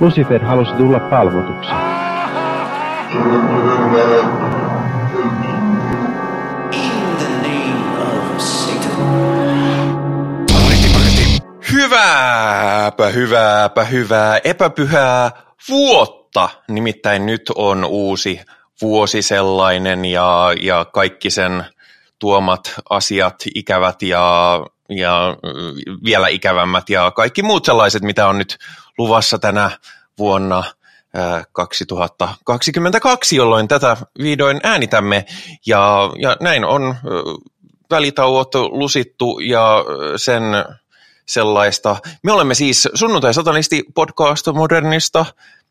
Lucifer 0.00 0.44
halusi 0.44 0.72
tulla 0.72 1.00
palvotuksi. 1.00 1.70
Hyvääpä, 11.72 13.08
hyvääpä, 13.08 13.84
hyvää, 13.84 14.38
epäpyhää 14.44 15.30
vuotta. 15.68 16.48
Nimittäin 16.68 17.26
nyt 17.26 17.42
on 17.54 17.84
uusi 17.84 18.40
vuosi 18.82 19.22
sellainen 19.22 20.04
ja, 20.04 20.52
ja 20.62 20.84
kaikki 20.84 21.30
sen 21.30 21.64
tuomat 22.18 22.74
asiat 22.90 23.36
ikävät 23.54 24.02
ja, 24.02 24.60
ja 24.88 25.36
vielä 26.04 26.28
ikävämmät 26.28 26.90
ja 26.90 27.10
kaikki 27.10 27.42
muut 27.42 27.64
sellaiset, 27.64 28.02
mitä 28.02 28.28
on 28.28 28.38
nyt 28.38 28.58
luvassa 28.98 29.38
tänä 29.38 29.70
vuonna 30.18 30.64
2022, 31.52 33.36
jolloin 33.36 33.68
tätä 33.68 33.96
vihdoin 34.22 34.60
äänitämme. 34.62 35.24
Ja, 35.66 36.10
ja 36.18 36.36
näin 36.40 36.64
on 36.64 36.96
välitauot 37.90 38.54
lusittu 38.54 39.38
ja 39.38 39.84
sen 40.16 40.42
sellaista. 41.26 41.96
Me 42.22 42.32
olemme 42.32 42.54
siis 42.54 42.88
sunnuntai-satanisti 42.94 43.84
podcast 43.94 44.46
modernista 44.46 45.26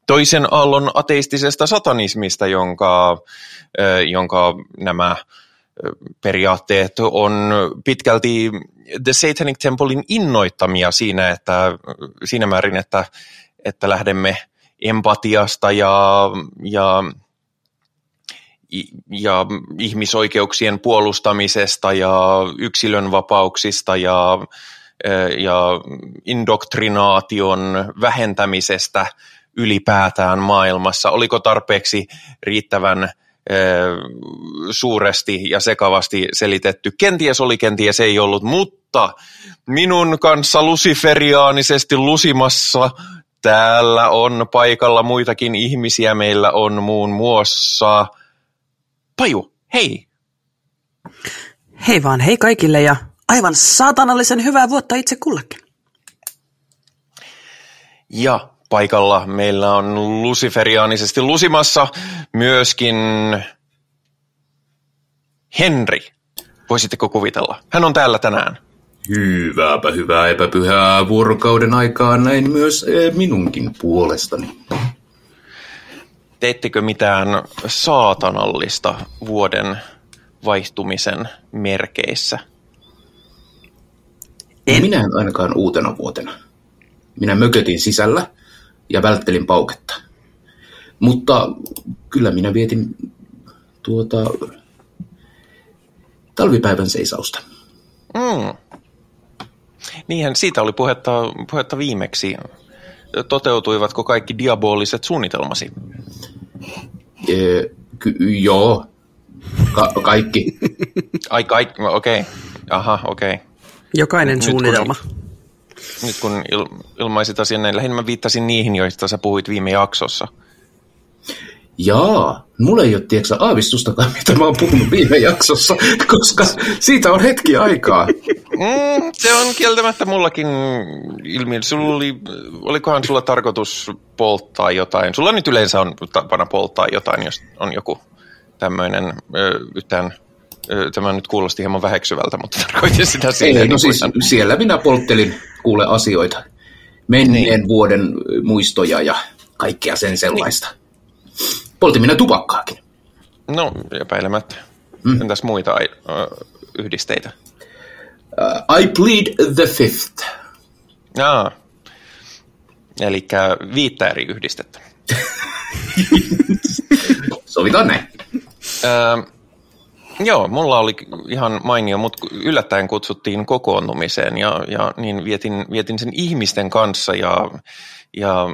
toisen 0.08 0.47
aallon 0.53 0.91
ateistisesta 0.94 1.67
satanismista, 1.67 2.47
jonka, 2.47 3.17
jonka 4.08 4.53
nämä 4.77 5.16
periaatteet 6.22 6.99
on 6.99 7.52
pitkälti 7.86 8.52
The 9.04 9.14
Satanic 9.14 9.58
Templein 9.62 10.04
innoittamia 10.08 10.91
siinä, 10.91 11.30
että, 11.30 11.78
siinä 12.26 12.48
määrin, 12.48 12.76
että, 12.76 13.05
että 13.66 13.90
lähdemme 13.90 14.38
empatiasta 14.82 15.72
ja, 15.72 16.30
ja, 16.64 17.03
ja 19.11 19.45
ihmisoikeuksien 19.80 20.80
puolustamisesta 20.80 21.94
ja 21.94 22.20
yksilön 22.59 23.11
vapauksista 23.11 23.95
ja, 23.95 24.38
ja 25.38 25.61
indoktrinaation 26.26 27.94
vähentämisestä 28.02 29.06
ylipäätään 29.58 30.39
maailmassa. 30.39 31.11
Oliko 31.11 31.39
tarpeeksi 31.39 32.08
riittävän 32.44 33.09
suuresti 34.72 35.50
ja 35.50 35.59
sekavasti 35.59 36.28
selitetty. 36.34 36.92
Kenties 37.00 37.42
oli, 37.42 37.58
kenties 37.58 38.00
ei 38.00 38.20
ollut, 38.20 38.44
mutta 38.44 39.14
minun 39.67 40.17
kanssa 40.20 40.64
luciferiaanisesti 40.64 41.98
lusimassa 41.98 42.89
täällä 43.42 44.09
on 44.09 44.48
paikalla 44.52 45.04
muitakin 45.04 45.56
ihmisiä. 45.56 46.16
Meillä 46.16 46.52
on 46.52 46.84
muun 46.84 47.09
muassa 47.09 48.08
Paju, 49.17 49.54
hei! 49.73 50.08
Hei 51.88 52.04
vaan, 52.04 52.20
hei 52.20 52.38
kaikille 52.38 52.82
ja 52.82 52.95
aivan 53.28 53.56
saatanallisen 53.56 54.44
hyvää 54.44 54.70
vuotta 54.70 54.95
itse 54.95 55.16
kullekin. 55.16 55.59
Ja 58.09 58.50
paikalla 58.70 59.26
meillä 59.26 59.73
on 59.73 60.22
luciferiaanisesti 60.22 61.22
lusimassa 61.22 61.88
myöskin 62.34 62.96
Henri. 65.60 66.00
Voisitteko 66.70 67.10
kuvitella? 67.10 67.60
Hän 67.70 67.84
on 67.84 67.94
täällä 67.94 68.20
tänään. 68.20 68.58
Hyvääpä 69.10 69.92
hyvää 69.92 70.28
epäpyhää 70.28 71.08
vuorokauden 71.08 71.73
aikaa 71.73 72.18
näin 72.18 72.52
myös 72.52 72.84
eh, 72.84 73.14
minunkin 73.14 73.72
puolestani. 73.82 74.58
Teettekö 76.40 76.82
mitään 76.82 77.28
saatanallista 77.68 78.95
vuoden 79.28 79.78
vaihtumisen 80.45 81.30
merkeissä? 81.52 82.39
En. 84.67 84.82
Minä 84.82 84.98
en 84.98 85.17
ainakaan 85.17 85.58
uutena 85.58 85.98
vuotena. 85.98 86.33
Minä 87.20 87.36
mökötin 87.36 87.80
sisällä 87.80 88.27
ja 88.89 89.02
välttelin 89.02 89.45
pauketta. 89.45 89.93
Mutta 90.99 91.49
kyllä 92.09 92.31
minä 92.31 92.53
vietin 92.53 92.95
tuota 93.83 94.17
talvipäivän 96.36 96.89
seisausta. 96.89 97.39
Mm. 98.14 98.58
Niinhän 100.08 100.36
siitä 100.36 100.61
oli 100.61 100.73
puhetta, 100.73 101.11
puhetta 101.52 101.77
viimeksi. 101.77 102.36
Toteutuivatko 103.30 104.03
kaikki 104.03 104.37
diaboliset 104.37 105.03
suunnitelmasi? 105.03 105.71
E, 107.27 107.64
ky- 107.99 108.15
joo, 108.20 108.86
Ka- 109.71 109.93
kaikki. 110.02 110.58
Ai 111.30 111.43
kaikki, 111.43 111.81
okei. 111.81 112.20
Okay. 112.20 112.33
Aha, 112.70 112.99
okei. 113.08 113.33
Okay. 113.33 113.45
Jokainen 113.93 114.36
nyt, 114.36 114.43
suunnitelma. 114.43 114.95
Kun, 115.08 115.17
nyt 116.04 116.15
kun 116.21 116.43
il, 116.52 116.65
ilmaisit 116.99 117.39
asian 117.39 117.61
näin, 117.61 117.76
lähinnä 117.76 117.95
mä 117.95 118.05
viittasin 118.05 118.48
niihin, 118.48 118.76
joista 118.76 119.08
sä 119.08 119.17
puhuit 119.17 119.49
viime 119.49 119.71
jaksossa. 119.71 120.27
Jaa, 121.77 122.45
mulla 122.60 122.83
ei 122.83 122.95
ole 122.95 123.04
tiedätkö, 123.04 123.36
aavistustakaan, 123.39 124.11
mitä 124.11 124.36
mä 124.36 124.45
oon 124.45 124.55
puhunut 124.60 124.92
viime 124.92 125.17
jaksossa, 125.17 125.76
koska 126.11 126.45
siitä 126.80 127.11
on 127.11 127.20
hetki 127.20 127.58
aikaa. 127.58 128.06
Mm, 128.06 129.10
se 129.13 129.33
on 129.33 129.56
kieltämättä 129.56 130.06
mullakin 130.06 130.48
ilmiö. 131.24 131.62
Sulla 131.62 131.95
oli, 131.95 132.15
olikohan 132.62 133.04
sulla 133.04 133.21
tarkoitus 133.21 133.92
polttaa 134.18 134.71
jotain? 134.71 135.15
Sulla 135.15 135.31
nyt 135.31 135.48
yleensä 135.48 135.81
on 135.81 135.94
tapana 136.13 136.45
polttaa 136.45 136.88
jotain, 136.92 137.25
jos 137.25 137.42
on 137.59 137.74
joku 137.74 138.00
tämmöinen 138.59 139.13
yhtään 139.75 140.13
Tämä 140.94 141.13
nyt 141.13 141.28
kuulosti 141.28 141.63
hieman 141.63 141.81
väheksyvältä, 141.81 142.38
mutta 142.38 142.60
tarkoitin 142.72 143.06
sitä 143.06 143.31
siinä. 143.31 143.60
Ei, 143.60 143.68
no 143.68 143.78
siis 143.78 144.00
siellä 144.30 144.56
minä 144.56 144.78
polttelin 144.78 145.36
kuule 145.63 145.86
asioita. 145.86 146.44
Menneen 147.07 147.60
niin. 147.60 147.68
vuoden 147.68 148.13
muistoja 148.44 149.01
ja 149.01 149.16
kaikkea 149.57 149.95
sen 149.95 150.18
sellaista. 150.18 150.68
Niin. 150.68 150.77
Poltin 151.80 152.01
minä 152.01 152.16
tupakkaakin. 152.16 152.77
No, 153.48 153.72
epäilemättä. 154.01 154.56
Hmm. 155.04 155.22
Entäs 155.22 155.44
muita 155.44 155.74
uh, 155.74 156.48
yhdisteitä? 156.80 157.31
Uh, 158.42 158.80
I 158.80 158.88
plead 158.88 159.54
the 159.56 159.66
fifth. 159.66 160.25
Aa. 161.24 161.51
Eli 163.01 163.27
viittä 163.75 164.07
eri 164.07 164.25
yhdistettä. 164.25 164.80
Sovitaan 167.45 167.88
näin. 167.88 168.07
Uh, 168.36 169.37
Joo, 170.19 170.48
mulla 170.48 170.80
oli 170.80 170.95
ihan 171.30 171.62
mainio, 171.63 171.98
mutta 171.98 172.28
yllättäen 172.31 172.88
kutsuttiin 172.88 173.45
kokoontumiseen 173.45 174.38
ja, 174.38 174.63
ja 174.68 174.94
niin 174.98 175.25
vietin, 175.25 175.66
vietin 175.72 176.00
sen 176.00 176.10
ihmisten 176.13 176.69
kanssa 176.69 177.16
ja, 177.16 177.51
ja 178.18 178.45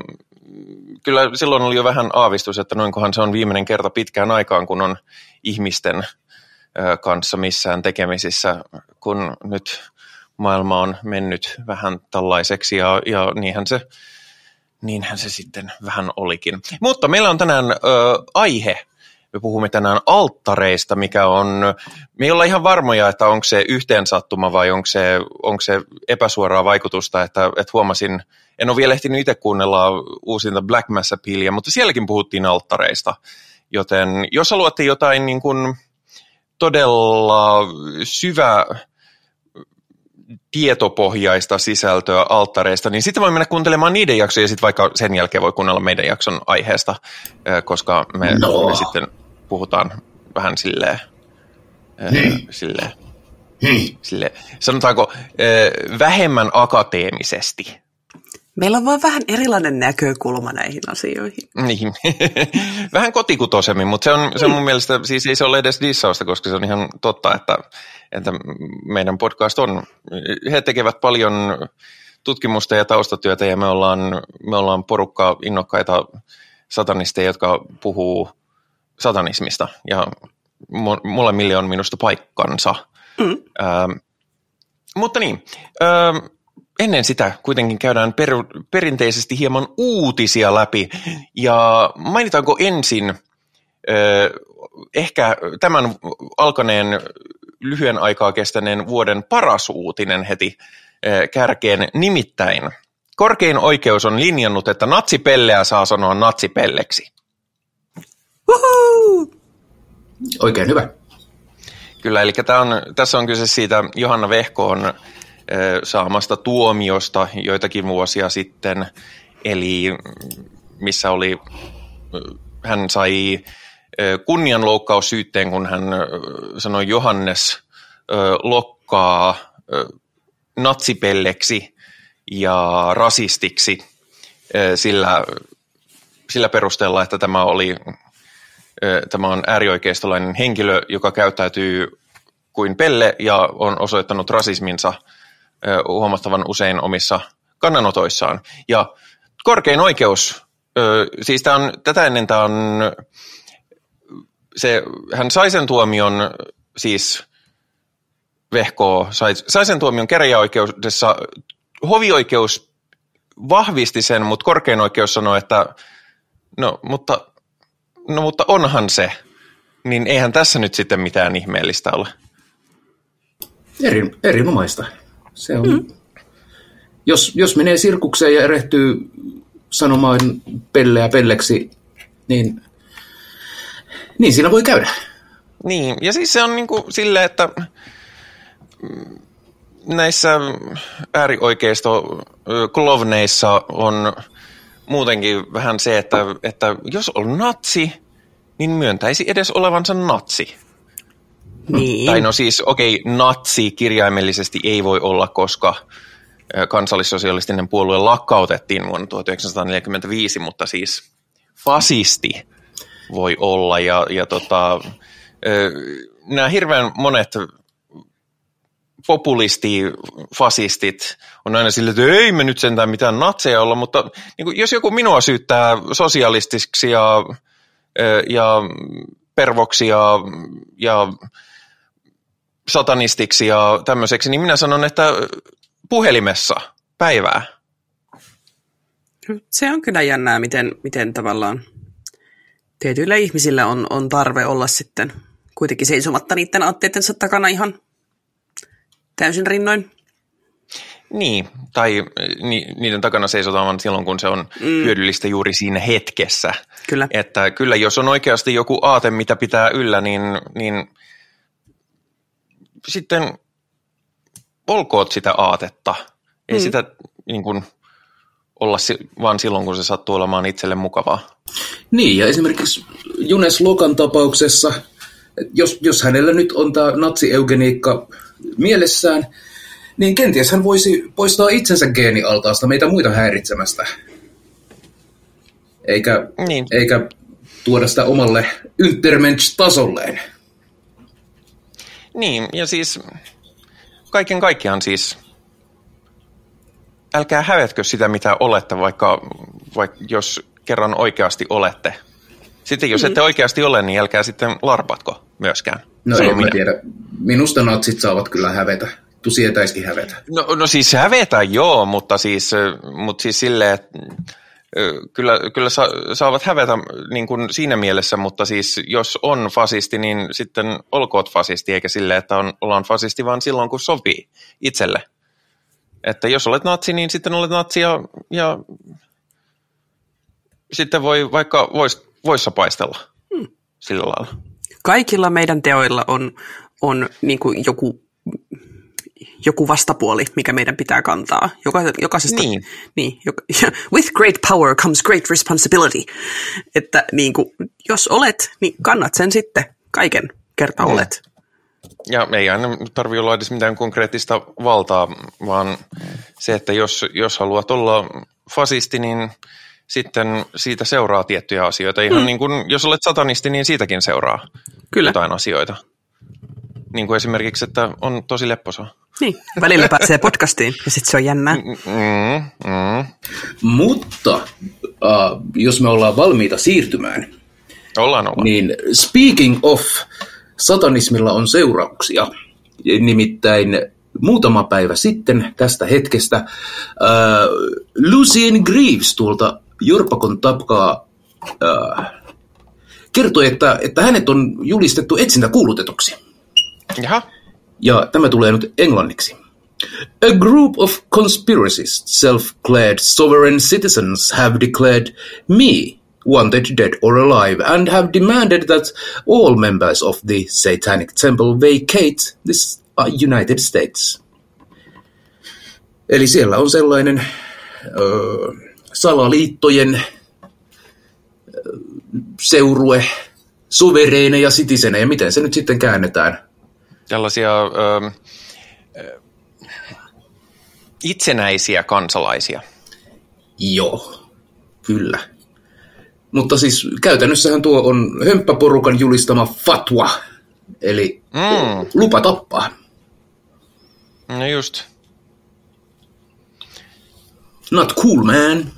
kyllä 1.04 1.30
silloin 1.34 1.64
oli 1.64 1.76
jo 1.76 1.84
vähän 1.84 2.10
aavistus, 2.14 2.60
että 2.60 2.76
noinkohan 2.76 3.14
se 3.14 3.22
on 3.22 3.32
viimeinen 3.32 3.66
kerta 3.66 3.90
pitkään 3.90 4.32
aikaan, 4.32 4.68
kun 4.68 4.82
on 4.82 4.98
ihmisten 5.44 6.04
kanssa 7.02 7.38
missään 7.38 7.82
tekemisissä, 7.82 8.64
kun 9.00 9.38
nyt 9.44 9.92
maailma 10.38 10.82
on 10.82 10.98
mennyt 11.04 11.56
vähän 11.68 12.00
tällaiseksi 12.12 12.78
ja, 12.78 13.02
ja 13.06 13.32
niinhän 13.36 13.68
se 13.68 13.82
niinhän 14.84 15.18
se 15.18 15.30
sitten 15.30 15.72
vähän 15.86 16.12
olikin. 16.18 16.62
Mutta 16.82 17.08
meillä 17.08 17.30
on 17.30 17.38
tänään 17.38 17.72
ö, 17.72 17.76
aihe, 18.34 18.86
me 19.34 19.40
puhumme 19.40 19.70
tänään 19.70 20.00
alttareista, 20.06 20.96
mikä 20.96 21.28
on, 21.28 21.48
me 22.20 22.26
ei 22.26 22.32
olla 22.32 22.44
ihan 22.44 22.64
varmoja, 22.64 23.10
että 23.10 23.28
onko 23.28 23.44
se 23.44 23.66
yhteensattuma 23.70 24.52
vai 24.52 24.72
onko 24.72 24.86
se, 24.86 25.20
onko 25.44 25.62
se 25.62 25.82
epäsuoraa 26.08 26.64
vaikutusta, 26.64 27.24
että, 27.24 27.46
että 27.46 27.72
huomasin, 27.74 28.24
en 28.60 28.70
ole 28.70 28.78
vielä 28.78 28.94
ehtinyt 28.94 29.20
itse 29.20 29.36
kuunnella 29.36 29.90
uusinta 30.26 30.62
Black 30.62 30.90
Mass 30.90 31.14
Appealia, 31.14 31.52
mutta 31.52 31.72
sielläkin 31.72 32.06
puhuttiin 32.06 32.46
alttareista, 32.46 33.16
joten 33.72 34.10
jos 34.32 34.52
haluatte 34.52 34.84
jotain 34.84 35.26
niin 35.26 35.42
kuin 35.42 35.76
todella 36.60 37.60
syvä 38.04 38.66
tietopohjaista 40.52 41.58
sisältöä 41.58 42.26
alttareista, 42.30 42.90
niin 42.90 43.02
sitten 43.02 43.22
voi 43.22 43.32
mennä 43.32 43.46
kuuntelemaan 43.46 43.94
niiden 43.94 44.18
jaksoja 44.18 44.44
ja 44.44 44.48
sitten 44.48 44.62
vaikka 44.62 44.92
sen 44.96 45.16
jälkeen 45.16 45.42
voi 45.42 45.52
kuunnella 45.52 45.80
meidän 45.80 46.06
jakson 46.06 46.42
aiheesta, 46.48 46.96
koska 47.66 48.06
me, 48.18 48.36
no. 48.40 48.68
me 48.68 48.76
sitten 48.76 49.08
puhutaan 49.54 49.92
vähän 50.36 50.58
silleen, 50.58 51.00
niin. 52.12 52.48
silleen, 52.50 52.92
niin. 53.62 53.98
silleen 54.02 54.32
sanotaanko 54.60 55.14
vähemmän 56.00 56.50
akateemisesti. 56.54 57.82
Meillä 58.56 58.78
on 58.78 58.86
vaan 58.86 59.02
vähän 59.02 59.22
erilainen 59.28 59.80
näkökulma 59.80 60.52
näihin 60.52 60.82
asioihin. 60.88 61.50
Niin, 61.56 61.94
vähän 62.94 63.14
kotikutoisemmin, 63.14 63.88
mutta 63.88 64.04
se 64.04 64.14
on, 64.14 64.32
se 64.36 64.46
on 64.46 64.52
mun 64.52 64.64
mielestä, 64.64 65.00
siis 65.04 65.26
ei 65.26 65.36
se 65.36 65.46
ole 65.46 65.58
edes 65.58 65.82
dissausta, 65.82 66.26
koska 66.26 66.50
se 66.50 66.56
on 66.56 66.64
ihan 66.64 66.90
totta, 67.02 67.36
että, 67.36 67.58
että 68.12 68.32
meidän 68.86 69.18
podcast 69.18 69.60
on, 69.60 69.84
he 70.52 70.62
tekevät 70.62 71.02
paljon 71.02 71.34
tutkimusta 72.24 72.76
ja 72.76 72.86
taustatyötä 72.86 73.46
ja 73.46 73.58
me 73.58 73.66
ollaan, 73.66 74.00
me 74.46 74.58
ollaan 74.58 74.84
porukka 74.84 75.38
innokkaita 75.46 76.06
satanisteja, 76.70 77.28
jotka 77.28 77.66
puhuu 77.82 78.30
satanismista 79.00 79.68
ja 79.90 80.08
molemmille 81.04 81.58
on 81.58 81.70
minusta 81.70 81.98
paikkansa. 81.98 82.76
Mm. 83.20 83.38
Ähm, 83.62 83.92
mutta 84.96 85.20
niin, 85.20 85.46
ähm, 85.84 86.26
ennen 86.80 87.04
sitä 87.04 87.32
kuitenkin 87.44 87.80
käydään 87.80 88.14
per, 88.14 88.30
perinteisesti 88.72 89.40
hieman 89.40 89.68
uutisia 89.78 90.56
läpi 90.56 90.90
ja 91.38 91.90
mainitaanko 91.96 92.58
ensin 92.60 93.10
äh, 93.10 93.16
ehkä 94.96 95.38
tämän 95.60 95.96
alkaneen 96.38 97.02
lyhyen 97.60 97.98
aikaa 97.98 98.32
kestäneen 98.32 98.88
vuoden 98.88 99.24
paras 99.24 99.70
uutinen 99.70 100.24
heti 100.24 100.58
äh, 101.08 101.30
kärkeen, 101.34 101.88
nimittäin 101.94 102.72
korkein 103.16 103.58
oikeus 103.58 104.06
on 104.06 104.20
linjannut, 104.20 104.68
että 104.68 104.86
natsipelleä 104.86 105.64
saa 105.64 105.86
sanoa 105.86 106.14
natsipelleksi. 106.14 107.14
Uhu! 108.48 109.34
Oikein 110.40 110.68
hyvä. 110.68 110.90
Kyllä, 112.02 112.22
eli 112.22 112.34
tämä 112.34 112.62
on, 112.62 112.68
tässä 112.96 113.18
on 113.18 113.28
kyse 113.28 113.48
siitä 113.48 113.84
Johanna 113.96 114.30
Vehkoon 114.30 114.94
saamasta 115.84 116.38
tuomiosta 116.38 117.28
joitakin 117.34 117.88
vuosia 117.88 118.30
sitten, 118.30 118.86
eli 119.46 119.98
missä 120.80 121.12
oli, 121.12 121.40
hän 122.64 122.90
sai 122.90 123.44
kunnianloukkaussyytteen, 124.26 125.52
kun 125.52 125.66
hän 125.66 125.84
sanoi 126.58 126.88
Johannes 126.88 127.64
lokkaa 128.44 129.36
natsipelleksi 130.58 131.76
ja 132.32 132.90
rasistiksi 132.94 133.78
sillä, 134.76 135.24
sillä 136.30 136.50
perusteella, 136.50 137.04
että 137.04 137.18
tämä 137.18 137.44
oli 137.44 137.76
tämä 139.10 139.28
on 139.28 139.44
äärioikeistolainen 139.48 140.36
henkilö, 140.36 140.82
joka 140.90 141.12
käyttäytyy 141.12 141.88
kuin 142.54 142.76
pelle 142.76 143.16
ja 143.20 143.38
on 143.54 143.82
osoittanut 143.82 144.30
rasisminsa 144.30 144.94
huomattavan 145.88 146.44
usein 146.48 146.82
omissa 146.82 147.20
kannanotoissaan. 147.58 148.42
Ja 148.68 148.94
korkein 149.44 149.80
oikeus, 149.80 150.46
siis 151.22 151.44
tämä 151.44 151.56
on, 151.56 151.74
tätä 151.84 152.06
ennen 152.06 152.28
tämä 152.28 152.44
on, 152.44 152.82
se, 154.56 154.84
hän 155.14 155.32
sai 155.32 155.52
sen 155.52 155.68
tuomion 155.68 156.14
siis 156.78 157.24
Vehko 158.54 159.08
sai, 159.12 159.34
sai 159.36 159.66
sen 159.66 159.80
tuomion 159.80 160.08
käräjäoikeudessa. 160.08 161.16
Hovioikeus 161.90 162.74
vahvisti 163.50 164.02
sen, 164.02 164.26
mutta 164.26 164.44
korkein 164.44 164.82
oikeus 164.82 165.14
sanoi, 165.14 165.38
että 165.38 165.66
no, 166.58 166.80
mutta 166.84 167.33
no 168.08 168.22
mutta 168.22 168.46
onhan 168.48 168.90
se. 168.90 169.12
Niin 169.84 170.08
eihän 170.08 170.34
tässä 170.34 170.60
nyt 170.60 170.74
sitten 170.74 171.00
mitään 171.00 171.36
ihmeellistä 171.36 171.92
ole. 171.94 172.08
Eri, 173.84 174.12
erinomaista. 174.24 174.86
Se 175.34 175.58
on. 175.58 175.70
Mm. 175.70 175.86
Jos, 177.06 177.32
jos 177.36 177.56
menee 177.56 177.78
sirkukseen 177.78 178.36
ja 178.36 178.42
erehtyy 178.42 179.12
sanomaan 179.70 180.20
pelleä 180.74 181.10
pelleksi, 181.10 181.72
niin, 182.28 182.62
niin 184.18 184.34
siinä 184.34 184.52
voi 184.52 184.64
käydä. 184.64 184.90
Niin, 185.64 185.96
ja 186.02 186.14
siis 186.14 186.34
se 186.34 186.44
on 186.44 186.56
niin 186.56 186.68
kuin 186.68 186.84
silleen, 186.90 187.26
että 187.26 187.50
näissä 189.86 190.40
äärioikeisto 191.14 192.22
klovneissa 192.74 193.62
on 193.72 194.14
muutenkin 194.86 195.54
vähän 195.54 195.80
se, 195.80 195.98
että, 195.98 196.18
että 196.44 196.76
jos 196.84 197.12
on 197.16 197.38
natsi, 197.38 197.94
niin 198.58 198.72
myöntäisi 198.72 199.24
edes 199.28 199.52
olevansa 199.52 199.94
natsi. 199.94 200.56
Niin. 201.70 202.06
Tai 202.06 202.22
no 202.22 202.32
siis, 202.32 202.62
okei, 202.62 203.02
okay, 203.02 203.16
natsi 203.16 203.72
kirjaimellisesti 203.72 204.60
ei 204.64 204.84
voi 204.84 205.00
olla, 205.00 205.28
koska 205.28 205.76
kansallissosialistinen 206.70 207.70
puolue 207.70 207.98
lakkautettiin 207.98 208.88
vuonna 208.88 209.08
1945, 209.08 210.40
mutta 210.40 210.66
siis 210.66 211.12
fasisti 211.64 212.48
voi 213.14 213.36
olla. 213.40 213.80
Ja, 213.80 214.06
ja 214.10 214.26
tota, 214.26 214.80
nämä 216.26 216.50
hirveän 216.50 216.92
monet 216.98 217.34
populisti, 219.08 219.82
fasistit 220.38 221.18
on 221.46 221.56
aina 221.56 221.72
sille, 221.72 221.90
että 221.90 222.04
ei 222.04 222.32
me 222.32 222.44
nyt 222.44 222.58
sentään 222.58 222.90
mitään 222.90 223.20
natseja 223.20 223.62
olla, 223.62 223.76
mutta 223.76 224.10
niin 224.38 224.46
kuin, 224.46 224.58
jos 224.58 224.72
joku 224.72 224.92
minua 224.92 225.22
syyttää 225.22 225.78
sosialistiksi 225.92 226.92
ja, 226.92 227.26
ja 228.30 228.62
pervoksi 229.36 229.88
ja, 229.88 230.20
ja 230.78 231.08
satanistiksi 232.68 233.48
ja 233.48 233.82
tämmöiseksi, 233.86 234.30
niin 234.30 234.42
minä 234.42 234.56
sanon, 234.56 234.84
että 234.84 235.12
puhelimessa 235.90 236.56
päivää. 236.98 237.46
Se 239.50 239.72
on 239.72 239.82
kyllä 239.82 240.02
jännää, 240.02 240.40
miten, 240.40 240.72
miten 240.84 241.14
tavallaan 241.14 241.62
tietyillä 242.80 243.16
ihmisillä 243.16 243.68
on, 243.68 243.88
on 243.90 244.10
tarve 244.10 244.46
olla 244.46 244.68
sitten 244.68 245.14
kuitenkin 245.56 245.88
seisomatta 245.88 246.36
niiden 246.36 246.64
aatteittensa 246.64 247.14
takana 247.14 247.48
ihan 247.48 247.80
täysin 249.16 249.48
rinnoin. 249.48 249.92
Niin, 251.14 251.48
tai 251.74 252.04
ni, 252.42 252.66
niiden 252.80 253.02
takana 253.02 253.28
seisotaan 253.28 253.80
silloin, 253.80 254.06
kun 254.06 254.20
se 254.20 254.28
on 254.28 254.40
mm. 254.60 254.66
hyödyllistä 254.66 255.28
juuri 255.28 255.54
siinä 255.54 255.80
hetkessä. 255.80 256.54
Kyllä. 256.90 257.08
Että 257.12 257.52
kyllä, 257.52 257.76
jos 257.76 257.98
on 257.98 258.08
oikeasti 258.08 258.54
joku 258.54 258.80
aate, 258.82 259.12
mitä 259.12 259.36
pitää 259.36 259.70
yllä, 259.70 260.02
niin, 260.02 260.22
niin 260.56 260.90
sitten 262.88 263.34
olkoot 264.68 265.12
sitä 265.12 265.34
aatetta. 265.38 265.96
Ei 266.50 266.58
mm. 266.58 266.64
sitä 266.64 266.84
niin 267.26 267.44
kuin, 267.44 267.64
olla 268.60 268.78
vaan 269.22 269.40
silloin, 269.40 269.66
kun 269.66 269.76
se 269.76 269.84
sattuu 269.84 270.16
olemaan 270.16 270.46
itselle 270.46 270.76
mukavaa. 270.76 271.28
Niin, 271.92 272.18
ja 272.18 272.28
esimerkiksi 272.28 272.86
Junes 273.18 273.62
Lokan 273.62 273.96
tapauksessa, 273.96 274.74
jos, 275.54 275.78
jos 275.82 276.04
hänellä 276.04 276.34
nyt 276.34 276.52
on 276.52 276.74
tämä 276.74 276.92
natsi-eugeniikka 276.92 278.08
mielessään, 278.58 279.28
niin 279.98 280.16
kenties 280.16 280.52
hän 280.52 280.64
voisi 280.64 281.12
poistaa 281.16 281.50
itsensä 281.50 281.88
geenialtaasta 281.88 282.68
meitä 282.68 282.88
muita 282.88 283.10
häiritsemästä. 283.10 283.88
Eikä, 285.86 286.28
niin. 286.48 286.66
eikä 286.72 287.08
tuoda 287.64 287.88
sitä 287.88 288.04
omalle 288.06 288.46
Untermensch-tasolleen. 288.82 290.20
Niin, 292.14 292.48
ja 292.54 292.68
siis 292.68 293.00
kaiken 294.10 294.40
kaikkiaan 294.40 294.82
siis 294.82 295.18
älkää 297.14 297.42
hävetkö 297.42 297.84
sitä, 297.84 298.08
mitä 298.08 298.38
olette, 298.40 298.78
vaikka, 298.78 299.22
vaikka 299.76 299.98
jos 300.10 300.46
kerran 300.66 301.00
oikeasti 301.00 301.46
olette. 301.50 301.94
Sitten 302.64 302.90
jos 302.90 303.02
mm. 303.02 303.08
ette 303.08 303.22
oikeasti 303.22 303.64
ole, 303.64 303.82
niin 303.82 304.00
älkää 304.00 304.24
sitten 304.24 304.56
larpatko 304.62 305.24
myöskään. 305.40 305.80
No 306.06 306.18
en 306.18 306.38
minä. 306.38 306.50
tiedä. 306.52 306.80
Minusta 307.20 307.64
natsit 307.64 308.00
saavat 308.00 308.30
kyllä 308.30 308.50
hävetä. 308.50 308.88
Tu 309.22 309.30
sietäisikin 309.30 309.86
hävetä. 309.86 310.16
No, 310.30 310.56
no 310.56 310.68
siis 310.68 310.94
hävetä 310.94 311.44
joo, 311.44 311.86
mutta 311.86 312.18
siis, 312.18 312.52
mutta 313.06 313.22
siis 313.22 313.40
silleen, 313.40 313.74
että 313.74 314.00
kyllä, 315.14 315.40
kyllä 315.54 315.70
sa, 315.70 315.88
saavat 316.14 316.44
hävetä 316.44 316.74
niin 317.14 317.28
kuin 317.28 317.54
siinä 317.54 317.76
mielessä, 317.76 318.18
mutta 318.18 318.46
siis 318.46 318.82
jos 318.88 319.20
on 319.22 319.50
fasisti, 319.54 319.98
niin 319.98 320.28
sitten 320.32 320.66
olkoot 320.92 321.32
fasisti, 321.32 321.74
eikä 321.74 321.90
silleen, 321.90 322.18
että 322.18 322.38
on, 322.38 322.54
ollaan 322.62 322.84
fasisti, 322.84 323.26
vaan 323.26 323.42
silloin 323.42 323.70
kun 323.70 323.80
sopii 323.80 324.30
itselle. 324.62 325.04
Että 326.04 326.28
jos 326.28 326.48
olet 326.48 326.64
natsi, 326.64 326.94
niin 326.94 327.10
sitten 327.10 327.34
olet 327.34 327.50
natsi 327.50 327.80
ja, 327.80 328.00
ja 328.32 328.60
sitten 330.74 331.02
voi 331.02 331.32
vaikka 331.32 331.70
vois, 331.74 332.08
voissa 332.26 332.52
paistella 332.52 333.00
hmm. 333.36 333.48
sillä 333.80 334.04
lailla 334.04 334.53
kaikilla 334.84 335.30
meidän 335.30 335.62
teoilla 335.62 336.06
on, 336.08 336.32
on 336.82 337.10
niin 337.22 337.40
kuin 337.40 337.64
joku, 337.66 338.02
joku 339.46 339.68
vastapuoli, 339.68 340.26
mikä 340.36 340.54
meidän 340.54 340.78
pitää 340.78 341.02
kantaa. 341.02 341.50
Joka, 341.66 341.82
jokaisesta, 342.02 342.42
niin. 342.42 342.66
Niin, 342.96 343.20
joka, 343.26 343.44
with 343.94 344.12
great 344.14 344.36
power 344.50 344.76
comes 344.76 345.04
great 345.04 345.30
responsibility. 345.30 346.04
Että 346.76 347.06
niin 347.12 347.34
kuin, 347.34 347.52
jos 347.90 348.08
olet, 348.08 348.52
niin 348.60 348.76
kannat 348.82 349.14
sen 349.14 349.32
sitten 349.32 349.66
kaiken 349.92 350.30
kerta 350.56 350.86
mm. 350.86 350.92
olet. 350.92 351.22
Ja 352.08 352.28
ei 352.32 352.50
aina 352.50 352.78
tarvitse 352.94 353.20
olla 353.20 353.34
edes 353.34 353.52
mitään 353.52 353.76
konkreettista 353.76 354.42
valtaa, 354.64 355.08
vaan 355.46 355.78
se, 356.40 356.54
että 356.54 356.74
jos, 356.74 357.06
jos 357.14 357.40
haluat 357.40 357.72
olla 357.72 358.10
fasisti, 358.56 359.00
niin 359.00 359.32
sitten 359.88 360.46
siitä 360.56 360.86
seuraa 360.86 361.24
tiettyjä 361.24 361.66
asioita. 361.66 362.02
Ihan 362.02 362.22
mm. 362.22 362.26
niin 362.26 362.40
kuin, 362.40 362.70
jos 362.70 362.86
olet 362.86 363.04
satanisti, 363.04 363.50
niin 363.50 363.66
siitäkin 363.66 364.02
seuraa 364.02 364.48
Kyllä. 364.92 365.10
jotain 365.10 365.32
asioita. 365.32 365.76
Niin 366.94 367.08
kuin 367.08 367.18
esimerkiksi, 367.18 367.66
että 367.66 367.90
on 368.02 368.24
tosi 368.28 368.48
lepposa. 368.48 368.86
Niin, 369.20 369.36
välillä 369.62 369.88
pääsee 369.88 370.18
podcastiin 370.18 370.74
ja 370.86 370.92
sitten 370.92 371.12
se 371.12 371.18
on 371.18 371.26
jännää. 371.26 371.56
Mm, 371.56 372.44
mm. 372.66 373.06
Mutta 373.62 374.36
uh, 374.84 375.42
jos 375.56 375.82
me 375.82 375.90
ollaan 375.90 376.16
valmiita 376.16 376.58
siirtymään, 376.58 377.28
ollaan, 377.98 378.28
ollaan. 378.28 378.44
niin 378.44 378.76
speaking 378.94 379.60
of, 379.62 379.82
satanismilla 380.60 381.34
on 381.34 381.48
seurauksia. 381.48 382.28
Nimittäin 383.00 383.70
muutama 384.22 384.64
päivä 384.64 384.96
sitten 384.96 385.54
tästä 385.58 385.86
hetkestä 385.86 386.46
uh, 386.46 387.82
Lucien 388.12 388.62
Greaves 388.64 389.16
tuolta 389.16 389.60
Jorpakon 389.86 390.42
tapkaa 390.42 391.08
uh, 391.44 392.06
kertoi, 393.14 393.48
että, 393.48 393.80
että 393.82 394.02
hänet 394.02 394.30
on 394.30 394.56
julistettu 394.62 395.18
etsintä 395.18 395.50
kuulutetuksi. 395.50 396.16
Jaha. 397.02 397.22
Ja 397.80 398.10
tämä 398.12 398.30
tulee 398.30 398.52
nyt 398.52 398.74
englanniksi. 398.78 399.36
A 400.22 400.36
group 400.40 400.74
of 400.78 401.00
conspiracists, 401.16 402.26
self-clad 402.26 402.96
sovereign 403.00 403.60
citizens 403.60 404.32
have 404.32 404.60
declared 404.60 405.16
me 405.48 406.00
wanted 406.28 406.66
dead 406.78 406.94
or 407.02 407.18
alive 407.18 407.64
and 407.66 407.88
have 407.88 408.10
demanded 408.14 408.64
that 408.64 408.84
all 409.28 409.56
members 409.56 410.04
of 410.04 410.22
the 410.26 410.46
Satanic 410.48 411.14
Temple 411.22 411.56
vacate 411.56 412.38
this 412.46 412.84
uh, 412.98 413.10
United 413.24 413.60
States. 413.60 414.24
Eli 416.10 416.28
siellä 416.28 416.58
on 416.58 416.70
sellainen 416.70 417.26
ö, 417.86 418.54
salaliittojen 418.94 420.02
seurue, 422.42 423.06
suvereeneja 423.70 424.50
ja 425.00 425.08
miten 425.08 425.32
se 425.32 425.42
nyt 425.42 425.54
sitten 425.54 425.80
käännetään? 425.80 426.50
Tällaisia 427.10 427.64
ö, 427.64 428.12
itsenäisiä 431.04 431.84
kansalaisia. 431.84 432.62
Joo, 433.60 434.30
kyllä. 434.82 435.20
Mutta 436.32 436.58
siis 436.58 436.88
käytännössähän 437.02 437.62
tuo 437.62 437.82
on 437.82 438.26
hömppäporukan 438.26 439.00
julistama 439.00 439.46
fatwa, 439.46 440.10
eli 440.82 441.22
mm. 441.34 441.90
lupa 441.94 442.22
tappaa. 442.22 442.70
No 444.28 444.48
just. 444.48 444.93
Not 447.74 447.94
cool, 447.96 448.24
man. 448.24 448.72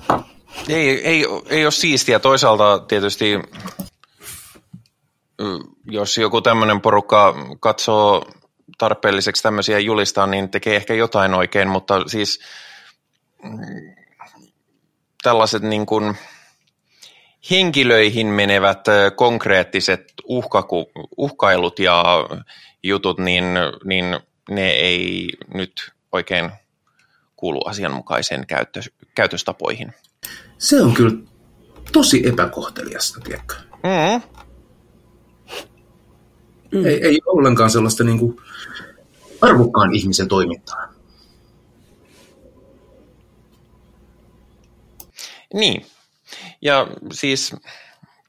Ei, 0.68 1.06
ei, 1.06 1.26
ei 1.48 1.64
ole 1.64 1.70
siistiä. 1.70 2.18
Toisaalta 2.18 2.78
tietysti, 2.78 3.38
jos 5.84 6.18
joku 6.18 6.40
tämmöinen 6.40 6.80
porukka 6.80 7.34
katsoo 7.60 8.26
tarpeelliseksi 8.78 9.42
tämmöisiä 9.42 9.78
julistaa, 9.78 10.26
niin 10.26 10.50
tekee 10.50 10.76
ehkä 10.76 10.94
jotain 10.94 11.34
oikein, 11.34 11.68
mutta 11.68 12.02
siis 12.06 12.40
mm, 13.42 13.94
tällaiset 15.22 15.62
niin 15.62 15.86
kuin 15.86 16.16
henkilöihin 17.50 18.26
menevät 18.26 18.84
konkreettiset 19.16 20.04
uhkaku, 20.24 20.90
uhkailut 21.16 21.78
ja 21.78 22.04
jutut, 22.82 23.18
niin, 23.18 23.44
niin 23.84 24.20
ne 24.50 24.70
ei 24.70 25.28
nyt 25.54 25.92
oikein 26.12 26.50
kuulu 27.36 27.60
asianmukaiseen 27.68 28.46
käyttö, 28.46 28.80
käytöstapoihin. 29.14 29.92
Se 30.58 30.82
on 30.82 30.94
kyllä 30.94 31.12
tosi 31.92 32.28
epäkohteliasta, 32.28 33.20
tiedätkö? 33.20 33.54
Mm. 33.82 34.22
Mm. 36.72 36.86
Ei, 36.86 37.04
ei 37.06 37.20
ollenkaan 37.26 37.70
sellaista 37.70 38.04
niin 38.04 38.18
kuin 38.18 38.36
arvokkaan 39.40 39.94
ihmisen 39.94 40.28
toimintaa. 40.28 40.88
Niin. 45.54 45.86
Ja 46.62 46.86
siis 47.12 47.56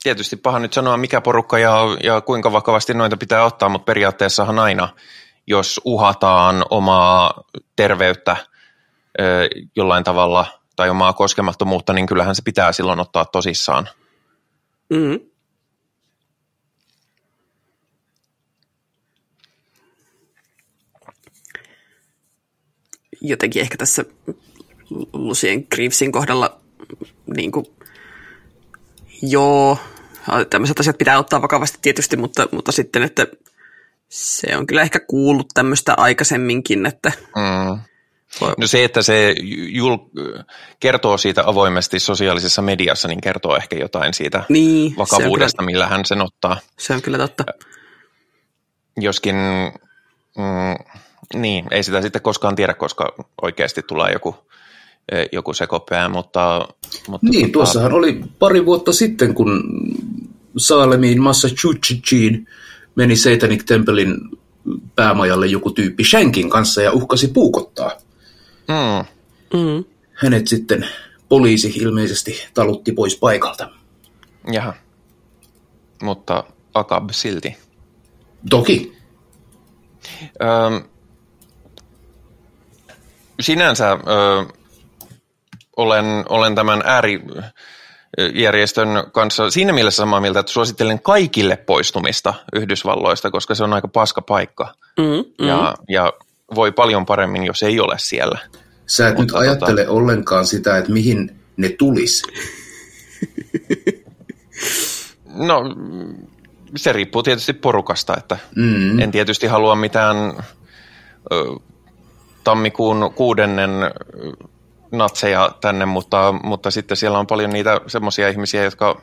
tietysti 0.03 0.35
paha 0.35 0.59
nyt 0.59 0.73
sanoa, 0.73 0.97
mikä 0.97 1.21
porukka 1.21 1.59
ja, 1.59 1.79
ja 2.03 2.21
kuinka 2.21 2.51
vakavasti 2.51 2.93
noita 2.93 3.17
pitää 3.17 3.45
ottaa, 3.45 3.69
mutta 3.69 3.85
periaatteessahan 3.85 4.59
aina, 4.59 4.89
jos 5.47 5.81
uhataan 5.85 6.65
omaa 6.69 7.43
terveyttä 7.75 8.37
jollain 9.75 10.03
tavalla 10.03 10.45
tai 10.75 10.89
omaa 10.89 11.13
koskemattomuutta, 11.13 11.93
niin 11.93 12.05
kyllähän 12.05 12.35
se 12.35 12.41
pitää 12.45 12.71
silloin 12.71 12.99
ottaa 12.99 13.25
tosissaan. 13.25 13.89
Mm. 14.89 15.19
Jotenkin 23.21 23.61
ehkä 23.61 23.77
tässä 23.77 24.05
Lucien 25.13 25.67
Greavesin 25.75 26.11
kohdalla 26.11 26.59
niin 27.35 27.51
kuin, 27.51 27.65
joo, 29.21 29.77
tämmöiset 30.49 30.79
asiat 30.79 30.97
pitää 30.97 31.19
ottaa 31.19 31.41
vakavasti 31.41 31.77
tietysti, 31.81 32.17
mutta, 32.17 32.47
mutta 32.51 32.71
sitten, 32.71 33.03
että 33.03 33.27
se 34.09 34.57
on 34.57 34.67
kyllä 34.67 34.81
ehkä 34.81 34.99
kuullut 34.99 35.47
tämmöistä 35.53 35.93
aikaisemminkin, 35.97 36.85
että 36.85 37.11
mm. 37.17 37.79
No 38.57 38.67
se, 38.67 38.83
että 38.83 39.01
se 39.01 39.35
jul... 39.69 39.97
kertoo 40.79 41.17
siitä 41.17 41.43
avoimesti 41.45 41.99
sosiaalisessa 41.99 42.61
mediassa, 42.61 43.07
niin 43.07 43.21
kertoo 43.21 43.55
ehkä 43.55 43.75
jotain 43.75 44.13
siitä 44.13 44.43
niin, 44.49 44.93
vakavuudesta, 44.97 45.63
kyllä, 45.63 45.71
millä 45.71 45.87
hän 45.87 46.05
sen 46.05 46.21
ottaa. 46.21 46.57
Se 46.79 46.93
on 46.93 47.01
kyllä 47.01 47.17
totta. 47.17 47.43
Joskin, 48.97 49.35
mm, 50.37 50.95
niin, 51.33 51.65
ei 51.71 51.83
sitä 51.83 52.01
sitten 52.01 52.21
koskaan 52.21 52.55
tiedä, 52.55 52.73
koska 52.73 53.13
oikeasti 53.41 53.81
tulee 53.81 54.11
joku, 54.11 54.35
e, 55.11 55.25
joku 55.31 55.53
sekopää, 55.53 56.09
mutta... 56.09 56.67
mutta 57.07 57.27
niin, 57.27 57.41
tota... 57.41 57.53
tuossahan 57.53 57.93
oli 57.93 58.21
pari 58.39 58.65
vuotta 58.65 58.93
sitten, 58.93 59.33
kun 59.33 59.63
Saalemiin 60.57 61.21
Massachusettsiin 61.21 62.47
meni 62.95 63.15
Satanic 63.15 63.65
Templein 63.65 64.17
päämajalle 64.95 65.47
joku 65.47 65.71
tyyppi 65.71 66.03
Shankin 66.03 66.49
kanssa 66.49 66.81
ja 66.81 66.91
uhkasi 66.91 67.27
puukottaa. 67.27 67.91
Mm. 68.67 69.05
Mm. 69.59 69.85
Hänet 70.13 70.47
sitten 70.47 70.87
poliisi 71.29 71.67
ilmeisesti 71.75 72.47
talutti 72.53 72.91
pois 72.91 73.17
paikalta. 73.17 73.69
Jaha. 74.51 74.73
Mutta 76.01 76.43
Akab 76.73 77.09
silti. 77.11 77.57
Toki. 78.49 78.97
Öm, 80.41 80.83
sinänsä 83.39 83.91
ö, 83.91 83.97
olen, 85.77 86.05
olen 86.29 86.55
tämän 86.55 86.83
äärijärjestön 88.17 88.89
kanssa 89.11 89.51
siinä 89.51 89.73
mielessä 89.73 89.97
samaa 89.97 90.21
mieltä, 90.21 90.39
että 90.39 90.51
suosittelen 90.51 91.01
kaikille 91.01 91.55
poistumista 91.55 92.33
Yhdysvalloista, 92.55 93.31
koska 93.31 93.55
se 93.55 93.63
on 93.63 93.73
aika 93.73 93.87
paska 93.87 94.21
paikka. 94.21 94.73
Mm, 94.97 95.05
mm. 95.41 95.47
Ja, 95.47 95.75
ja 95.89 96.13
voi 96.55 96.71
paljon 96.71 97.05
paremmin, 97.05 97.43
jos 97.43 97.63
ei 97.63 97.79
ole 97.79 97.95
siellä. 97.97 98.39
Sä 98.85 99.07
et 99.07 99.17
Mutta 99.17 99.21
nyt 99.21 99.27
tota... 99.27 99.39
ajattele 99.39 99.89
ollenkaan 99.89 100.47
sitä, 100.47 100.77
että 100.77 100.91
mihin 100.91 101.39
ne 101.57 101.69
tulis. 101.69 102.23
no, 105.47 105.63
se 106.75 106.93
riippuu 106.93 107.23
tietysti 107.23 107.53
porukasta, 107.53 108.17
että 108.17 108.37
mm. 108.55 108.99
en 108.99 109.11
tietysti 109.11 109.47
halua 109.47 109.75
mitään 109.75 110.17
ö, 111.31 111.45
tammikuun 112.43 113.13
kuudennen 113.15 113.71
natseja 114.91 115.51
tänne, 115.61 115.85
mutta, 115.85 116.33
mutta 116.43 116.71
sitten 116.71 116.97
siellä 116.97 117.19
on 117.19 117.27
paljon 117.27 117.49
niitä 117.49 117.81
semmoisia 117.87 118.29
ihmisiä, 118.29 118.63
jotka 118.63 119.01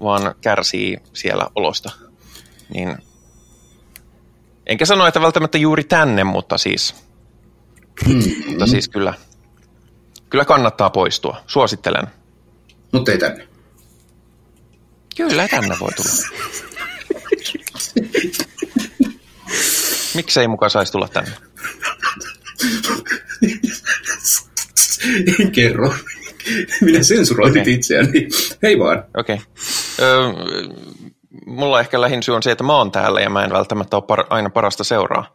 vaan 0.00 0.34
kärsii 0.40 0.98
siellä 1.12 1.46
olosta. 1.54 1.90
Niin 2.74 2.96
Enkä 4.66 4.86
sano, 4.86 5.06
että 5.06 5.20
välttämättä 5.20 5.58
juuri 5.58 5.84
tänne, 5.84 6.24
mutta 6.24 6.58
siis, 6.58 6.94
hmm. 8.06 8.22
mutta 8.46 8.66
siis 8.66 8.88
kyllä, 8.88 9.14
kyllä 10.30 10.44
kannattaa 10.44 10.90
poistua. 10.90 11.42
Suosittelen. 11.46 12.06
Mutta 12.92 13.12
ei 13.12 13.18
tänne. 13.18 13.48
Kyllä 15.16 15.48
tänne 15.48 15.76
voi 15.80 15.92
tulla. 15.92 16.10
Miksei 20.14 20.48
mukaan 20.48 20.70
saisi 20.70 20.92
tulla 20.92 21.08
tänne? 21.08 21.32
En 25.40 25.52
kerro. 25.52 25.94
Minä 26.80 27.02
sensuroin 27.02 27.60
okay. 27.60 27.72
itseäni. 27.72 28.28
Hei 28.62 28.78
vaan. 28.78 29.04
Okei. 29.14 29.36
Okay 29.36 29.46
mulla 31.46 31.80
ehkä 31.80 32.00
lähin 32.00 32.22
syy 32.22 32.34
on 32.34 32.42
se, 32.42 32.50
että 32.50 32.64
mä 32.64 32.76
oon 32.76 32.92
täällä 32.92 33.20
ja 33.20 33.30
mä 33.30 33.44
en 33.44 33.52
välttämättä 33.52 33.96
ole 33.96 34.04
par, 34.04 34.24
aina 34.30 34.50
parasta 34.50 34.84
seuraa, 34.84 35.34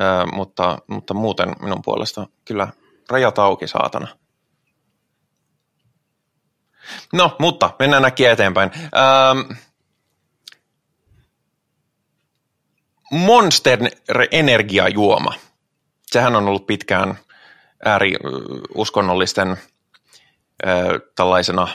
ö, 0.00 0.02
mutta, 0.32 0.78
mutta 0.86 1.14
muuten 1.14 1.56
minun 1.62 1.82
puolesta 1.84 2.26
kyllä 2.44 2.68
rajat 3.10 3.38
auki 3.38 3.68
saatana. 3.68 4.08
No, 7.12 7.36
mutta 7.38 7.70
mennään 7.78 8.04
äkkiä 8.04 8.32
eteenpäin. 8.32 8.70
Öö, 8.74 9.56
Monster-energiajuoma. 13.10 15.34
Sehän 16.06 16.36
on 16.36 16.48
ollut 16.48 16.66
pitkään 16.66 17.18
ääriuskonnollisten 17.84 19.56
tällaisena 21.14 21.68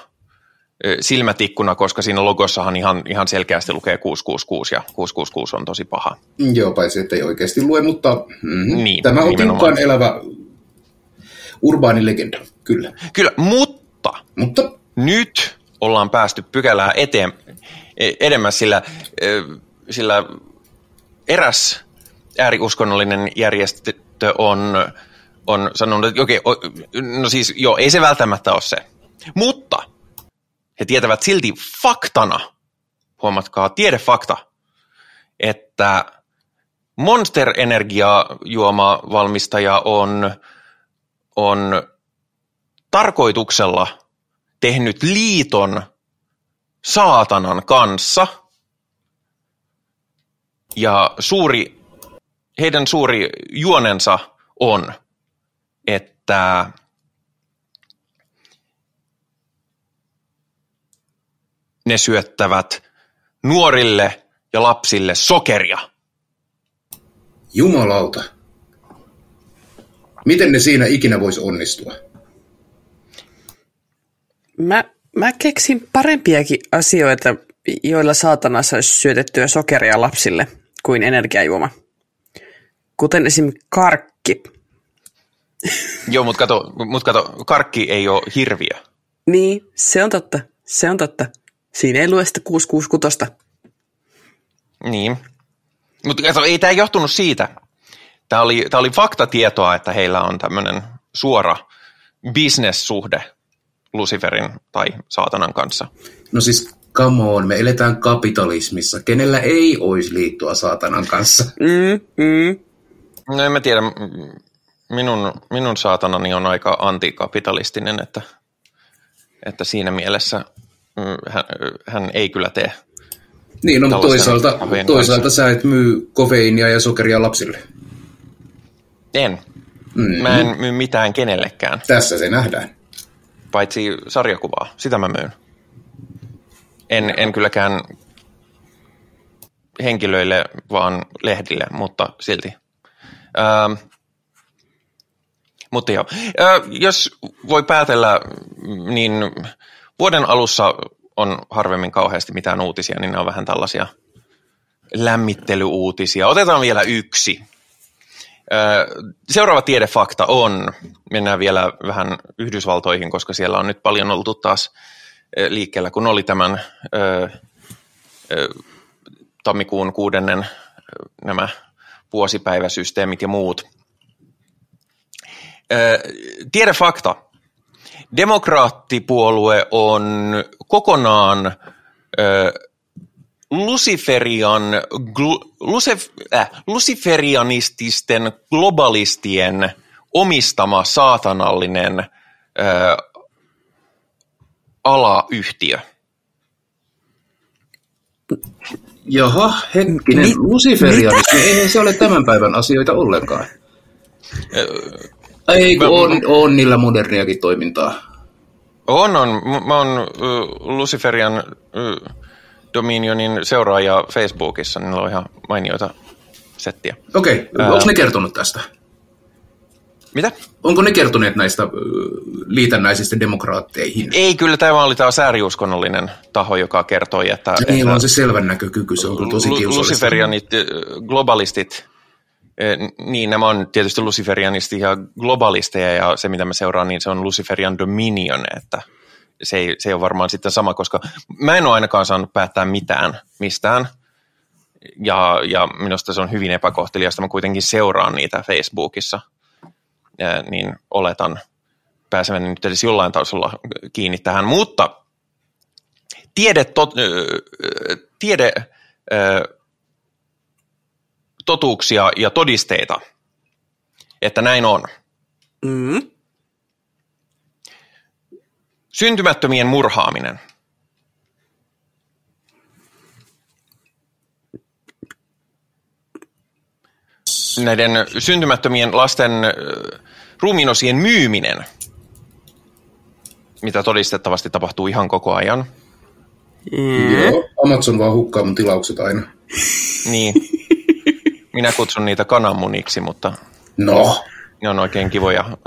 silmätikkuna, 1.01 1.75
koska 1.75 2.01
siinä 2.01 2.25
logossahan 2.25 2.75
ihan, 2.75 3.01
ihan 3.09 3.27
selkeästi 3.27 3.73
lukee 3.73 3.97
666 3.97 4.75
ja 4.75 4.83
666 4.93 5.55
on 5.55 5.65
tosi 5.65 5.85
paha. 5.85 6.17
Joo, 6.53 6.71
paitsi 6.71 6.99
että 6.99 7.15
ei 7.15 7.23
oikeasti 7.23 7.61
lue, 7.61 7.81
mutta 7.81 8.25
mm, 8.41 8.83
niin, 8.83 9.03
tämä 9.03 9.21
on 9.21 9.35
tiukkaan 9.35 9.79
elävä 9.79 10.21
urbaani 11.61 12.05
legenda, 12.05 12.39
kyllä. 12.63 12.93
Kyllä, 13.13 13.31
mutta, 13.37 14.13
mutta 14.35 14.71
nyt 14.95 15.57
ollaan 15.81 16.09
päästy 16.09 16.41
pykälää 16.41 16.91
eteen, 16.95 17.33
e, 17.97 18.11
edemmäs, 18.19 18.59
sillä, 18.59 18.81
sillä 19.89 20.23
eräs 21.27 21.85
ääriuskonnollinen 22.37 23.31
järjestö 23.35 23.93
on, 24.37 24.73
on 25.47 25.71
sanonut, 25.75 26.09
että 26.09 26.21
okei, 26.21 26.39
no 27.21 27.29
siis 27.29 27.53
joo, 27.57 27.77
ei 27.77 27.89
se 27.89 28.01
välttämättä 28.01 28.53
ole 28.53 28.61
se. 28.61 28.77
Mutta 29.35 29.77
he 30.81 30.85
tietävät 30.85 31.21
silti 31.21 31.53
faktana, 31.81 32.39
huomatkaa, 33.21 33.69
tiedefakta, 33.69 34.37
että 35.39 36.05
Monster 36.95 37.53
Energia 37.59 38.25
juoma 38.45 38.99
valmistaja 39.11 39.81
on, 39.85 40.35
on 41.35 41.83
tarkoituksella 42.91 43.87
tehnyt 44.59 45.03
liiton 45.03 45.83
saatanan 46.85 47.65
kanssa. 47.65 48.27
Ja 50.75 51.15
suuri, 51.19 51.81
heidän 52.59 52.87
suuri 52.87 53.29
juonensa 53.51 54.19
on, 54.59 54.93
että 55.87 56.71
ne 61.85 61.97
syöttävät 61.97 62.83
nuorille 63.43 64.21
ja 64.53 64.63
lapsille 64.63 65.15
sokeria. 65.15 65.77
Jumalauta. 67.53 68.23
Miten 70.25 70.51
ne 70.51 70.59
siinä 70.59 70.85
ikinä 70.85 71.19
voisi 71.19 71.39
onnistua? 71.39 71.93
Mä, 74.57 74.83
mä 75.15 75.31
keksin 75.31 75.87
parempiakin 75.93 76.59
asioita, 76.71 77.35
joilla 77.83 78.13
saatana 78.13 78.63
saisi 78.63 78.99
syötettyä 78.99 79.47
sokeria 79.47 80.01
lapsille 80.01 80.47
kuin 80.83 81.03
energiajuoma. 81.03 81.69
Kuten 82.97 83.25
esim. 83.25 83.51
karkki. 83.69 84.43
Joo, 86.11 86.23
mutta 86.23 86.39
kato, 86.39 86.73
mut 86.85 87.03
kato, 87.03 87.23
karkki 87.47 87.91
ei 87.91 88.07
ole 88.07 88.21
hirviö. 88.35 88.83
Niin, 89.27 89.61
se 89.75 90.03
on 90.03 90.09
totta. 90.09 90.39
Se 90.65 90.89
on 90.89 90.97
totta. 90.97 91.25
Siinä 91.73 91.99
ei 91.99 92.09
lue 92.09 92.25
sitä 92.25 92.39
666. 92.43 93.27
Niin. 94.83 95.17
Mutta 96.05 96.23
ei 96.45 96.59
tämä 96.59 96.71
johtunut 96.71 97.11
siitä. 97.11 97.49
Tämä 98.29 98.41
oli, 98.41 98.65
tämä 98.69 98.79
oli 98.79 98.89
faktatietoa, 98.89 99.75
että 99.75 99.93
heillä 99.93 100.21
on 100.21 100.37
tämmöinen 100.37 100.81
suora 101.13 101.57
bisnessuhde 102.31 103.23
Luciferin 103.93 104.49
tai 104.71 104.87
saatanan 105.09 105.53
kanssa. 105.53 105.87
No 106.31 106.41
siis 106.41 106.75
come 106.93 107.23
on, 107.23 107.47
me 107.47 107.59
eletään 107.59 107.97
kapitalismissa. 107.97 109.03
Kenellä 109.03 109.39
ei 109.39 109.77
olisi 109.79 110.13
liittyä 110.13 110.53
saatanan 110.53 111.07
kanssa? 111.07 111.45
Mm, 111.59 112.23
mm. 112.23 112.59
No 113.29 113.43
en 113.43 113.51
mä 113.51 113.61
tiedä. 113.61 113.81
Minun, 114.89 115.33
minun 115.49 115.77
saatanani 115.77 116.33
on 116.33 116.45
aika 116.45 116.77
antikapitalistinen, 116.79 118.01
että, 118.03 118.21
että 119.45 119.63
siinä 119.63 119.91
mielessä 119.91 120.45
hän, 121.29 121.43
hän 121.87 122.11
ei 122.13 122.29
kyllä 122.29 122.49
tee. 122.49 122.71
Niin, 123.63 123.81
no, 123.81 123.89
mutta 123.89 124.07
toisaalta, 124.07 124.59
toisaalta 124.87 125.29
sä 125.29 125.49
et 125.49 125.63
myy 125.63 126.09
kofeiinia 126.13 126.69
ja 126.69 126.79
sokeria 126.79 127.21
lapsille. 127.21 127.59
En. 129.13 129.39
Mm-hmm. 129.95 130.23
Mä 130.23 130.39
en 130.39 130.57
myy 130.59 130.71
mitään 130.71 131.13
kenellekään. 131.13 131.81
Tässä 131.87 132.17
se 132.17 132.29
nähdään. 132.29 132.75
Paitsi 133.51 133.97
sarjakuvaa, 134.07 134.73
sitä 134.77 134.97
mä 134.97 135.07
myyn. 135.07 135.31
En, 136.89 137.13
en 137.17 137.31
kylläkään 137.31 137.81
henkilöille, 139.83 140.45
vaan 140.71 141.05
lehdille, 141.23 141.65
mutta 141.71 142.09
silti. 142.19 142.53
Ähm, 143.39 143.73
mutta 145.71 145.91
joo, 145.91 146.05
äh, 146.41 146.61
jos 146.69 147.17
voi 147.47 147.63
päätellä, 147.63 148.19
niin 148.93 149.13
vuoden 150.01 150.29
alussa 150.29 150.73
on 151.17 151.41
harvemmin 151.49 151.91
kauheasti 151.91 152.33
mitään 152.33 152.61
uutisia, 152.61 152.99
niin 152.99 153.11
ne 153.11 153.19
on 153.19 153.25
vähän 153.25 153.45
tällaisia 153.45 153.87
lämmittelyuutisia. 154.93 156.27
Otetaan 156.27 156.61
vielä 156.61 156.81
yksi. 156.81 157.43
Seuraava 159.29 159.61
tiedefakta 159.61 160.25
on, 160.25 160.73
mennään 161.11 161.39
vielä 161.39 161.73
vähän 161.87 162.17
Yhdysvaltoihin, 162.37 163.11
koska 163.11 163.33
siellä 163.33 163.57
on 163.57 163.67
nyt 163.67 163.83
paljon 163.83 164.11
oltu 164.11 164.33
taas 164.33 164.73
liikkeellä, 165.49 165.91
kun 165.91 166.07
oli 166.07 166.23
tämän 166.23 166.61
tammikuun 169.43 169.93
kuudennen 169.93 170.45
nämä 171.23 171.49
vuosipäiväsysteemit 172.13 173.21
ja 173.21 173.27
muut. 173.27 173.63
Tiedefakta 176.51 177.15
demokraattipuolue 178.17 179.67
on 179.71 180.33
kokonaan 180.67 181.45
ö, 182.19 182.53
Luciferian, 183.51 184.63
gl, 185.13 185.35
lucif, 185.59 186.07
äh, 186.33 186.51
luciferianististen 186.67 188.31
globalistien 188.49 189.71
omistama 190.13 190.83
saatanallinen 190.83 191.99
ö, 191.99 192.03
alayhtiö. 194.83 195.79
Jaha, 199.05 199.53
hetkinen. 199.75 200.27
Mi- 200.27 200.35
Luciferianismi, 200.37 201.39
eihän 201.39 201.69
se 201.69 201.79
ole 201.79 201.93
tämän 201.93 202.25
päivän 202.25 202.55
asioita 202.55 202.93
ollenkaan. 202.93 203.45
Ei, 205.53 205.75
kun 205.75 205.87
on, 205.87 206.21
on 206.25 206.55
niillä 206.55 206.77
moderniakin 206.77 207.41
toimintaa. 207.41 207.93
On, 208.87 209.15
on. 209.15 209.29
Mä 209.67 209.77
oon 209.77 209.99
uh, 209.99 210.77
Luciferian 210.77 211.33
uh, 211.37 212.17
Dominionin 212.73 213.31
seuraaja 213.43 214.03
Facebookissa, 214.13 214.79
niin 214.79 214.93
on 214.93 215.09
ihan 215.09 215.25
mainioita 215.49 215.89
settiä. 216.57 216.95
Okei, 217.13 217.49
okay. 217.55 217.65
onko 217.65 217.85
ne 217.85 217.93
kertonut 217.93 218.33
tästä? 218.33 218.59
Mitä? 220.13 220.31
Onko 220.63 220.81
ne 220.81 220.91
kertoneet 220.91 221.35
näistä 221.35 221.63
liitännäisistä 222.45 223.19
demokraatteihin? 223.19 224.09
Ei, 224.13 224.35
kyllä 224.35 224.57
tämä 224.57 224.83
oli 224.83 224.95
taas 224.95 225.19
ääriuskonnollinen 225.19 226.11
taho, 226.33 226.55
joka 226.55 226.83
kertoi, 226.83 227.29
että... 227.29 227.55
Niin, 227.67 227.87
on 227.87 228.01
se 228.01 228.07
selvän 228.07 228.47
näkökyky, 228.47 228.95
se 228.95 229.07
on 229.07 229.17
kyllä 229.17 229.29
tosi 229.29 229.49
kiusallista. 229.49 229.79
Luciferianit, 229.79 230.47
globalistit 231.07 231.85
niin, 233.05 233.29
nämä 233.29 233.47
on 233.47 233.67
tietysti 233.71 234.01
luciferianisti 234.01 234.79
ja 234.79 234.97
globalisteja 235.19 235.93
ja 235.93 236.17
se, 236.17 236.29
mitä 236.29 236.45
mä 236.45 236.53
seuraan, 236.53 236.87
niin 236.87 237.01
se 237.01 237.09
on 237.09 237.23
Luciferian 237.23 237.77
Dominion, 237.77 238.43
että 238.57 238.81
se 239.43 239.57
ei, 239.57 239.75
se 239.79 239.89
ei 239.89 239.93
ole 239.93 240.01
varmaan 240.01 240.29
sitten 240.29 240.51
sama, 240.51 240.73
koska 240.73 240.99
mä 241.39 241.57
en 241.57 241.65
ole 241.65 241.73
ainakaan 241.73 242.05
saanut 242.05 242.33
päättää 242.33 242.65
mitään 242.65 243.19
mistään. 243.39 243.87
Ja, 245.03 245.41
ja 245.47 245.67
minusta 245.67 246.13
se 246.13 246.21
on 246.21 246.31
hyvin 246.31 246.51
epäkohteliasta. 246.51 247.21
Mä 247.21 247.27
kuitenkin 247.27 247.61
seuraan 247.61 248.15
niitä 248.15 248.43
Facebookissa, 248.47 249.19
ja, 250.17 250.41
niin 250.41 250.75
oletan 250.91 251.39
pääsevän 252.09 252.43
nyt 252.43 252.65
edes 252.65 252.83
jollain 252.83 253.11
tasolla 253.11 253.53
kiinni 253.93 254.17
tähän, 254.17 254.45
mutta 254.45 254.95
tiede, 256.35 256.65
tot, 256.65 256.93
tiede 258.19 258.51
totuuksia 261.51 262.11
ja 262.17 262.29
todisteita, 262.29 263.01
että 264.21 264.41
näin 264.41 264.65
on. 264.65 264.83
Mm. 265.65 266.01
Syntymättömien 268.89 269.67
murhaaminen. 269.67 270.39
Näiden 277.59 277.91
syntymättömien 278.19 278.97
lasten 278.97 279.31
ruumiinosien 280.41 280.95
myyminen, 280.95 281.65
mitä 283.61 283.83
todistettavasti 283.83 284.49
tapahtuu 284.49 284.87
ihan 284.87 285.07
koko 285.07 285.33
ajan. 285.33 285.65
Mm. 286.71 287.13
Joo, 287.13 287.49
Amazon 287.65 287.99
vaan 287.99 288.13
hukkaa 288.13 288.43
mun 288.43 288.55
tilaukset 288.55 288.99
aina. 288.99 289.21
Niin. 290.05 290.33
minä 291.53 291.71
kutsun 291.71 292.05
niitä 292.05 292.25
kananmuniksi, 292.25 293.01
mutta 293.01 293.33
No, 293.77 294.23
ne 294.61 294.69
on 294.69 294.79
oikein 294.79 295.09
kivoja 295.09 295.57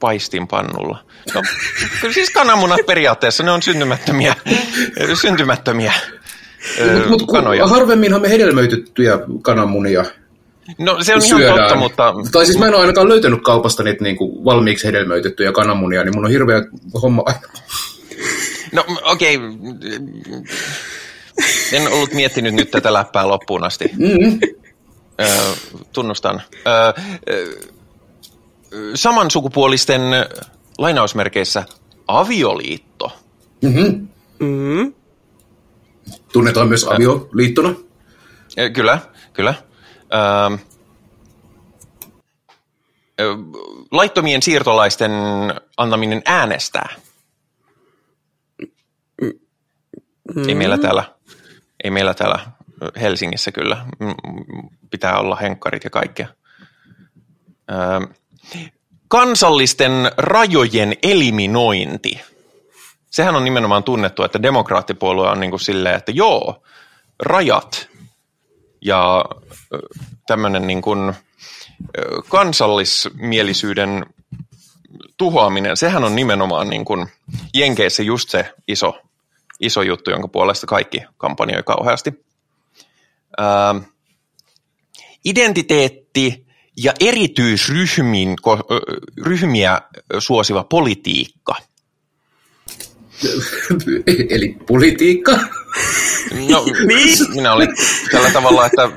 paistinpannulla. 0.00 1.04
No, 1.34 1.42
kyllä 2.00 2.14
siis 2.14 2.30
kananmunat 2.30 2.80
periaatteessa, 2.86 3.42
ne 3.42 3.50
on 3.50 3.62
syntymättömiä, 3.62 4.34
syntymättömiä 5.20 5.92
ö, 6.80 6.92
mutta 6.94 7.08
mut, 7.08 7.26
kanoja. 7.26 7.66
harvemminhan 7.66 8.20
me 8.22 8.30
hedelmöitettyjä 8.30 9.18
kananmunia 9.42 10.04
No 10.78 11.02
se 11.02 11.14
on 11.14 11.22
ihan 11.24 11.38
syödään. 11.40 11.58
totta, 11.58 11.76
mutta 11.76 12.14
Tai 12.32 12.46
siis 12.46 12.58
mä 12.58 12.66
en 12.66 12.74
ole 12.74 12.80
ainakaan 12.80 13.08
löytänyt 13.08 13.42
kaupasta 13.42 13.82
niitä 13.82 14.04
niinku 14.04 14.44
valmiiksi 14.44 14.86
hedelmöitettyjä 14.86 15.52
kananmunia, 15.52 16.04
niin 16.04 16.14
mun 16.14 16.24
on 16.24 16.30
hirveä 16.30 16.62
homma 17.02 17.24
no 18.72 18.84
okei, 19.02 19.38
en 21.72 21.92
ollut 21.92 22.12
miettinyt 22.12 22.54
nyt 22.54 22.70
tätä 22.70 22.92
läppää 22.92 23.28
loppuun 23.28 23.64
asti. 23.64 23.90
Mm. 23.98 24.40
Ö, 25.20 25.26
tunnustan. 25.92 26.42
Ö, 26.66 27.00
ö, 27.30 28.92
samansukupuolisten 28.94 30.00
lainausmerkeissä 30.78 31.64
avioliitto. 32.08 33.12
Mm-hmm. 33.62 34.08
Mm. 34.38 34.94
Tunnetaan 36.32 36.68
myös 36.68 36.84
avioliittona. 36.84 37.74
Ö, 38.58 38.70
Kyllä, 38.70 38.98
kyllä. 39.32 39.54
Ö, 40.12 40.58
ö, 43.20 43.36
laittomien 43.90 44.42
siirtolaisten 44.42 45.12
antaminen 45.76 46.22
äänestää. 46.24 46.88
Ei 50.48 50.54
meillä 50.54 50.78
täällä, 50.78 51.14
ei 51.84 51.90
meillä 51.90 52.14
täällä 52.14 52.38
Helsingissä 53.00 53.52
kyllä. 53.52 53.86
Pitää 54.90 55.18
olla 55.18 55.36
henkkarit 55.36 55.84
ja 55.84 55.90
kaikkea. 55.90 56.28
Ö, 57.70 58.14
Kansallisten 59.08 59.92
rajojen 60.16 60.96
eliminointi. 61.02 62.20
Sehän 63.10 63.36
on 63.36 63.44
nimenomaan 63.44 63.84
tunnettu, 63.84 64.22
että 64.22 64.42
demokraattipuolue 64.42 65.30
on 65.30 65.40
niin 65.40 65.50
kuin 65.50 65.60
silleen, 65.60 65.96
että 65.96 66.12
joo, 66.12 66.62
rajat 67.22 67.88
ja 68.80 69.24
tämmöinen 70.26 70.66
niin 70.66 70.82
kuin 70.82 71.14
kansallismielisyyden 72.28 74.06
tuhoaminen, 75.16 75.76
sehän 75.76 76.04
on 76.04 76.16
nimenomaan 76.16 76.70
niin 76.70 76.84
kuin 76.84 77.06
Jenkeissä 77.54 78.02
just 78.02 78.28
se 78.28 78.54
iso, 78.68 79.02
iso 79.60 79.82
juttu, 79.82 80.10
jonka 80.10 80.28
puolesta 80.28 80.66
kaikki 80.66 81.02
kampanjoi 81.18 81.62
kauheasti. 81.62 82.24
Ää, 83.38 83.74
identiteetti 85.24 86.46
ja 86.76 86.92
ö, 88.70 88.80
ryhmiä 89.22 89.80
suosiva 90.18 90.64
politiikka. 90.64 91.54
Eli 94.30 94.56
politiikka. 94.66 95.32
No, 96.48 96.64
minä 97.34 97.52
olin 97.52 97.68
tällä 98.10 98.30
tavalla, 98.30 98.66
että 98.66 98.90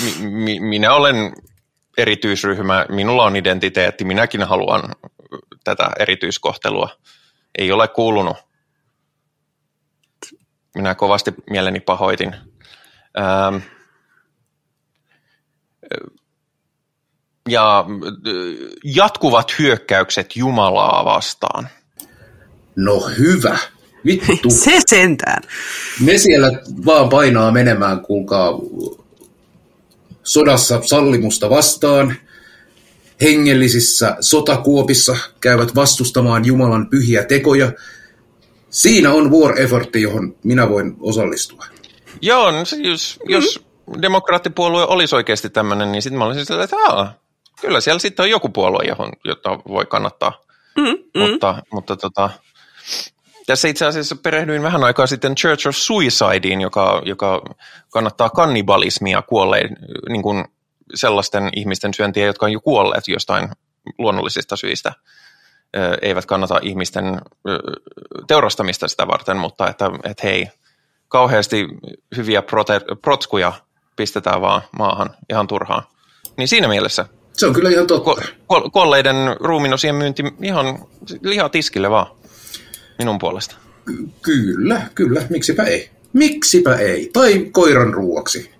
mi- 0.00 0.28
mi- 0.30 0.60
minä 0.60 0.94
olen 0.94 1.16
erityisryhmä, 1.98 2.86
minulla 2.88 3.24
on 3.24 3.36
identiteetti, 3.36 4.04
minäkin 4.04 4.42
haluan 4.42 4.82
tätä 5.64 5.90
erityiskohtelua. 5.98 6.88
Ei 7.58 7.72
ole 7.72 7.88
kuulunut. 7.88 8.36
Minä 10.76 10.94
kovasti 10.94 11.34
mieleni 11.50 11.80
pahoitin. 11.80 12.34
Ähm, 13.18 13.56
ja 17.48 17.78
äh, 17.78 17.86
jatkuvat 18.84 19.58
hyökkäykset 19.58 20.36
Jumalaa 20.36 21.04
vastaan. 21.04 21.68
No 22.76 23.00
hyvä. 23.18 23.58
Vittu. 24.04 24.50
Se 24.64 24.80
sentään. 24.86 25.42
Ne 26.00 26.18
siellä 26.18 26.50
vaan 26.86 27.08
painaa 27.08 27.52
menemään, 27.52 28.00
kuulkaa, 28.00 28.52
sodassa 30.22 30.80
sallimusta 30.84 31.50
vastaan. 31.50 32.14
Hengellisissä 33.22 34.16
sotakuopissa 34.20 35.16
käyvät 35.40 35.74
vastustamaan 35.74 36.44
Jumalan 36.44 36.88
pyhiä 36.90 37.24
tekoja. 37.24 37.72
Siinä 38.70 39.12
on 39.12 39.30
war 39.30 39.60
effortti, 39.60 40.02
johon 40.02 40.36
minä 40.42 40.68
voin 40.68 40.96
osallistua. 41.00 41.64
Joo, 42.20 42.50
no 42.50 42.64
se, 42.64 42.76
jos, 42.76 43.20
mm. 43.24 43.30
jos 43.32 43.66
demokraattipuolue 44.02 44.86
olisi 44.86 45.16
oikeasti 45.16 45.50
tämmöinen, 45.50 45.92
niin 45.92 46.02
sitten 46.02 46.18
mä 46.18 46.24
olisin 46.24 46.46
sillä, 46.46 46.64
että 46.64 46.76
Aa, 46.76 47.14
kyllä 47.60 47.80
siellä 47.80 47.98
sitten 47.98 48.22
on 48.22 48.30
joku 48.30 48.48
puolue, 48.48 48.84
johon, 48.88 49.12
jota 49.24 49.50
voi 49.68 49.86
kannattaa. 49.86 50.40
Mm, 50.76 50.84
mm. 50.84 51.20
Mutta, 51.20 51.62
mutta 51.72 51.96
tota, 51.96 52.30
tässä 53.46 53.68
itse 53.68 53.86
asiassa 53.86 54.16
perehdyin 54.16 54.62
vähän 54.62 54.84
aikaa 54.84 55.06
sitten 55.06 55.34
Church 55.34 55.68
of 55.68 55.76
Suicideen, 55.76 56.60
joka, 56.60 57.02
joka 57.04 57.42
kannattaa 57.90 58.30
kannibalismia 58.30 59.22
kuolleen, 59.22 59.76
niin 60.08 60.22
kuin 60.22 60.44
sellaisten 60.94 61.50
ihmisten 61.56 61.94
syöntiä, 61.94 62.26
jotka 62.26 62.46
on 62.46 62.52
jo 62.52 62.60
kuolleet 62.60 63.08
jostain 63.08 63.48
luonnollisista 63.98 64.56
syistä. 64.56 64.92
Eivät 66.02 66.26
kannata 66.26 66.60
ihmisten 66.62 67.20
teurastamista 68.26 68.88
sitä 68.88 69.06
varten, 69.06 69.36
mutta 69.36 69.68
että, 69.68 69.90
että 70.04 70.26
hei, 70.26 70.46
kauheasti 71.08 71.68
hyviä 72.16 72.42
prote, 72.42 72.80
protskuja 73.02 73.52
pistetään 73.96 74.40
vaan 74.40 74.62
maahan 74.78 75.10
ihan 75.30 75.46
turhaan. 75.46 75.82
Niin 76.36 76.48
siinä 76.48 76.68
mielessä 76.68 77.06
Se 77.32 77.46
on 77.46 77.52
kyllä 77.52 77.70
ihan 77.70 77.86
totta. 77.86 78.10
ko- 78.10 78.24
ko- 78.52 78.70
kuolleiden 78.72 79.16
ruuminosien 79.40 79.94
myynti 79.94 80.22
ihan 80.42 80.78
liha 81.22 81.48
tiskille 81.48 81.90
vaan 81.90 82.06
minun 82.98 83.18
puolesta. 83.18 83.56
Kyllä, 84.22 84.82
kyllä. 84.94 85.22
Miksipä 85.30 85.62
ei? 85.62 85.90
Miksipä 86.12 86.74
ei? 86.74 87.10
Tai 87.12 87.46
koiran 87.52 87.94
ruuaksi. 87.94 88.50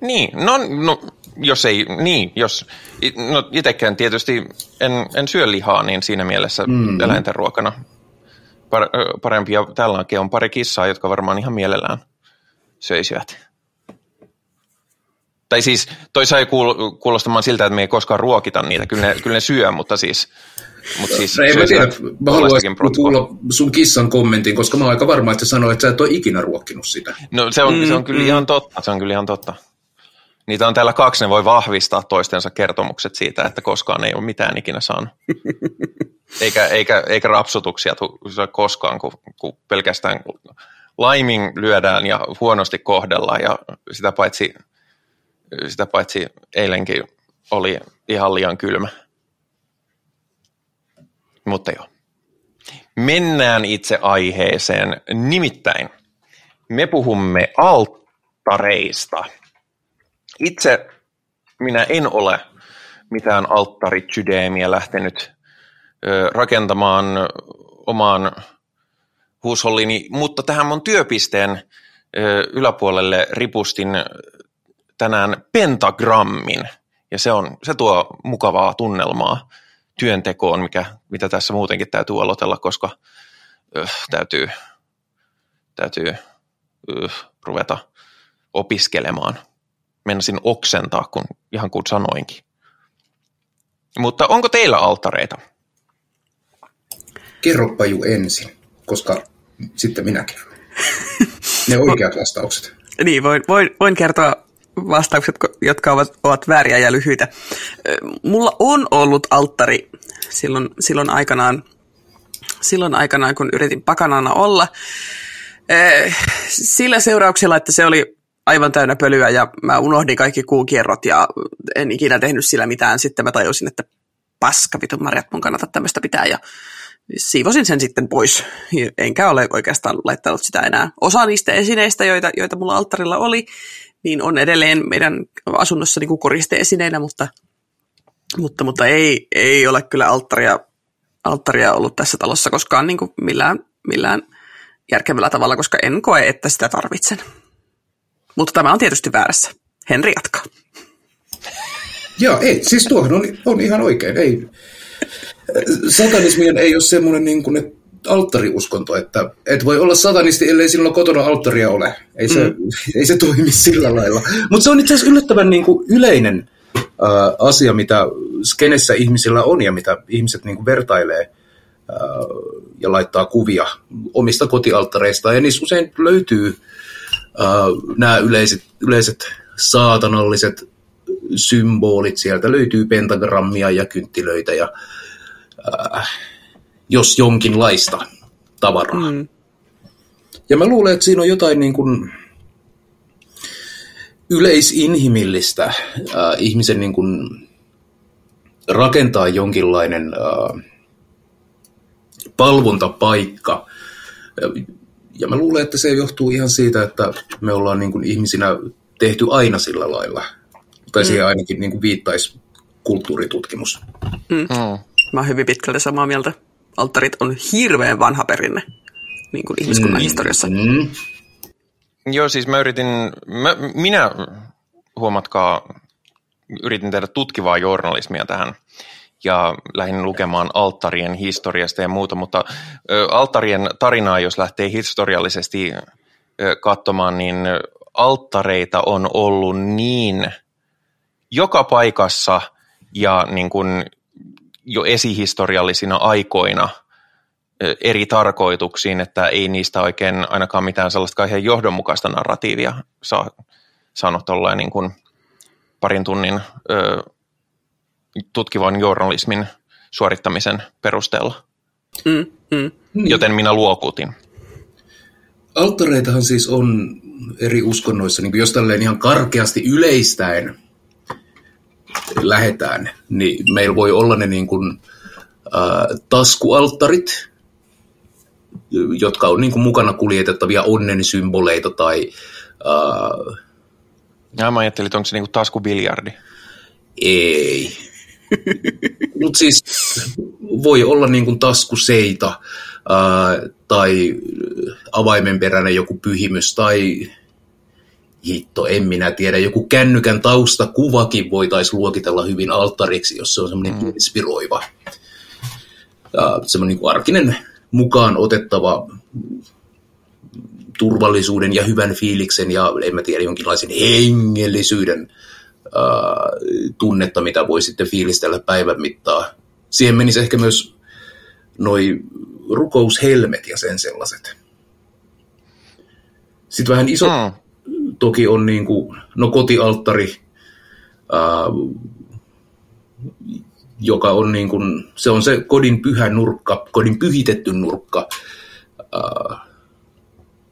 Niin, 0.00 0.30
no, 0.44 0.58
no 0.84 1.00
jos 1.38 1.64
ei, 1.64 1.86
niin, 2.02 2.32
jos, 2.36 2.66
no 3.16 3.48
itsekään 3.52 3.96
tietysti 3.96 4.44
en, 4.80 4.92
en 5.14 5.28
syö 5.28 5.50
lihaa, 5.50 5.82
niin 5.82 6.02
siinä 6.02 6.24
mielessä 6.24 6.64
mm. 6.66 7.00
eläinten 7.00 7.34
ruokana 7.34 7.72
par, 8.70 8.88
parempi. 9.22 9.52
Ja 9.52 9.66
täälläkin 9.74 10.20
on 10.20 10.30
pari 10.30 10.50
kissaa, 10.50 10.86
jotka 10.86 11.08
varmaan 11.08 11.38
ihan 11.38 11.52
mielellään 11.52 11.98
söisivät. 12.78 13.48
Tai 15.48 15.62
siis 15.62 15.88
toi 16.12 16.26
sai 16.26 16.46
kuul, 16.46 16.90
kuulostamaan 16.90 17.42
siltä, 17.42 17.66
että 17.66 17.74
me 17.74 17.80
ei 17.80 17.88
koskaan 17.88 18.20
ruokita 18.20 18.62
niitä. 18.62 18.86
Kyllä 18.86 19.06
ne, 19.06 19.14
kyllä 19.14 19.34
ne 19.34 19.40
syö, 19.40 19.70
mutta 19.70 19.96
siis... 19.96 20.28
Mutta 21.00 21.16
siis 21.16 21.38
en 21.38 21.58
mä 21.58 21.66
tiedä, 21.66 21.86
mä 22.20 22.32
haluaisin 22.32 22.76
kuulla 22.96 23.28
sun 23.50 23.72
kissan 23.72 24.10
kommentin, 24.10 24.54
koska 24.54 24.76
mä 24.76 24.84
oon 24.84 24.90
aika 24.90 25.06
varma, 25.06 25.32
että 25.32 25.44
sä 25.44 25.48
sanoit, 25.48 25.72
että 25.72 25.86
sä 25.86 25.92
et 25.92 26.00
ole 26.00 26.08
ikinä 26.10 26.40
ruokkinut 26.40 26.86
sitä. 26.86 27.14
No 27.30 27.50
se 27.50 27.62
on, 27.62 27.86
se 27.86 27.94
on 27.94 28.04
kyllä 28.04 28.24
ihan 28.24 28.46
totta, 28.46 28.82
se 28.82 28.90
on 28.90 28.98
kyllä 28.98 29.12
ihan 29.14 29.26
totta. 29.26 29.54
Niitä 30.48 30.68
on 30.68 30.74
täällä 30.74 30.92
kaksi, 30.92 31.24
ne 31.24 31.28
voi 31.28 31.44
vahvistaa 31.44 32.02
toistensa 32.02 32.50
kertomukset 32.50 33.14
siitä, 33.14 33.42
että 33.42 33.62
koskaan 33.62 34.04
ei 34.04 34.14
ole 34.14 34.24
mitään 34.24 34.58
ikinä 34.58 34.80
saanut. 34.80 35.08
Eikä, 36.40 36.66
eikä, 36.66 37.02
eikä 37.06 37.28
rapsutuksia 37.28 37.94
koskaan, 38.52 38.98
kun, 38.98 39.12
kun 39.40 39.56
pelkästään 39.68 40.20
laimin 40.98 41.52
lyödään 41.56 42.06
ja 42.06 42.20
huonosti 42.40 42.78
kohdellaan 42.78 43.40
ja 43.42 43.58
sitä 43.92 44.12
paitsi, 44.12 44.54
sitä 45.68 45.86
paitsi 45.86 46.26
eilenkin 46.56 47.04
oli 47.50 47.78
ihan 48.08 48.34
liian 48.34 48.58
kylmä. 48.58 48.88
Mutta 51.44 51.72
joo. 51.72 51.86
Mennään 52.96 53.64
itse 53.64 53.98
aiheeseen. 54.02 55.00
Nimittäin 55.14 55.90
me 56.68 56.86
puhumme 56.86 57.52
alttareista. 57.56 59.24
Itse 60.44 60.86
minä 61.60 61.82
en 61.82 62.12
ole 62.12 62.40
mitään 63.10 63.50
alttaritsydemiä 63.50 64.70
lähtenyt 64.70 65.32
rakentamaan 66.34 67.04
omaan 67.86 68.32
huushollini, 69.44 70.06
mutta 70.10 70.42
tähän 70.42 70.66
mun 70.66 70.82
työpisteen 70.82 71.62
yläpuolelle 72.52 73.26
ripustin 73.30 73.88
tänään 74.98 75.44
pentagrammin, 75.52 76.68
ja 77.10 77.18
se, 77.18 77.32
on, 77.32 77.56
se 77.62 77.74
tuo 77.74 78.06
mukavaa 78.24 78.74
tunnelmaa 78.74 79.48
työntekoon, 79.98 80.60
mikä, 80.60 80.84
mitä 81.08 81.28
tässä 81.28 81.52
muutenkin 81.52 81.90
täytyy 81.90 82.22
aloitella, 82.22 82.56
koska 82.56 82.90
ö, 83.76 83.86
täytyy, 84.10 84.50
täytyy 85.74 86.14
ö, 86.90 87.08
ruveta 87.46 87.78
opiskelemaan. 88.54 89.38
Meinasin 90.08 90.40
oksentaa, 90.42 91.04
kun, 91.04 91.24
ihan 91.52 91.70
kuin 91.70 91.82
sanoinkin. 91.88 92.44
Mutta 93.98 94.26
onko 94.26 94.48
teillä 94.48 94.76
alttareita? 94.76 95.36
Kerropa 97.40 97.86
ju 97.86 98.02
ensin, 98.02 98.50
koska 98.86 99.22
sitten 99.76 100.04
minä 100.04 100.24
kerron. 100.24 100.54
Ne 101.68 101.78
oikeat 101.90 102.16
vastaukset. 102.20 102.74
Niin, 103.04 103.22
voin, 103.22 103.42
voin, 103.48 103.70
voin 103.80 103.94
kertoa 103.94 104.48
vastaukset, 104.76 105.34
jotka 105.62 105.92
ovat, 105.92 106.18
ovat 106.22 106.48
vääriä 106.48 106.78
ja 106.78 106.92
lyhyitä. 106.92 107.28
Mulla 108.22 108.56
on 108.58 108.86
ollut 108.90 109.26
alttari 109.30 109.90
silloin, 110.28 110.68
silloin 110.80 111.10
aikanaan, 111.10 111.64
silloin 112.60 112.94
aikanaan, 112.94 113.34
kun 113.34 113.48
yritin 113.52 113.82
pakanana 113.82 114.32
olla. 114.32 114.68
Sillä 116.48 117.00
seurauksella, 117.00 117.56
että 117.56 117.72
se 117.72 117.86
oli 117.86 118.17
aivan 118.48 118.72
täynnä 118.72 118.96
pölyä 118.96 119.28
ja 119.28 119.52
mä 119.62 119.78
unohdin 119.78 120.16
kaikki 120.16 120.42
kuukierrot 120.42 121.04
ja 121.04 121.28
en 121.76 121.92
ikinä 121.92 122.18
tehnyt 122.18 122.46
sillä 122.46 122.66
mitään. 122.66 122.98
Sitten 122.98 123.24
mä 123.24 123.32
tajusin, 123.32 123.68
että 123.68 123.84
paska 124.40 124.78
vitun 124.80 125.02
marjat 125.02 125.26
mun 125.32 125.40
kannata 125.40 125.66
tämmöistä 125.66 126.00
pitää 126.00 126.26
ja 126.26 126.38
siivosin 127.16 127.66
sen 127.66 127.80
sitten 127.80 128.08
pois, 128.08 128.44
enkä 128.98 129.30
ole 129.30 129.48
oikeastaan 129.50 129.96
laittanut 130.04 130.42
sitä 130.42 130.60
enää. 130.60 130.90
Osa 131.00 131.26
niistä 131.26 131.52
esineistä, 131.52 132.04
joita, 132.04 132.30
joita 132.36 132.56
mulla 132.56 132.76
alttarilla 132.76 133.16
oli, 133.16 133.46
niin 134.02 134.22
on 134.22 134.38
edelleen 134.38 134.88
meidän 134.88 135.24
asunnossa 135.46 136.00
niin 136.00 136.18
koristeesineinä, 136.18 136.98
mutta, 136.98 137.28
mutta, 138.38 138.64
mutta 138.64 138.86
ei, 138.86 139.26
ei 139.34 139.66
ole 139.66 139.82
kyllä 139.82 140.06
alttaria, 140.06 140.60
alttaria 141.24 141.72
ollut 141.72 141.96
tässä 141.96 142.18
talossa 142.18 142.50
koskaan 142.50 142.86
niin 142.86 142.98
kuin 142.98 143.10
millään, 143.20 143.64
millään 143.88 144.22
järkevällä 144.92 145.30
tavalla, 145.30 145.56
koska 145.56 145.78
en 145.82 146.02
koe, 146.02 146.28
että 146.28 146.48
sitä 146.48 146.68
tarvitsen. 146.68 147.18
Mutta 148.38 148.52
tämä 148.52 148.72
on 148.72 148.78
tietysti 148.78 149.12
väärässä. 149.12 149.50
Henri 149.90 150.12
jatkaa. 150.16 150.42
Joo, 152.18 152.40
ei, 152.40 152.64
siis 152.64 152.84
tuohon 152.84 153.12
on, 153.12 153.22
on 153.46 153.60
ihan 153.60 153.80
oikein. 153.80 154.16
Ei, 154.16 154.48
satanismien 155.88 156.58
ei 156.58 156.74
ole 156.74 156.80
semmoinen 156.80 157.24
niin 157.24 157.42
kuin, 157.42 157.56
että 157.56 157.78
alttariuskonto, 158.06 158.96
että 158.96 159.30
et 159.46 159.64
voi 159.64 159.78
olla 159.78 159.94
satanisti, 159.94 160.48
ellei 160.48 160.68
silloin 160.68 160.94
kotona 160.94 161.20
alttaria 161.20 161.70
ole. 161.70 161.94
Ei 162.16 162.28
se, 162.28 162.44
mm. 162.44 162.56
ei 162.98 163.06
se 163.06 163.16
toimi 163.16 163.52
sillä 163.52 163.96
lailla. 163.96 164.22
Mutta 164.50 164.64
se 164.64 164.70
on 164.70 164.80
itse 164.80 164.94
asiassa 164.94 165.10
yllättävän 165.10 165.50
niin 165.50 165.64
kuin 165.64 165.86
yleinen 165.88 166.50
äh, 166.76 166.84
asia, 167.38 167.72
mitä 167.72 168.06
skenessä 168.42 168.94
ihmisillä 168.94 169.42
on 169.42 169.62
ja 169.62 169.72
mitä 169.72 169.96
ihmiset 170.08 170.44
niin 170.44 170.56
kuin 170.56 170.66
vertailee 170.66 171.20
äh, 171.20 171.98
ja 172.78 172.92
laittaa 172.92 173.26
kuvia 173.26 173.66
omista 174.14 174.46
kotialttareista. 174.46 175.32
Ja 175.32 175.40
niissä 175.40 175.64
usein 175.64 175.92
löytyy 175.98 176.56
äh, 177.40 177.94
nämä 177.96 178.18
yleiset, 178.18 178.62
yleiset 178.80 179.24
saatanalliset 179.56 180.68
symbolit. 181.36 182.18
Sieltä 182.18 182.52
löytyy 182.52 182.86
pentagrammia 182.86 183.70
ja 183.70 183.86
kynttilöitä 183.86 184.54
ja 184.54 184.72
äh, 185.96 186.08
jos 186.88 187.18
jonkinlaista 187.18 187.98
tavaraa. 188.60 189.10
Mm. 189.10 189.28
Ja 190.48 190.56
mä 190.56 190.66
luulen, 190.66 190.92
että 190.92 191.04
siinä 191.04 191.22
on 191.22 191.28
jotain 191.28 191.60
niin 191.60 191.72
kuin 191.72 192.12
yleisinhimillistä 194.30 195.64
äh, 195.64 195.74
ihmisen 196.38 196.80
niin 196.80 196.92
kuin 196.92 197.28
rakentaa 198.68 199.28
jonkinlainen 199.28 200.12
äh, 200.14 200.64
palvontapaikka. 202.36 203.66
Ja 205.18 205.28
mä 205.28 205.36
luulen, 205.36 205.62
että 205.62 205.78
se 205.78 205.88
johtuu 205.88 206.30
ihan 206.30 206.50
siitä, 206.50 206.82
että 206.82 207.12
me 207.40 207.52
ollaan 207.52 207.78
niin 207.78 207.92
kuin 207.92 208.04
ihmisinä 208.04 208.46
tehty 208.98 209.26
aina 209.30 209.58
sillä 209.58 209.90
lailla. 209.90 210.24
Tai 210.92 211.02
mm. 211.02 211.06
siihen 211.06 211.26
ainakin 211.26 211.60
niin 211.60 211.70
kuin 211.70 211.82
viittaisi 211.82 212.40
kulttuuritutkimus. 212.84 213.80
Mm. 214.28 214.36
Mm. 214.36 214.78
Mä 215.12 215.20
oon 215.20 215.28
hyvin 215.28 215.46
pitkälti 215.46 215.80
samaa 215.80 216.06
mieltä. 216.06 216.32
Alttarit 216.76 217.16
on 217.20 217.36
hirveän 217.52 217.98
vanha 217.98 218.24
perinne 218.24 218.62
niin 219.32 219.44
kuin 219.44 219.62
ihmiskunnan 219.62 220.00
mm. 220.00 220.04
historiassa. 220.04 220.46
Mm. 220.46 220.88
Joo, 222.06 222.28
siis 222.28 222.46
mä 222.46 222.60
yritin, 222.60 222.86
mä, 223.26 223.56
minä 223.74 224.10
huomatkaa, 224.96 225.80
yritin 226.62 226.90
tehdä 226.90 227.06
tutkivaa 227.06 227.58
journalismia 227.58 228.24
tähän 228.24 228.54
ja 229.24 229.54
lähdin 229.74 230.02
lukemaan 230.02 230.50
alttarien 230.54 231.14
historiasta 231.14 231.82
ja 231.82 231.88
muuta, 231.88 232.14
mutta 232.14 232.44
alttarien 233.10 233.68
tarinaa, 233.78 234.20
jos 234.20 234.38
lähtee 234.38 234.70
historiallisesti 234.72 235.72
katsomaan, 236.60 237.18
niin 237.18 237.36
alttareita 237.94 238.82
on 238.86 239.10
ollut 239.14 239.60
niin 239.60 240.32
joka 241.30 241.64
paikassa 241.64 242.40
ja 242.94 243.26
niin 243.30 243.50
kuin 243.50 243.84
jo 244.64 244.84
esihistoriallisina 244.84 245.96
aikoina 245.96 246.68
eri 247.80 248.06
tarkoituksiin, 248.06 249.00
että 249.00 249.26
ei 249.26 249.48
niistä 249.48 249.82
oikein 249.82 250.26
ainakaan 250.30 250.64
mitään 250.64 250.90
sellaista 250.90 251.16
kauhean 251.16 251.44
johdonmukaista 251.44 252.08
narratiivia 252.08 252.74
saa, 253.02 253.30
saanut 253.94 254.24
tolleen 254.24 254.58
niin 254.58 254.70
kuin 254.70 254.90
parin 255.80 256.04
tunnin 256.04 256.40
ö, 256.70 257.02
tutkivan 258.32 258.80
journalismin 258.80 259.46
suorittamisen 259.90 260.62
perusteella. 260.82 261.44
Mm, 262.04 262.26
mm. 262.50 262.70
Joten 262.94 263.34
minä 263.34 263.52
luokutin. 263.52 264.14
Alttareitahan 265.54 266.22
siis 266.22 266.48
on 266.48 266.96
eri 267.40 267.62
uskonnoissa, 267.62 268.22
niin 268.22 268.38
jos 268.38 268.52
tälleen 268.52 268.82
ihan 268.82 268.98
karkeasti 268.98 269.64
yleistäen– 269.64 270.54
lähetään, 272.22 272.90
niin 273.08 273.54
meillä 273.54 273.76
voi 273.76 273.92
olla 273.92 274.16
ne 274.16 274.26
niin 274.26 274.46
kuin, 274.46 274.80
äh, 275.54 276.00
taskualttarit, 276.08 277.28
jotka 278.98 279.28
on 279.28 279.40
niin 279.40 279.52
kuin 279.52 279.62
mukana 279.62 279.92
kuljetettavia 279.92 280.62
onnen 280.62 281.04
symboleita 281.04 281.70
tai... 281.70 282.10
Äh, 282.66 283.38
ja 284.38 284.50
mä 284.50 284.60
ajattelin, 284.60 284.86
että 284.86 284.98
onko 284.98 285.06
se 285.06 285.16
niin 285.16 285.24
kuin 285.24 285.32
taskubiljardi? 285.32 286.10
Ei. 287.02 287.87
Mutta 289.20 289.38
siis 289.38 289.64
voi 290.62 290.84
olla 290.84 291.06
niin 291.06 291.24
kuin 291.24 291.38
taskuseita 291.38 292.28
äh, 292.28 293.50
tai 293.68 294.14
avaimenperäinen 294.92 295.74
joku 295.74 295.98
pyhimys 296.02 296.54
tai 296.54 297.10
hitto, 298.26 298.66
en 298.66 298.88
minä 298.88 299.10
tiedä, 299.10 299.38
joku 299.38 299.66
kännykän 299.66 300.20
taustakuvakin 300.20 301.30
voitaisiin 301.30 301.80
luokitella 301.80 302.24
hyvin 302.24 302.50
alttariksi, 302.50 303.16
jos 303.16 303.34
se 303.34 303.40
on 303.40 303.48
semmoinen 303.48 303.82
mm. 303.82 303.88
inspiroiva. 303.88 304.62
Semmoinen 306.46 306.76
niin 306.76 306.90
arkinen 306.90 307.36
mukaan 307.70 308.16
otettava 308.16 308.88
turvallisuuden 310.78 311.54
ja 311.54 311.64
hyvän 311.64 311.94
fiiliksen 311.94 312.50
ja 312.50 312.72
en 312.84 312.94
mä 312.94 313.02
tiedä, 313.02 313.24
jonkinlaisen 313.24 313.70
hengellisyyden 313.70 315.08
äh, 315.10 315.37
tunnetta, 316.78 317.20
mitä 317.20 317.48
voi 317.48 317.62
sitten 317.62 317.86
fiilistellä 317.86 318.38
päivän 318.38 318.80
mittaa. 318.80 319.24
Siihen 319.70 319.94
menisi 319.94 320.20
ehkä 320.20 320.38
myös 320.38 320.74
noi 321.58 322.00
rukoushelmet 322.50 323.46
ja 323.48 323.56
sen 323.56 323.78
sellaiset. 323.78 324.36
Sitten 326.48 326.72
vähän 326.72 326.88
iso, 326.88 327.06
mm 327.08 327.32
toki 327.98 328.26
on 328.26 328.46
niin 328.46 328.66
kuin, 328.66 328.96
no 329.16 329.30
kotialttari, 329.30 330.16
ää, 331.12 331.44
joka 333.80 334.10
on 334.10 334.32
niin 334.32 334.48
kuin, 334.48 334.84
se 334.96 335.10
on 335.10 335.22
se 335.22 335.40
kodin 335.46 335.82
pyhä 335.82 336.08
nurkka, 336.08 336.66
kodin 336.70 336.98
pyhitetty 336.98 337.52
nurkka, 337.52 338.08
ää, 338.92 339.46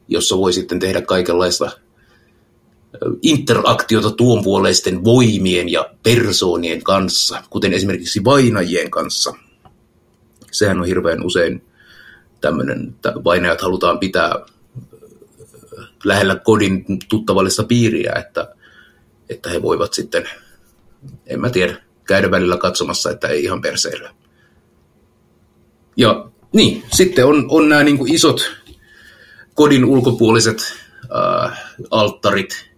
jossa 0.07 0.37
voi 0.37 0.53
sitten 0.53 0.79
tehdä 0.79 1.01
kaikenlaista 1.01 1.71
interaktiota 3.21 4.11
tuon 4.11 4.43
puoleisten 4.43 5.03
voimien 5.03 5.69
ja 5.69 5.89
persoonien 6.03 6.83
kanssa, 6.83 7.43
kuten 7.49 7.73
esimerkiksi 7.73 8.23
vainajien 8.23 8.91
kanssa. 8.91 9.33
Sehän 10.51 10.79
on 10.79 10.85
hirveän 10.85 11.25
usein 11.25 11.61
tämmöinen, 12.41 12.87
että 12.89 13.13
vainajat 13.23 13.61
halutaan 13.61 13.99
pitää 13.99 14.35
lähellä 16.03 16.35
kodin 16.35 16.85
tuttavallista 17.09 17.63
piiriä, 17.63 18.13
että, 18.13 18.55
että 19.29 19.49
he 19.49 19.61
voivat 19.61 19.93
sitten, 19.93 20.29
en 21.27 21.41
mä 21.41 21.49
tiedä, 21.49 21.75
käydä 22.05 22.31
välillä 22.31 22.57
katsomassa, 22.57 23.11
että 23.11 23.27
ei 23.27 23.43
ihan 23.43 23.61
perseillä. 23.61 24.13
Ja 25.97 26.29
niin, 26.53 26.83
sitten 26.93 27.25
on, 27.25 27.45
on 27.49 27.69
nämä 27.69 27.83
niin 27.83 28.13
isot 28.13 28.51
kodin 29.53 29.85
ulkopuoliset 29.85 30.73
äh, 31.15 31.59
alttarit, 31.91 32.69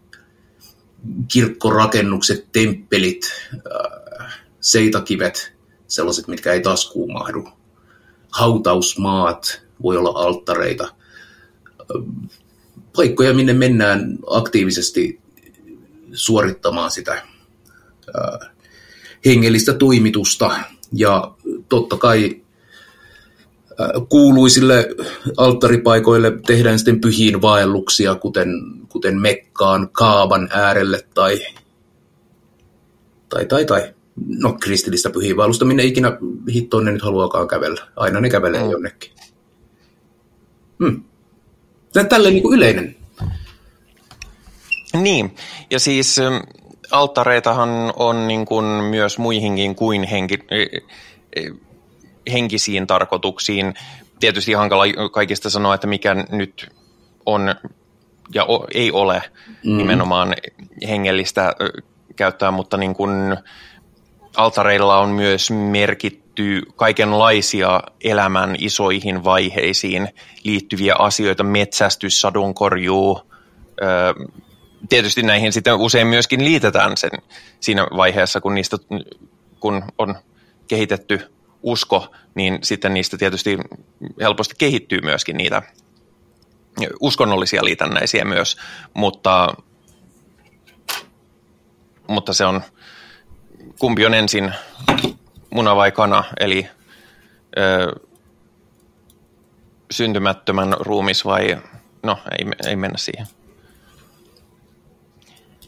kirkkorakennukset, 1.28 2.52
temppelit, 2.52 3.32
äh, 3.54 4.40
seitakivet, 4.62 5.54
sellaiset, 5.88 6.28
mitkä 6.28 6.54
ei 6.54 6.62
taskuun 6.62 7.14
mahdu. 7.14 7.48
Hautausmaat 8.32 9.62
voi 9.84 9.98
olla 9.98 10.10
alttareita 10.10 10.94
paikkoja, 12.96 13.34
minne 13.34 13.54
mennään 13.54 14.18
aktiivisesti 14.30 15.22
suorittamaan 16.14 16.92
sitä 16.92 17.24
hengellistä 19.26 19.74
toimitusta. 19.74 20.60
Ja 20.94 21.32
totta 21.70 21.98
kai 21.98 22.42
kuuluisille 24.10 24.90
alttaripaikoille 25.38 26.32
tehdään 26.48 26.80
sitten 26.80 27.02
pyhiin 27.02 27.42
vaelluksia, 27.42 28.16
kuten, 28.16 28.50
kuten 28.90 29.22
Mekkaan, 29.22 29.90
Kaaban 29.92 30.50
äärelle 30.52 31.06
tai, 31.14 31.40
tai, 33.30 33.46
tai, 33.46 33.66
tai 33.66 33.94
no 34.28 34.54
kristillistä 34.54 35.10
pyhiin 35.10 35.38
vaellusta, 35.38 35.66
minne 35.66 35.84
ikinä 35.84 36.18
hittoon 36.54 36.86
ne 36.86 36.92
nyt 36.92 37.02
haluakaan 37.02 37.48
kävellä. 37.48 37.82
Aina 37.96 38.20
ne 38.20 38.30
kävelee 38.30 38.64
mm. 38.64 38.70
jonnekin. 38.70 39.12
Hmm. 40.84 41.04
Tälleen 42.10 42.34
niin 42.34 42.44
kuin 42.44 42.58
yleinen. 42.58 42.96
Niin, 44.94 45.36
ja 45.70 45.80
siis 45.80 46.18
alttareitahan 46.92 47.94
on 47.96 48.28
niin 48.28 48.46
kuin 48.46 48.66
myös 48.66 49.18
muihinkin 49.18 49.76
kuin 49.76 50.04
henki, 50.04 50.40
e, 50.52 50.62
e, 51.36 51.52
henkisiin 52.32 52.88
tarkoituksiin. 52.88 53.74
Tietysti 54.20 54.54
hankala 54.54 54.84
kaikista 55.12 55.50
sanoa, 55.50 55.76
että 55.76 55.88
mikä 55.88 56.16
nyt 56.32 56.70
on 57.26 57.56
ja 58.34 58.46
ei 58.74 58.92
ole 58.92 59.24
mm. 59.66 59.78
nimenomaan 59.78 60.36
hengellistä 60.88 61.54
käyttää, 62.16 62.52
mutta 62.52 62.78
niin 62.78 62.94
kuin 62.94 63.38
altareilla 64.36 65.00
on 65.00 65.10
myös 65.10 65.52
merkitty 65.52 66.62
kaikenlaisia 66.76 67.82
elämän 68.04 68.56
isoihin 68.60 69.24
vaiheisiin 69.24 70.10
liittyviä 70.44 70.96
asioita, 71.00 71.44
metsästys, 71.44 72.22
sadunkorjuu, 72.22 73.22
tietysti 74.90 75.24
näihin 75.24 75.54
sitten 75.54 75.76
usein 75.76 76.08
myöskin 76.08 76.46
liitetään 76.46 76.98
sen 76.98 77.12
siinä 77.60 77.88
vaiheessa, 77.98 78.42
kun 78.42 78.56
niistä 78.56 78.78
kun 79.60 79.84
on 79.98 80.16
kehitetty 80.68 81.32
usko, 81.64 82.16
niin 82.36 82.60
sitten 82.64 82.94
niistä 82.94 83.18
tietysti 83.18 83.58
helposti 84.22 84.56
kehittyy 84.58 85.02
myöskin 85.02 85.38
niitä 85.38 85.62
uskonnollisia 87.00 87.64
liitännäisiä 87.64 88.26
myös, 88.26 88.58
mutta, 88.94 89.56
mutta 92.08 92.34
se 92.34 92.46
on, 92.46 92.62
kumpi 93.80 94.06
on 94.06 94.14
ensin 94.14 94.54
muna 95.50 95.76
vai 95.76 95.92
kana, 95.92 96.24
eli 96.40 96.68
ö, 97.58 98.00
syntymättömän 99.92 100.76
ruumis 100.80 101.26
vai, 101.26 101.58
no 102.04 102.20
ei, 102.40 102.70
ei 102.70 102.76
mennä 102.76 102.98
siihen. 102.98 103.28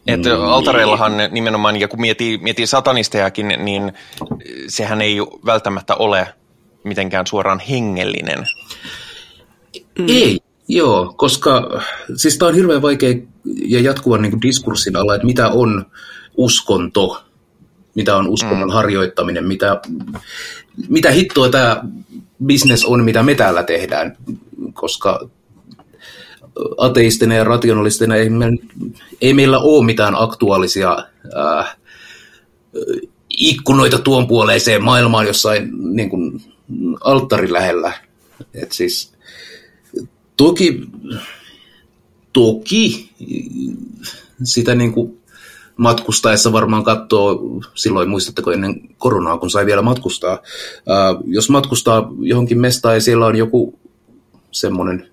Että 0.07 0.29
mm. 0.29 0.41
altareillahan 0.41 1.13
nimenomaan, 1.31 1.77
ja 1.77 1.87
kun 1.87 2.01
mietii, 2.01 2.37
mietii 2.37 2.67
satanistejakin, 2.67 3.47
niin 3.47 3.93
sehän 4.67 5.01
ei 5.01 5.17
välttämättä 5.45 5.95
ole 5.95 6.27
mitenkään 6.83 7.27
suoraan 7.27 7.59
hengellinen. 7.59 8.47
Mm. 9.99 10.05
Ei, 10.07 10.39
joo, 10.67 11.13
koska 11.17 11.81
siis 12.15 12.37
tämä 12.37 12.49
on 12.49 12.55
hirveän 12.55 12.81
vaikea 12.81 13.15
ja 13.65 13.81
jatkuvan 13.81 14.21
niin 14.21 14.41
diskurssin 14.41 14.95
alla, 14.95 15.15
että 15.15 15.27
mitä 15.27 15.47
on 15.47 15.85
uskonto, 16.37 17.23
mitä 17.95 18.15
on 18.17 18.27
uskonnon 18.27 18.69
mm. 18.69 18.73
harjoittaminen, 18.73 19.47
mitä, 19.47 19.81
mitä 20.89 21.11
hittoa 21.11 21.49
tämä 21.49 21.83
business 22.47 22.85
on, 22.85 23.03
mitä 23.03 23.23
me 23.23 23.35
täällä 23.35 23.63
tehdään, 23.63 24.17
koska 24.73 25.29
ateistina 26.77 27.35
ja 27.35 27.43
rationalistina 27.43 28.15
ei, 28.15 28.29
me, 28.29 28.45
ei 29.21 29.33
meillä 29.33 29.59
ole 29.59 29.85
mitään 29.85 30.15
aktuaalisia 30.17 30.97
äh, 31.37 31.77
ikkunoita 33.29 33.99
tuon 33.99 34.27
puoleiseen 34.27 34.83
maailmaan 34.83 35.27
jossain 35.27 35.69
niin 35.95 36.09
kuin, 36.09 36.41
alttarin 37.03 37.53
lähellä. 37.53 37.93
Et 38.53 38.71
siis, 38.71 39.13
toki, 40.37 40.81
toki 42.33 43.09
sitä 44.43 44.75
niin 44.75 44.93
kuin 44.93 45.21
matkustaessa 45.77 46.53
varmaan 46.53 46.83
katsoo, 46.83 47.39
silloin 47.75 48.09
muistatteko 48.09 48.51
ennen 48.51 48.89
koronaa, 48.97 49.37
kun 49.37 49.49
sai 49.49 49.65
vielä 49.65 49.81
matkustaa. 49.81 50.39
Ää, 50.87 51.15
jos 51.25 51.49
matkustaa 51.49 52.11
johonkin 52.19 52.59
mestaan 52.59 52.95
ja 52.95 53.01
siellä 53.01 53.25
on 53.25 53.35
joku 53.35 53.79
semmoinen 54.51 55.09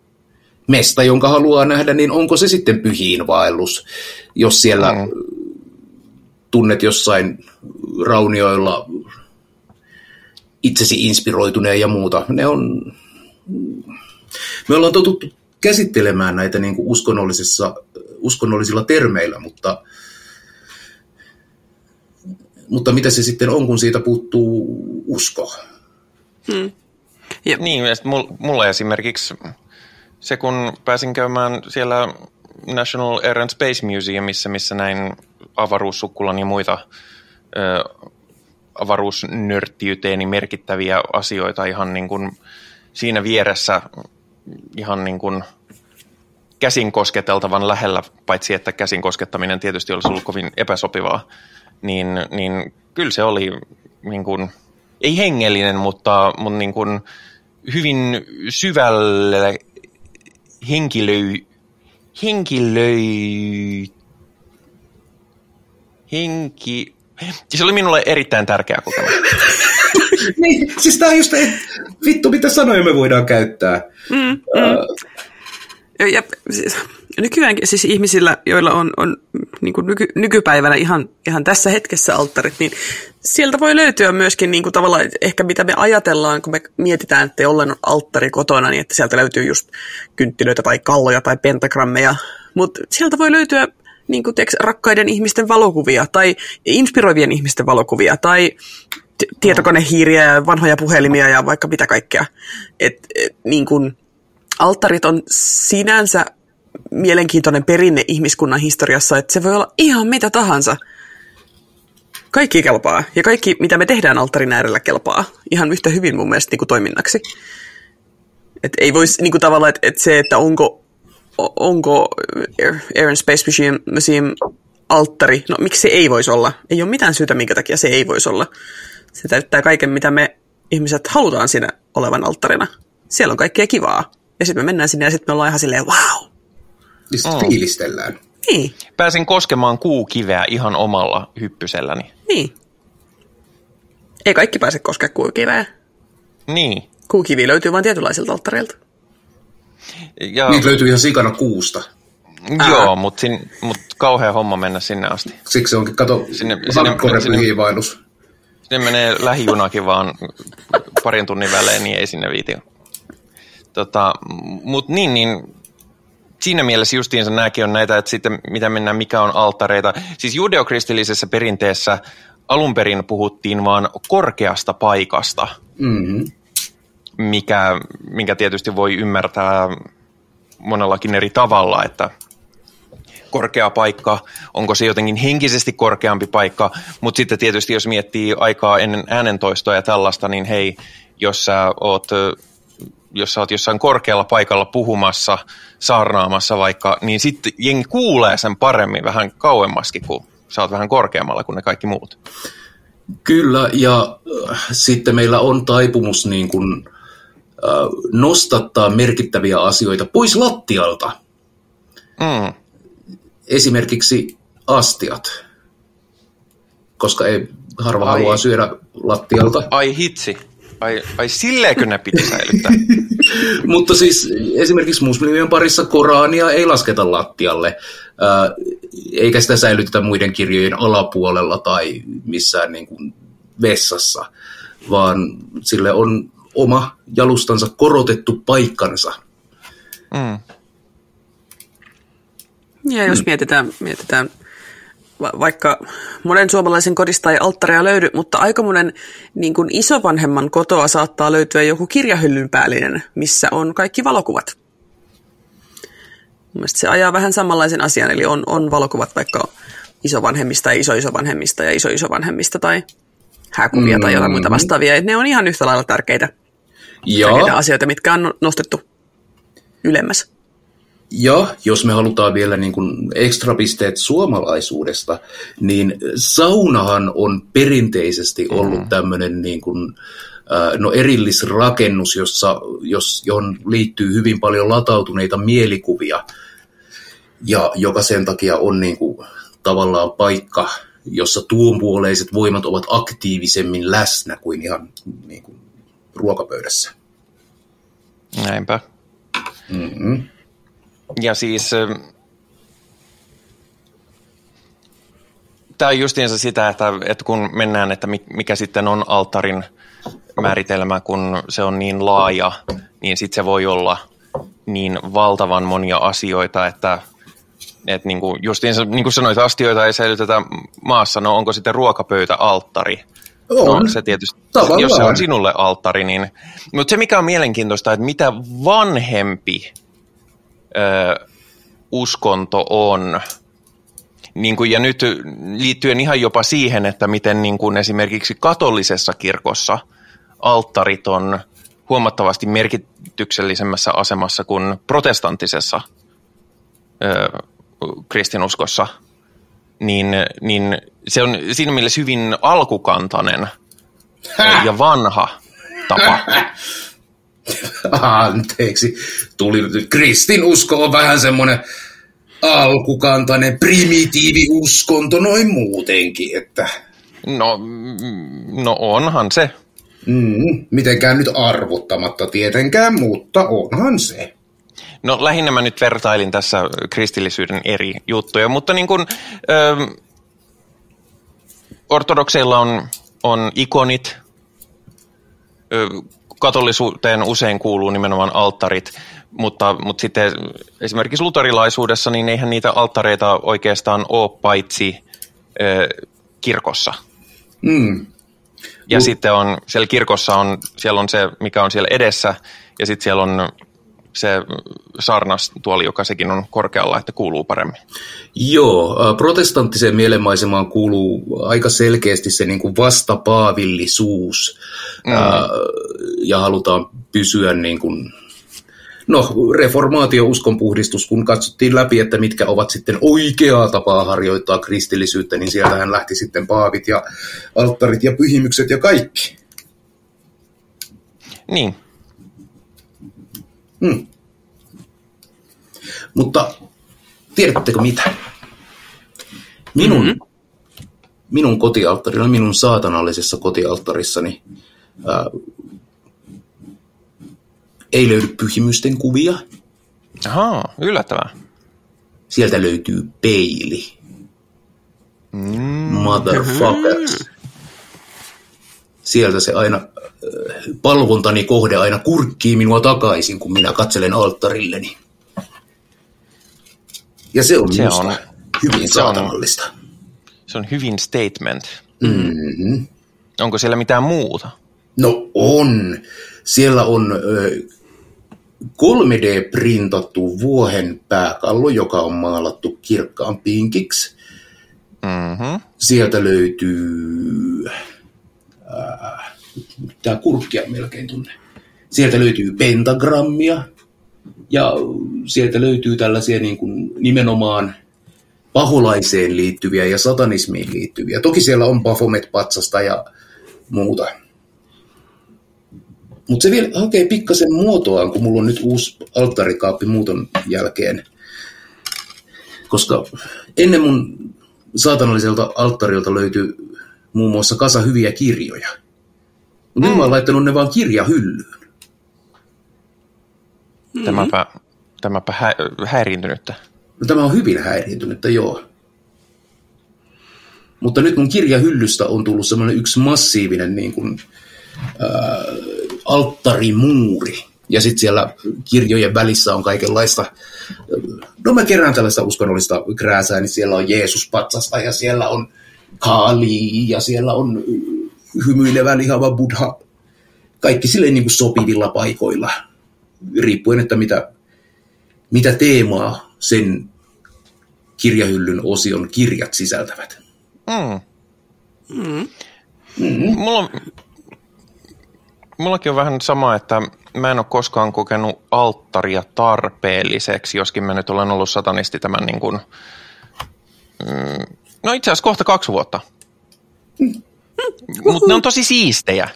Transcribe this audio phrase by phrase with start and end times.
[0.69, 3.85] mesta, jonka haluaa nähdä, niin onko se sitten pyhiin vaellus,
[4.35, 5.11] jos siellä mm.
[6.51, 7.45] tunnet jossain
[8.07, 8.87] raunioilla
[10.63, 12.25] itsesi inspiroituneen ja muuta.
[12.29, 12.93] Ne on,
[14.69, 15.27] me ollaan totuttu
[15.61, 17.75] käsittelemään näitä niin kuin uskonnollisissa,
[18.19, 19.83] uskonnollisilla termeillä, mutta,
[22.69, 24.67] mutta mitä se sitten on, kun siitä puuttuu
[25.07, 25.55] usko?
[26.53, 26.73] Hmm.
[27.45, 27.57] Ja.
[27.57, 27.85] Niin,
[28.39, 29.35] mulla esimerkiksi
[30.21, 32.15] se kun pääsin käymään siellä
[32.67, 35.17] National Air and Space Museumissa, missä näin
[35.57, 36.79] avaruussukkulan ja muita
[37.57, 37.85] ö,
[38.75, 42.31] avaruusnörttiyteeni merkittäviä asioita ihan niin kuin
[42.93, 43.83] siinä vieressä
[44.77, 45.45] ihan niin kuin
[46.59, 51.29] käsin kosketeltavan lähellä, paitsi että käsin koskettaminen tietysti olisi ollut kovin epäsopivaa,
[51.83, 53.51] niin, niin kyllä se oli
[54.03, 54.51] niin kuin,
[55.01, 57.01] ei hengellinen, mutta, mutta niin kuin
[57.75, 59.59] hyvin syvälle
[60.69, 61.47] henkilöi,
[62.23, 63.87] henkilöi,
[66.13, 66.95] henki,
[67.49, 69.13] se oli minulle erittäin tärkeä kokemus.
[70.43, 71.33] niin, siis tämä on just,
[72.05, 73.83] vittu mitä sanoja me voidaan käyttää.
[74.11, 74.33] Mm, mm.
[74.33, 74.97] Uh.
[75.99, 76.77] Ja, ja siis,
[77.21, 79.17] nykyäänkin siis ihmisillä, joilla on, on
[79.61, 82.73] niin kuin nyky, nykypäivänä ihan, ihan tässä hetkessä alttarit, niin
[83.21, 87.43] sieltä voi löytyä myöskin niin kuin tavallaan ehkä mitä me ajatellaan, kun me mietitään, että
[87.43, 89.69] jollain on alttari kotona, niin että sieltä löytyy just
[90.17, 92.15] kynttilöitä tai kalloja tai pentagrammeja.
[92.55, 93.69] Mutta sieltä voi löytyä
[94.09, 98.51] niin kuin, tiiäks, rakkaiden ihmisten valokuvia tai inspiroivien ihmisten valokuvia tai
[99.19, 102.25] t- tietokonehiiriä ja vanhoja puhelimia ja vaikka mitä kaikkea.
[102.81, 103.97] Et, et, niin kuin,
[104.59, 106.25] alttarit on sinänsä
[107.01, 110.77] mielenkiintoinen perinne ihmiskunnan historiassa, että se voi olla ihan mitä tahansa.
[112.31, 113.05] Kaikki kelpaa.
[113.15, 115.25] Ja kaikki, mitä me tehdään alttarin äärellä, kelpaa.
[115.51, 117.21] Ihan yhtä hyvin mun mielestä niin kuin toiminnaksi.
[118.63, 120.85] Et ei voisi niin kuin tavallaan, että, että se, että onko,
[121.39, 122.09] onko
[122.97, 124.35] Air and Space Museum, Museum
[124.89, 126.53] alttari, no miksi se ei voisi olla?
[126.71, 128.47] Ei ole mitään syytä, minkä takia se ei voisi olla.
[129.13, 130.37] Se täyttää kaiken, mitä me
[130.71, 132.67] ihmiset halutaan siinä olevan alttarina.
[133.09, 134.13] Siellä on kaikkea kivaa.
[134.41, 136.28] Ja sitten me mennään sinne ja sitten me ollaan ihan silleen, wow,
[137.11, 137.49] niin sitten oh.
[137.49, 138.21] fiilistellään.
[138.51, 138.75] Niin.
[138.97, 142.13] Pääsin koskemaan kuukiveä ihan omalla hyppyselläni.
[142.29, 142.55] Niin.
[144.27, 145.67] Ei kaikki pääse koskemaan kuukiveä.
[146.47, 146.83] Niin.
[147.09, 148.75] Kuukivi löytyy vain tietynlaisilta alttareilta.
[150.21, 150.51] Ja...
[150.51, 151.83] Niitä löytyy ihan sikana kuusta.
[152.69, 153.27] Joo, mutta
[153.61, 155.35] mut kauhea homma mennä sinne asti.
[155.49, 157.83] Siksi onkin, kato, sinne, sinne, sinne,
[158.63, 160.15] sinne menee lähijunakin vaan
[161.05, 162.57] parin tunnin välein, niin ei sinne viiti
[163.73, 164.13] Tota,
[164.65, 165.55] Mutta niin, niin
[166.41, 169.95] siinä mielessä justiinsa nämäkin on näitä, että sitten mitä mennään, mikä on alttareita.
[170.19, 171.99] Siis judeokristillisessä perinteessä
[172.49, 176.25] alun perin puhuttiin vaan korkeasta paikasta, mm-hmm.
[177.19, 177.81] mikä,
[178.11, 179.69] mikä tietysti voi ymmärtää
[180.59, 182.11] monellakin eri tavalla, että
[183.31, 184.19] korkea paikka,
[184.55, 186.71] onko se jotenkin henkisesti korkeampi paikka,
[187.01, 190.77] mutta sitten tietysti jos miettii aikaa ennen äänentoistoa ja tällaista, niin hei,
[191.21, 192.07] jos sä oot,
[193.13, 195.39] jos sä oot jossain korkealla paikalla puhumassa,
[195.79, 201.45] saarnaamassa vaikka, niin sitten jengi kuulee sen paremmin vähän kauemmaskin, kun sä oot vähän korkeammalla
[201.45, 202.19] kuin ne kaikki muut.
[203.25, 204.19] Kyllä, ja
[204.51, 206.89] äh, sitten meillä on taipumus niin kuin,
[207.65, 207.71] äh,
[208.13, 211.13] nostattaa merkittäviä asioita pois lattialta.
[212.21, 212.53] Mm.
[213.47, 215.45] Esimerkiksi astiat,
[216.97, 217.49] koska ei
[217.79, 218.13] harva ai.
[218.13, 218.71] haluaa syödä
[219.03, 219.63] lattialta.
[219.71, 220.39] Ai hitsi.
[220.81, 222.73] Ai, ai silleenkö ne piti säilyttää?
[223.67, 227.77] Mutta siis esimerkiksi muslimien parissa Korania ei lasketa lattialle,
[228.21, 228.55] ää,
[229.13, 233.15] eikä sitä säilytetä muiden kirjojen alapuolella tai missään niin kuin
[233.63, 234.33] vessassa,
[234.91, 239.13] vaan sille on oma jalustansa korotettu paikkansa.
[240.15, 240.39] Mm.
[242.91, 244.31] Ja jos mietitään, mietitään
[245.21, 245.79] vaikka
[246.25, 248.93] monen suomalaisen kodista ei alttaria löydy, mutta aika monen
[249.35, 254.59] niin kuin isovanhemman kotoa saattaa löytyä joku kirjahyllyn päällinen, missä on kaikki valokuvat.
[256.55, 259.49] Mielestäni se ajaa vähän samanlaisen asian, eli on, on valokuvat vaikka
[260.05, 262.83] isovanhemmista ja isoisovanhemmista ja isoisovanhemmista tai
[263.53, 264.03] hääkuvia mm.
[264.03, 264.95] tai jotain muita vastaavia.
[264.95, 266.29] Et ne on ihan yhtä lailla tärkeitä,
[267.23, 268.81] tärkeitä asioita, mitkä on nostettu
[269.85, 270.38] ylemmäs.
[271.11, 275.19] Ja jos me halutaan vielä niin kuin ekstrapisteet suomalaisuudesta,
[275.61, 278.59] niin saunahan on perinteisesti mm.
[278.59, 278.89] ollut mm.
[278.89, 279.95] tämmöinen niin kuin,
[280.79, 286.25] no erillisrakennus, jossa, jos, johon liittyy hyvin paljon latautuneita mielikuvia,
[287.45, 289.27] ja joka sen takia on niin kuin,
[289.63, 290.69] tavallaan paikka,
[291.05, 294.89] jossa tuonpuoleiset voimat ovat aktiivisemmin läsnä kuin ihan
[295.27, 295.59] niin kuin,
[296.15, 296.91] ruokapöydässä.
[298.45, 298.81] Näinpä.
[299.69, 300.23] Mm-hmm.
[301.21, 301.71] Ja siis
[305.79, 309.65] tämä on justiinsa sitä, että, että kun mennään, että mikä sitten on altarin
[310.41, 312.53] määritelmä, kun se on niin laaja,
[313.01, 313.99] niin sitten se voi olla
[314.67, 316.99] niin valtavan monia asioita, että,
[317.87, 320.43] että niin kuin justiinsa, niin kuin sanoit, astioita ei säilytetä
[320.85, 323.05] maassa, no onko sitten ruokapöytä alttari?
[323.51, 323.83] On.
[323.83, 324.81] No se tietysti, Tavallaan.
[324.81, 326.31] jos se on sinulle alttari, niin...
[326.75, 328.33] Mutta se mikä on mielenkiintoista, että mitä
[328.65, 329.73] vanhempi
[330.77, 331.27] ö,
[331.93, 333.21] uskonto on.
[334.35, 335.03] Niin kuin, ja nyt
[335.57, 339.79] liittyen ihan jopa siihen, että miten niin kuin esimerkiksi katolisessa kirkossa
[340.41, 341.41] alttarit on
[341.89, 345.81] huomattavasti merkityksellisemmässä asemassa kuin protestanttisessa
[347.05, 347.39] ö,
[348.09, 348.87] kristinuskossa,
[349.79, 350.07] niin,
[350.41, 353.49] niin se on siinä mielessä hyvin alkukantainen
[354.65, 355.29] ja vanha
[355.89, 356.19] tapa
[358.01, 358.95] Anteeksi,
[359.37, 359.89] tuli nyt.
[359.91, 361.59] Kristinusko on vähän semmoinen
[362.43, 366.69] alkukantainen primitiiviuskonto noin muutenkin, että...
[367.27, 367.61] No,
[368.65, 369.51] no onhan se.
[370.07, 374.35] Mm, mitenkään nyt arvottamatta tietenkään, mutta onhan se.
[375.03, 379.07] No lähinnä mä nyt vertailin tässä kristillisyyden eri juttuja, mutta niin kuin,
[379.51, 379.77] ö,
[381.89, 382.89] ortodokseilla on,
[383.23, 384.17] on ikonit,
[385.73, 385.89] ö,
[386.41, 388.93] katolisuuteen usein kuuluu nimenomaan alttarit,
[389.31, 390.33] mutta, mutta sitten
[390.81, 394.97] esimerkiksi luterilaisuudessa, niin eihän niitä alttareita oikeastaan ole paitsi
[395.61, 395.89] ö,
[396.41, 396.95] kirkossa.
[397.63, 398.07] Mm.
[398.89, 399.03] Ja mm.
[399.03, 402.35] sitten on, siellä kirkossa on, siellä on se, mikä on siellä edessä,
[402.79, 403.49] ja sitten siellä on
[404.19, 404.29] se
[405.63, 407.81] tuoli, joka sekin on korkealla, että kuuluu paremmin.
[408.35, 414.59] Joo, protestanttiseen mielenmaisemaan kuuluu aika selkeästi se niin kuin vastapaavillisuus,
[415.07, 415.13] mm.
[416.23, 418.13] Ja halutaan pysyä niin kuin,
[419.07, 425.93] no, reformaatio-uskonpuhdistus, kun katsottiin läpi, että mitkä ovat sitten oikeaa tapaa harjoittaa kristillisyyttä, niin sieltähän
[425.93, 427.03] lähti sitten paavit ja
[427.57, 429.37] alttarit ja pyhimykset ja kaikki.
[431.51, 431.75] Niin,
[433.81, 434.07] Hmm.
[436.15, 436.55] Mutta
[437.35, 438.15] tiedättekö mitä?
[439.75, 440.19] Minun, mm-hmm.
[441.31, 444.43] minun kotialttarilla, minun saatanallisessa kotialttarissani
[445.07, 445.25] ää,
[447.93, 449.35] ei löydy pyhimysten kuvia.
[450.27, 451.31] Ahaa, yllättävää.
[452.29, 453.99] Sieltä löytyy peili.
[455.33, 455.49] Mm.
[455.93, 457.19] Motherfuckers.
[457.19, 457.35] Mm-hmm.
[459.03, 459.81] sieltä se aina,
[460.83, 464.97] palvontani kohde aina kurkkii minua takaisin, kun minä katselen alttarilleni.
[467.35, 468.17] Ja se on, se on
[468.63, 469.65] hyvin se saatanallista.
[469.65, 469.79] On,
[470.47, 471.65] se on hyvin statement.
[472.01, 472.87] Mm-hmm.
[473.41, 474.51] Onko siellä mitään muuta?
[474.97, 475.99] No on.
[476.45, 477.13] Siellä on
[478.65, 484.17] 3D-printattu vuohen pääkallo, joka on maalattu kirkkaan pinkiksi.
[485.03, 485.61] Mm-hmm.
[485.79, 487.65] Sieltä löytyy...
[487.69, 489.33] Äh,
[490.03, 491.33] tämä kurkkia melkein tunne.
[491.91, 493.63] Sieltä löytyy pentagrammia
[494.51, 494.73] ja
[495.27, 497.75] sieltä löytyy tällaisia niin kuin nimenomaan
[498.53, 501.21] paholaiseen liittyviä ja satanismiin liittyviä.
[501.21, 503.05] Toki siellä on Baphomet-patsasta ja
[503.71, 504.07] muuta.
[506.29, 511.05] Mutta se vielä hakee pikkasen muotoaan, kun mulla on nyt uusi alttarikaappi muuton jälkeen.
[512.69, 513.05] Koska
[513.57, 514.19] ennen mun
[514.77, 516.55] saatanalliselta alttarilta löytyi
[517.13, 518.69] muun muassa kasa hyviä kirjoja.
[519.75, 519.87] Mutta mm.
[519.87, 521.45] nyt mä oon laittanut ne vaan kirjahyllyyn.
[524.05, 524.47] Tämäpä,
[525.01, 525.55] tämäpä hä-
[525.87, 526.55] häiriintynyttä.
[527.01, 528.65] No tämä on hyvin häiriintynyttä, joo.
[530.81, 534.21] Mutta nyt mun kirjahyllystä on tullut semmoinen yksi massiivinen niin kuin,
[534.99, 535.45] ää,
[536.09, 537.45] alttarimuuri.
[537.69, 538.35] Ja sitten siellä
[538.65, 540.33] kirjojen välissä on kaikenlaista,
[541.45, 545.49] no mä kerään tällaista uskonnollista krääsää, niin siellä on Jeesus patsasta ja siellä on
[545.99, 547.65] Kali ja siellä on
[548.47, 549.79] hymyilevä lihava buddha.
[550.61, 552.51] Kaikki silleen niin kuin sopivilla paikoilla,
[553.41, 554.33] riippuen, että mitä,
[555.31, 556.91] mitä teemaa sen
[557.97, 560.19] kirjahyllyn osion kirjat sisältävät.
[560.67, 561.01] Mm.
[561.97, 562.29] Mm.
[562.99, 563.39] Mm.
[563.39, 563.69] Mulla on
[565.59, 566.83] mullakin on vähän sama, että
[567.15, 572.41] mä en ole koskaan kokenut alttaria tarpeelliseksi, joskin mä nyt olen ollut satanisti tämän niin
[572.41, 572.59] kuin,
[574.07, 576.01] mm, no itse asiassa kohta kaksi vuotta.
[578.05, 579.29] Mutta ne on tosi siistejä.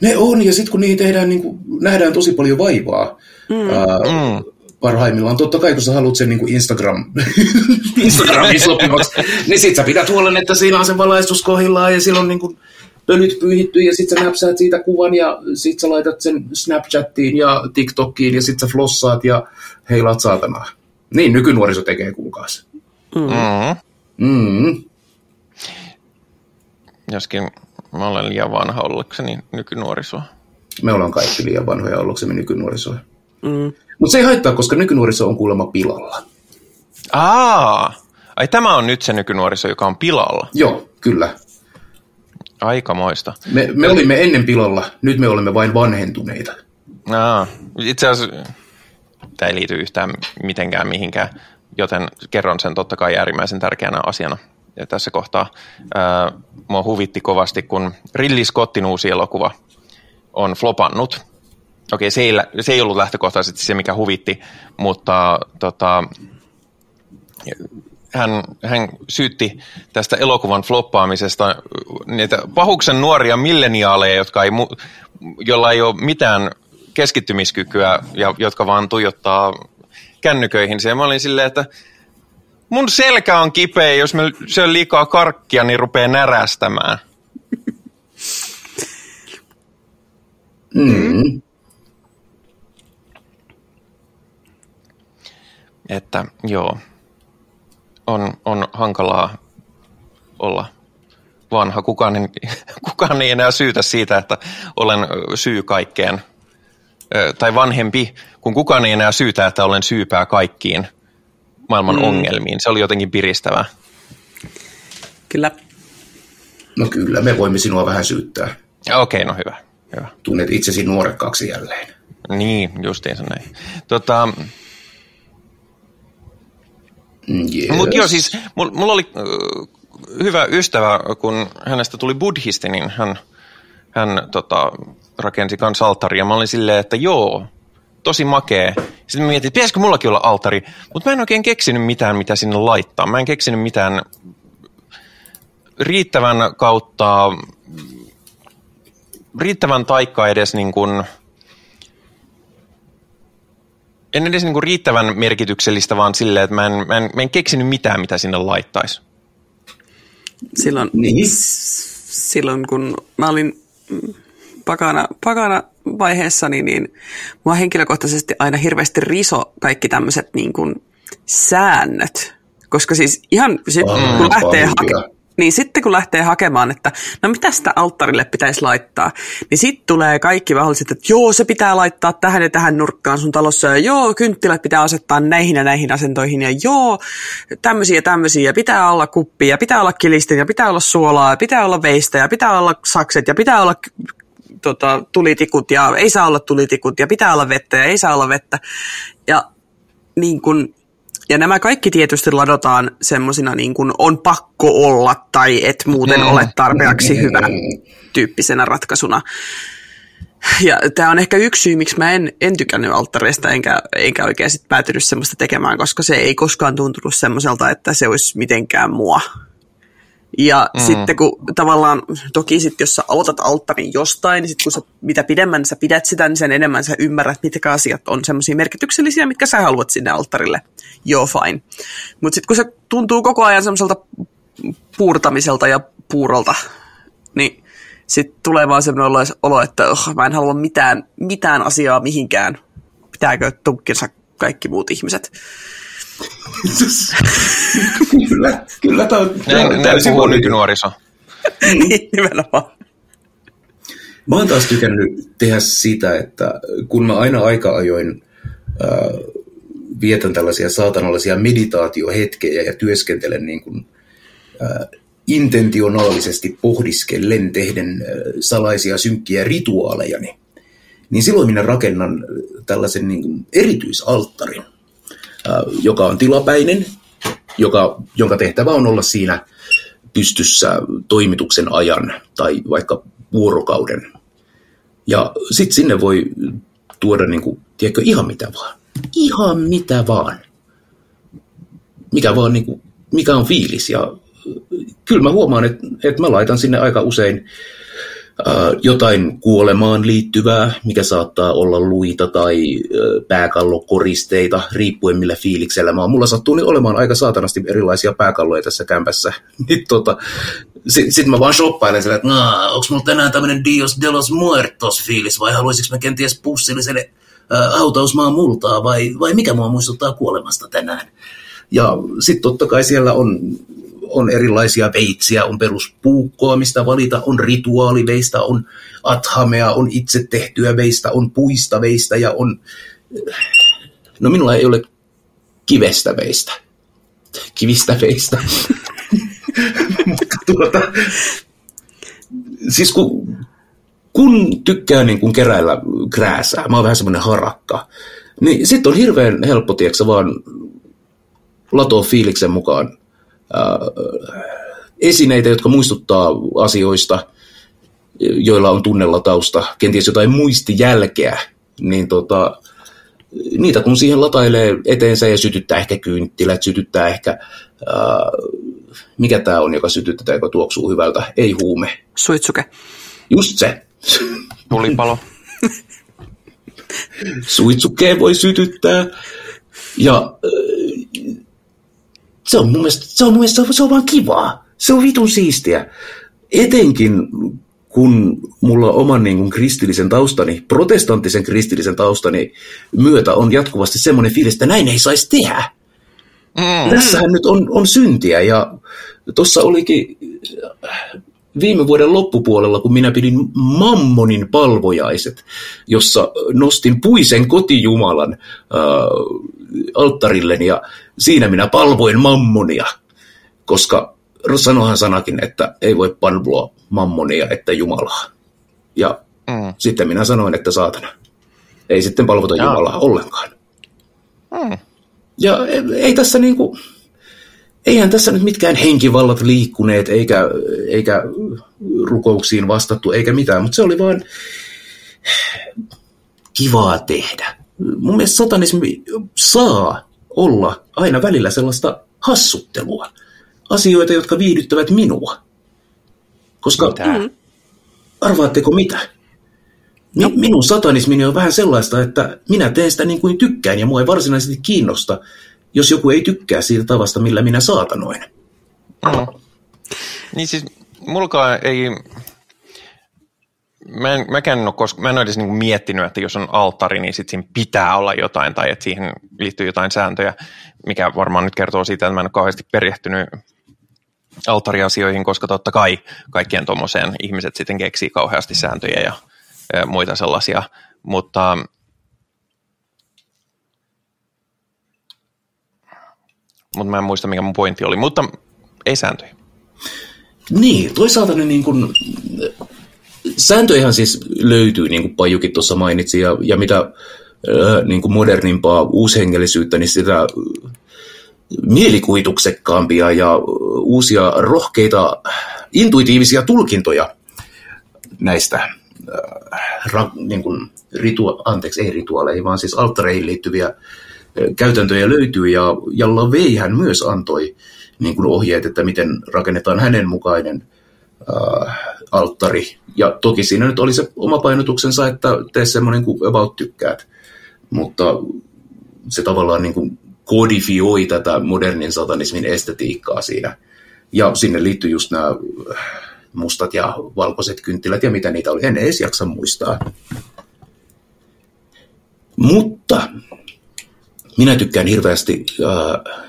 [0.00, 3.70] Ne on, ja sitten kun niihin tehdään, niin kuin, nähdään tosi paljon vaivaa mm.
[3.70, 4.44] ää, mm.
[4.80, 5.36] parhaimmillaan.
[5.36, 7.12] Totta kai, kun sä haluat sen niin kuin Instagram,
[7.96, 9.10] Instagramin sopivaksi,
[9.48, 12.58] niin sit sä pidät huolen, että siinä on se valaistus kohillaan, ja silloin niin kuin,
[13.06, 17.64] pölyt pyyhitty ja sitten sä näpsäät siitä kuvan ja sitten sä laitat sen Snapchattiin ja
[17.74, 19.46] TikTokiin ja sitten sä flossaat ja
[19.90, 20.66] heilaat saatanaa.
[21.14, 22.66] Niin nykynuoriso tekee kuukausi.
[23.14, 23.76] Mm.
[24.16, 24.84] Mm.
[27.12, 27.48] Joskin
[27.92, 30.22] mä olen liian vanha ollakseni nykynuorisoa.
[30.82, 32.96] Me ollaan kaikki liian vanhoja ollaksemme nykynuorisoa.
[33.42, 33.72] Mm.
[33.98, 36.22] Mutta se ei haittaa, koska nykynuoriso on kuulemma pilalla.
[37.12, 37.94] Aa,
[38.36, 40.48] ai tämä on nyt se nykynuoriso, joka on pilalla?
[40.54, 41.34] Joo, kyllä.
[42.60, 43.34] Aikamoista.
[43.52, 46.52] Me, me olimme ennen pilalla, nyt me olemme vain vanhentuneita.
[47.10, 47.46] Aa,
[47.78, 48.52] itse asiassa
[49.36, 50.10] tämä ei liity yhtään
[50.42, 51.28] mitenkään mihinkään,
[51.78, 54.36] joten kerron sen totta kai äärimmäisen tärkeänä asiana.
[54.76, 55.50] Ja tässä kohtaa
[55.94, 56.32] ää,
[56.68, 59.50] mua huvitti kovasti, kun Ridley Scottin uusi elokuva
[60.32, 61.26] on flopannut.
[61.92, 64.40] Okei, se ei, se ei ollut lähtökohtaisesti se, mikä huvitti,
[64.76, 66.04] mutta tota,
[68.12, 68.30] hän,
[68.64, 69.58] hän syytti
[69.92, 71.56] tästä elokuvan floppaamisesta
[72.06, 74.50] niitä pahuksen nuoria milleniaaleja, jotka ei,
[75.40, 76.50] jolla ei ole mitään
[76.94, 79.52] keskittymiskykyä ja jotka vaan tuijottaa
[80.20, 80.78] kännyköihin.
[80.88, 81.64] Ja mä olin silleen, että
[82.68, 86.98] mun selkä on kipeä, jos mä syön liikaa karkkia, niin rupeaa närästämään.
[90.74, 91.42] Mm.
[95.88, 96.78] Että joo,
[98.06, 99.38] on, on hankalaa
[100.38, 100.66] olla
[101.50, 101.82] vanha.
[101.82, 102.28] Kukaan ei,
[102.90, 104.38] kukaan ei enää syytä siitä, että
[104.76, 104.98] olen
[105.34, 106.22] syy kaikkeen,
[107.38, 110.88] tai vanhempi, kun kukaan ei enää syytä, että olen syypää kaikkiin
[111.68, 112.02] maailman mm.
[112.04, 112.60] ongelmiin.
[112.60, 113.64] Se oli jotenkin piristävää.
[115.28, 115.50] Kyllä.
[116.78, 118.54] No kyllä, me voimme sinua vähän syyttää.
[118.94, 119.56] Okei, okay, no hyvä.
[119.96, 120.08] hyvä.
[120.22, 121.88] Tunnet itsesi nuorekkaaksi jälleen.
[122.28, 123.56] Niin, justiinsa näin.
[123.88, 124.28] Tota,
[127.28, 127.76] Yes.
[127.76, 129.22] Mutta joo, siis mulla oli äh,
[130.22, 133.18] hyvä ystävä, kun hänestä tuli buddhisti, niin hän,
[133.90, 134.72] hän tota,
[135.18, 136.24] rakensi kanssa alttaria.
[136.24, 137.46] Mä olin silleen, että joo,
[138.02, 138.74] tosi makee.
[138.76, 140.62] Sitten mä mietin, että pitäisikö mullakin olla altari,
[140.94, 143.06] mutta mä en oikein keksinyt mitään, mitä sinne laittaa.
[143.06, 144.02] Mä en keksinyt mitään
[145.80, 147.32] riittävän kautta,
[149.40, 151.02] riittävän taikkaa edes niin kuin–
[154.16, 157.68] en edes niinku riittävän merkityksellistä, vaan silleen, että mä en, mä, en, mä en keksinyt
[157.68, 159.02] mitään, mitä sinne laittaisi.
[160.54, 161.26] Silloin, niin.
[161.26, 163.62] silloin kun mä olin
[164.64, 166.92] pakana, pakana vaiheessani, niin
[167.44, 170.82] mua henkilökohtaisesti aina hirveästi riso kaikki tämmöiset niin kuin
[171.26, 172.34] säännöt.
[172.68, 177.28] Koska siis ihan, sit, oh, kun lähtee hake- niin sitten kun lähtee hakemaan, että no
[177.28, 179.10] mitä sitä alttarille pitäisi laittaa,
[179.50, 183.32] niin sitten tulee kaikki mahdolliset, että joo, se pitää laittaa tähän ja tähän nurkkaan sun
[183.32, 186.98] talossa, ja joo, kynttilät pitää asettaa näihin ja näihin asentoihin, ja joo,
[187.62, 191.30] tämmöisiä ja tämmöisiä, ja pitää olla kuppia, ja pitää olla kilisten, ja pitää olla suolaa,
[191.30, 193.74] ja pitää olla veistä, ja pitää olla sakset, ja pitää olla
[194.62, 198.28] tota, tulitikut, ja ei saa olla tulitikut, ja pitää olla vettä, ja ei saa olla
[198.28, 198.58] vettä.
[199.26, 199.44] Ja
[200.16, 200.74] niin kun,
[201.28, 206.26] ja nämä kaikki tietysti ladotaan semmoisina niin kuin on pakko olla tai et muuten mm.
[206.26, 207.40] ole tarpeeksi hyvä
[208.12, 209.22] tyyppisenä ratkaisuna.
[210.60, 214.50] Ja tämä on ehkä yksi syy, miksi mä en, en tykännyt alttareista, enkä, enkä oikein
[214.50, 219.20] sit päätynyt semmoista tekemään, koska se ei koskaan tuntunut semmoiselta, että se olisi mitenkään mua.
[220.38, 220.80] Ja mm.
[220.80, 225.24] sitten kun tavallaan, toki sitten jos sä aloitat alttarin jostain, niin sitten kun sä, mitä
[225.24, 229.46] pidemmän sä pidät sitä, niin sen enemmän sä ymmärrät, mitkä asiat on semmoisia merkityksellisiä, mitkä
[229.46, 230.60] sä haluat sinne alttarille.
[231.04, 231.62] Joo, fine.
[232.20, 233.96] Mutta sitten kun se tuntuu koko ajan semmoiselta
[234.96, 235.80] puurtamiselta ja
[236.10, 236.54] puurolta,
[237.34, 237.64] niin
[238.06, 242.58] sitten tulee vaan semmoinen olo, että oh, mä en halua mitään, mitään asiaa mihinkään.
[243.12, 244.08] Pitääkö tukkinsa
[244.38, 245.32] kaikki muut ihmiset.
[248.28, 250.92] Kyllä, kyllä tämä on, näin, täysin puhuu nykynuoriso.
[251.88, 252.76] niin, nimenomaan.
[254.26, 258.22] Mä oon taas tykännyt tehdä sitä, että kun mä aina aika ajoin
[258.82, 258.88] äh,
[260.00, 263.86] vietän tällaisia saatanallisia meditaatiohetkejä ja työskentelen niin kuin,
[264.62, 264.88] äh,
[265.26, 270.38] intentionaalisesti pohdiskellen tehden äh, salaisia synkkiä rituaaleja, niin,
[271.10, 272.24] niin silloin minä rakennan
[272.66, 274.62] tällaisen niin kuin erityisalttarin–
[275.82, 276.86] joka on tilapäinen,
[277.58, 279.46] joka, jonka tehtävä on olla siinä
[280.12, 284.12] pystyssä toimituksen ajan tai vaikka vuorokauden.
[285.06, 286.24] Ja sitten sinne voi
[287.00, 288.78] tuoda, niin kuin, tiedätkö, ihan mitä vaan.
[289.16, 290.38] Ihan mitä vaan.
[292.12, 292.82] Mikä vaan, niin kuin,
[293.12, 293.90] mikä on fiilis.
[293.90, 294.16] Ja
[295.04, 297.44] kyllä mä huomaan, että, että mä laitan sinne aika usein
[298.82, 302.80] jotain kuolemaan liittyvää, mikä saattaa olla luita tai
[303.28, 306.10] pääkallokoristeita, riippuen millä fiiliksellä mä oon.
[306.10, 309.32] Mulla sattuu nyt olemaan aika saatanasti erilaisia pääkalloja tässä kämpässä.
[309.68, 310.16] Niin tota,
[310.88, 312.28] Sitten sit mä vaan shoppailen sillä, että
[312.70, 317.10] onko mulla tänään tämmöinen Dios de los Muertos fiilis vai haluaisinko mä kenties pussilliselle
[317.78, 321.06] hautausmaan multaa vai, vai mikä mua muistuttaa kuolemasta tänään.
[321.70, 323.40] Ja sitten totta kai siellä on
[324.10, 328.66] on erilaisia veitsiä, on peruspuukkoa, mistä valita, on rituaaliveistä, on
[329.02, 332.60] athamea, on itse tehtyä veistä, on puista veistä ja on...
[334.20, 334.82] No minulla ei ole
[335.66, 336.52] kivestä veistä.
[337.54, 338.38] Kivistä veistä.
[340.06, 340.80] Mutta tuota,
[342.68, 343.36] siis kun,
[344.12, 347.88] kun tykkää niin kun keräillä krääsää, mä oon vähän semmoinen harakka,
[348.40, 350.34] niin sitten on hirveän helppo, tiedätkö, vaan
[351.72, 352.98] latoa fiiliksen mukaan
[355.00, 356.28] esineitä, jotka muistuttaa
[356.62, 357.26] asioista,
[358.20, 361.38] joilla on tunnella tausta, kenties jotain muistijälkeä,
[361.80, 362.60] niin tota,
[363.58, 369.60] niitä kun siihen latailee eteensä ja sytyttää ehkä kynttilät, sytyttää ehkä, ää, äh, mikä tämä
[369.60, 371.98] on, joka sytyttää, joka tuoksuu hyvältä, ei huume.
[372.16, 372.64] Suitsuke.
[373.30, 373.86] Just se.
[374.68, 375.18] Tulipalo.
[377.46, 379.06] Suitsukeen voi sytyttää.
[379.96, 381.45] Ja äh,
[382.46, 384.66] se on mun mielestä, se on, mun mielestä, se on vaan kivaa.
[384.78, 385.86] Se on vitun siistiä.
[386.52, 387.28] Etenkin
[387.88, 392.52] kun mulla oman niin kuin kristillisen taustani, protestanttisen kristillisen taustani
[392.92, 395.70] myötä on jatkuvasti semmoinen fiilis, että näin ei saisi tehdä.
[396.58, 396.90] Mm.
[396.90, 398.74] Tässähän nyt on, on syntiä ja
[399.34, 400.18] tuossa olikin
[401.60, 405.44] viime vuoden loppupuolella, kun minä pidin Mammonin palvojaiset,
[405.86, 408.38] jossa nostin puisen kotijumalan äh,
[409.94, 410.82] alttarilleni ja
[411.18, 412.84] siinä minä palvoin mammonia,
[413.64, 414.16] koska
[414.56, 418.24] sanohan sanakin, että ei voi palvoa mammonia, että Jumalaa.
[418.96, 419.74] Ja mm.
[419.78, 421.08] sitten minä sanoin, että saatana.
[421.88, 422.56] Ei sitten palvota.
[422.56, 423.50] Jumalaa ollenkaan.
[424.50, 424.78] Mm.
[425.38, 426.78] Ja ei, ei tässä niinku,
[427.86, 430.40] eihän tässä nyt mitkään henkivallat liikkuneet, eikä,
[430.88, 431.22] eikä
[432.04, 434.24] rukouksiin vastattu, eikä mitään, mutta se oli vaan
[436.54, 437.56] kivaa tehdä.
[437.96, 439.02] Mun mielestä satanismi
[439.34, 443.12] saa olla aina välillä sellaista hassuttelua.
[443.70, 445.38] Asioita, jotka viihdyttävät minua.
[446.60, 447.18] Koska mitä?
[447.18, 447.30] Mm.
[448.20, 448.98] arvaatteko mitä?
[450.14, 450.30] Mi- no.
[450.34, 454.06] Minun satanismini on vähän sellaista, että minä teen sitä niin kuin tykkään ja mua ei
[454.06, 455.20] varsinaisesti kiinnosta,
[455.76, 458.24] jos joku ei tykkää siitä tavasta, millä minä saatanoin.
[459.06, 459.40] Mm.
[460.34, 460.64] Niin siis
[461.00, 461.90] mulkaan ei,
[463.88, 466.48] mä en, mäkään en ole, koska, mä en ole edes niin miettinyt, että jos on
[466.52, 470.34] alttari, niin sitten siinä pitää olla jotain tai että siihen liittyy jotain sääntöjä,
[470.86, 473.28] mikä varmaan nyt kertoo siitä, että mä en ole kauheasti perehtynyt
[474.46, 475.98] altariasioihin, koska totta kai
[476.30, 479.12] kaikkien tuommoiseen ihmiset sitten keksii kauheasti sääntöjä ja
[479.86, 480.62] muita sellaisia,
[481.02, 481.58] mutta
[486.76, 488.24] mutta mä en muista, mikä mun pointti oli, mutta
[488.86, 489.36] ei sääntöjä.
[490.50, 491.92] Niin, toisaalta ne niin kuin,
[493.36, 496.90] sääntöjähän siis löytyy, niin kuin Pajukin tuossa mainitsi, ja, ja mitä
[497.84, 500.26] niin kuin modernimpaa uushengellisyyttä, niin sitä
[501.62, 503.36] mielikuvituksekkaampia ja
[503.78, 505.22] uusia rohkeita
[505.72, 507.14] intuitiivisia tulkintoja
[508.20, 508.68] näistä
[509.92, 513.74] ra, niin kuin ritua, anteeksi, ei rituaaleihin, vaan siis alttareihin liittyviä
[514.56, 517.56] käytäntöjä löytyy, ja, ja Laveihän myös antoi
[517.98, 520.66] niin kuin ohjeet, että miten rakennetaan hänen mukainen
[521.30, 521.78] äh,
[522.12, 522.76] alttari.
[522.96, 527.08] Ja toki siinä nyt oli se oma painotuksensa, että tee semmoinen kuin about tykkäät.
[527.70, 528.04] Mutta
[529.08, 533.56] se tavallaan niin kuin kodifioi tätä modernin satanismin estetiikkaa siinä.
[534.12, 535.36] Ja sinne liittyy just nämä
[536.32, 538.66] mustat ja valkoiset kynttilät ja mitä niitä oli.
[538.66, 539.78] En edes jaksa muistaa.
[542.36, 543.08] Mutta
[544.36, 546.24] minä tykkään hirveästi äh,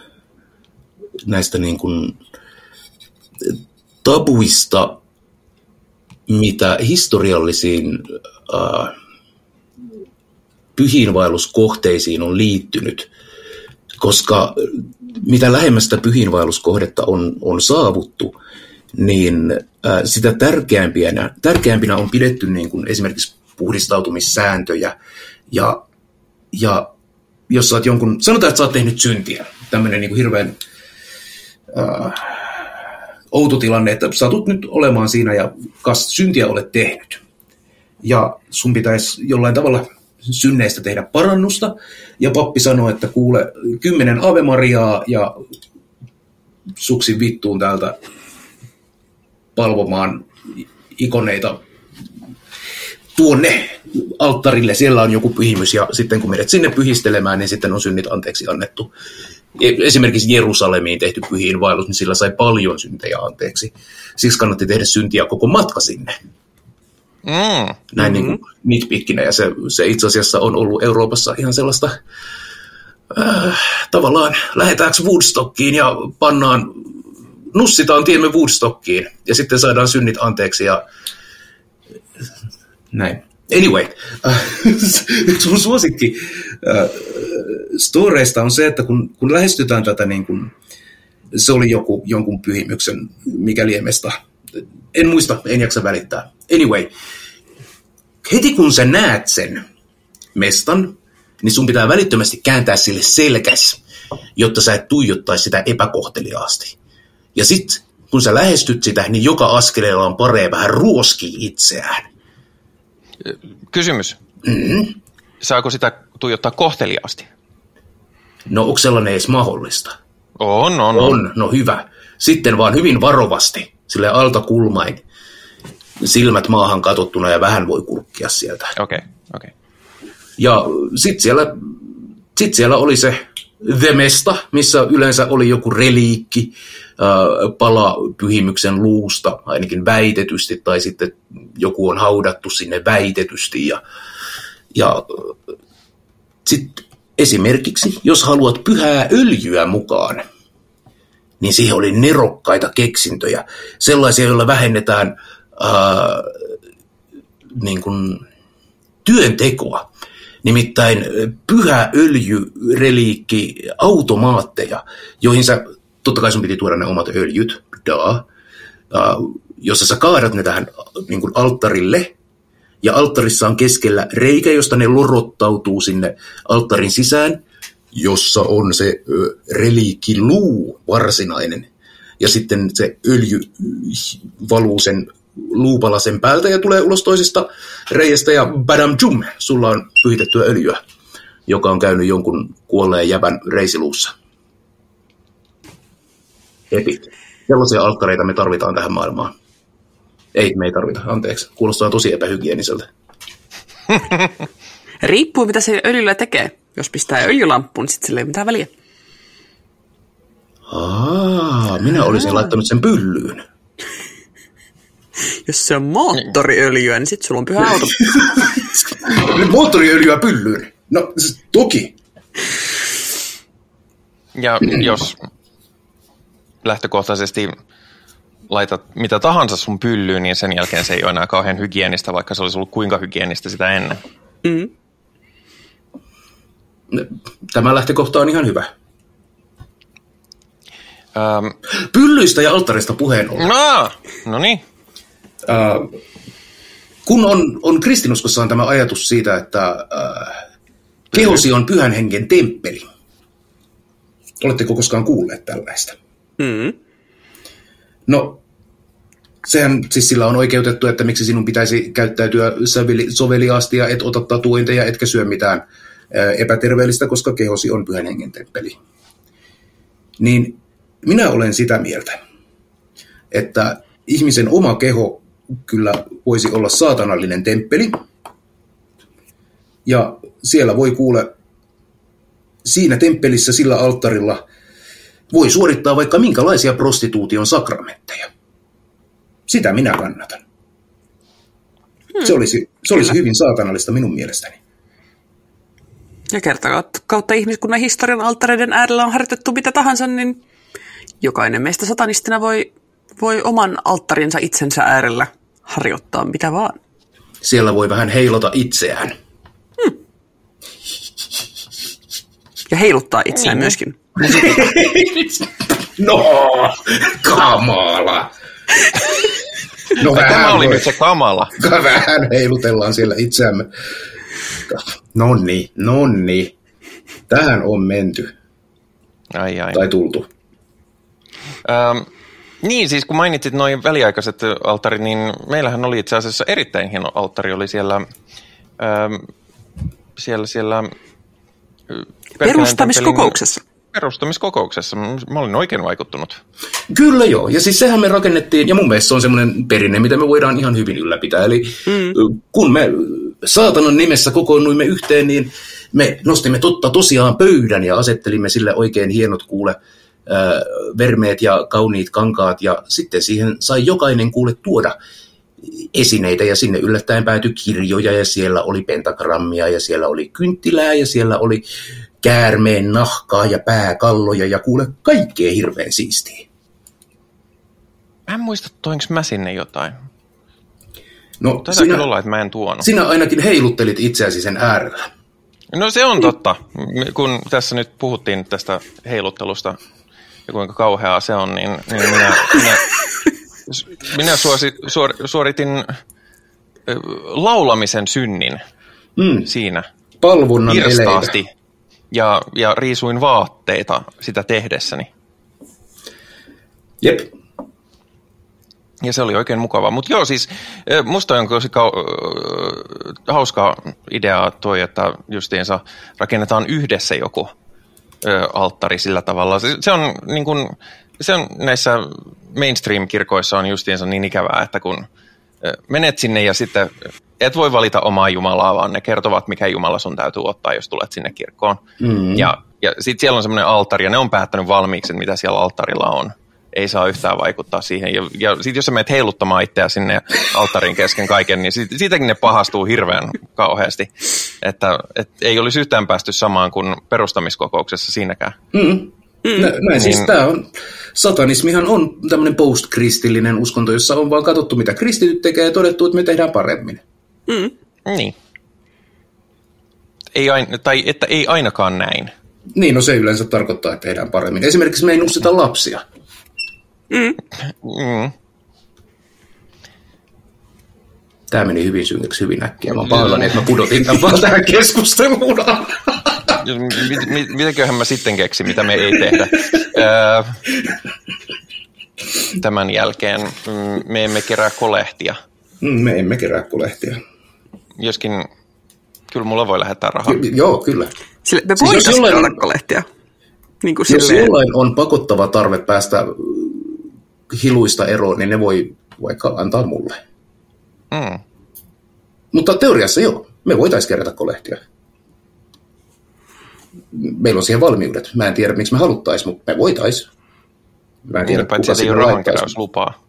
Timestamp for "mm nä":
449.43-449.71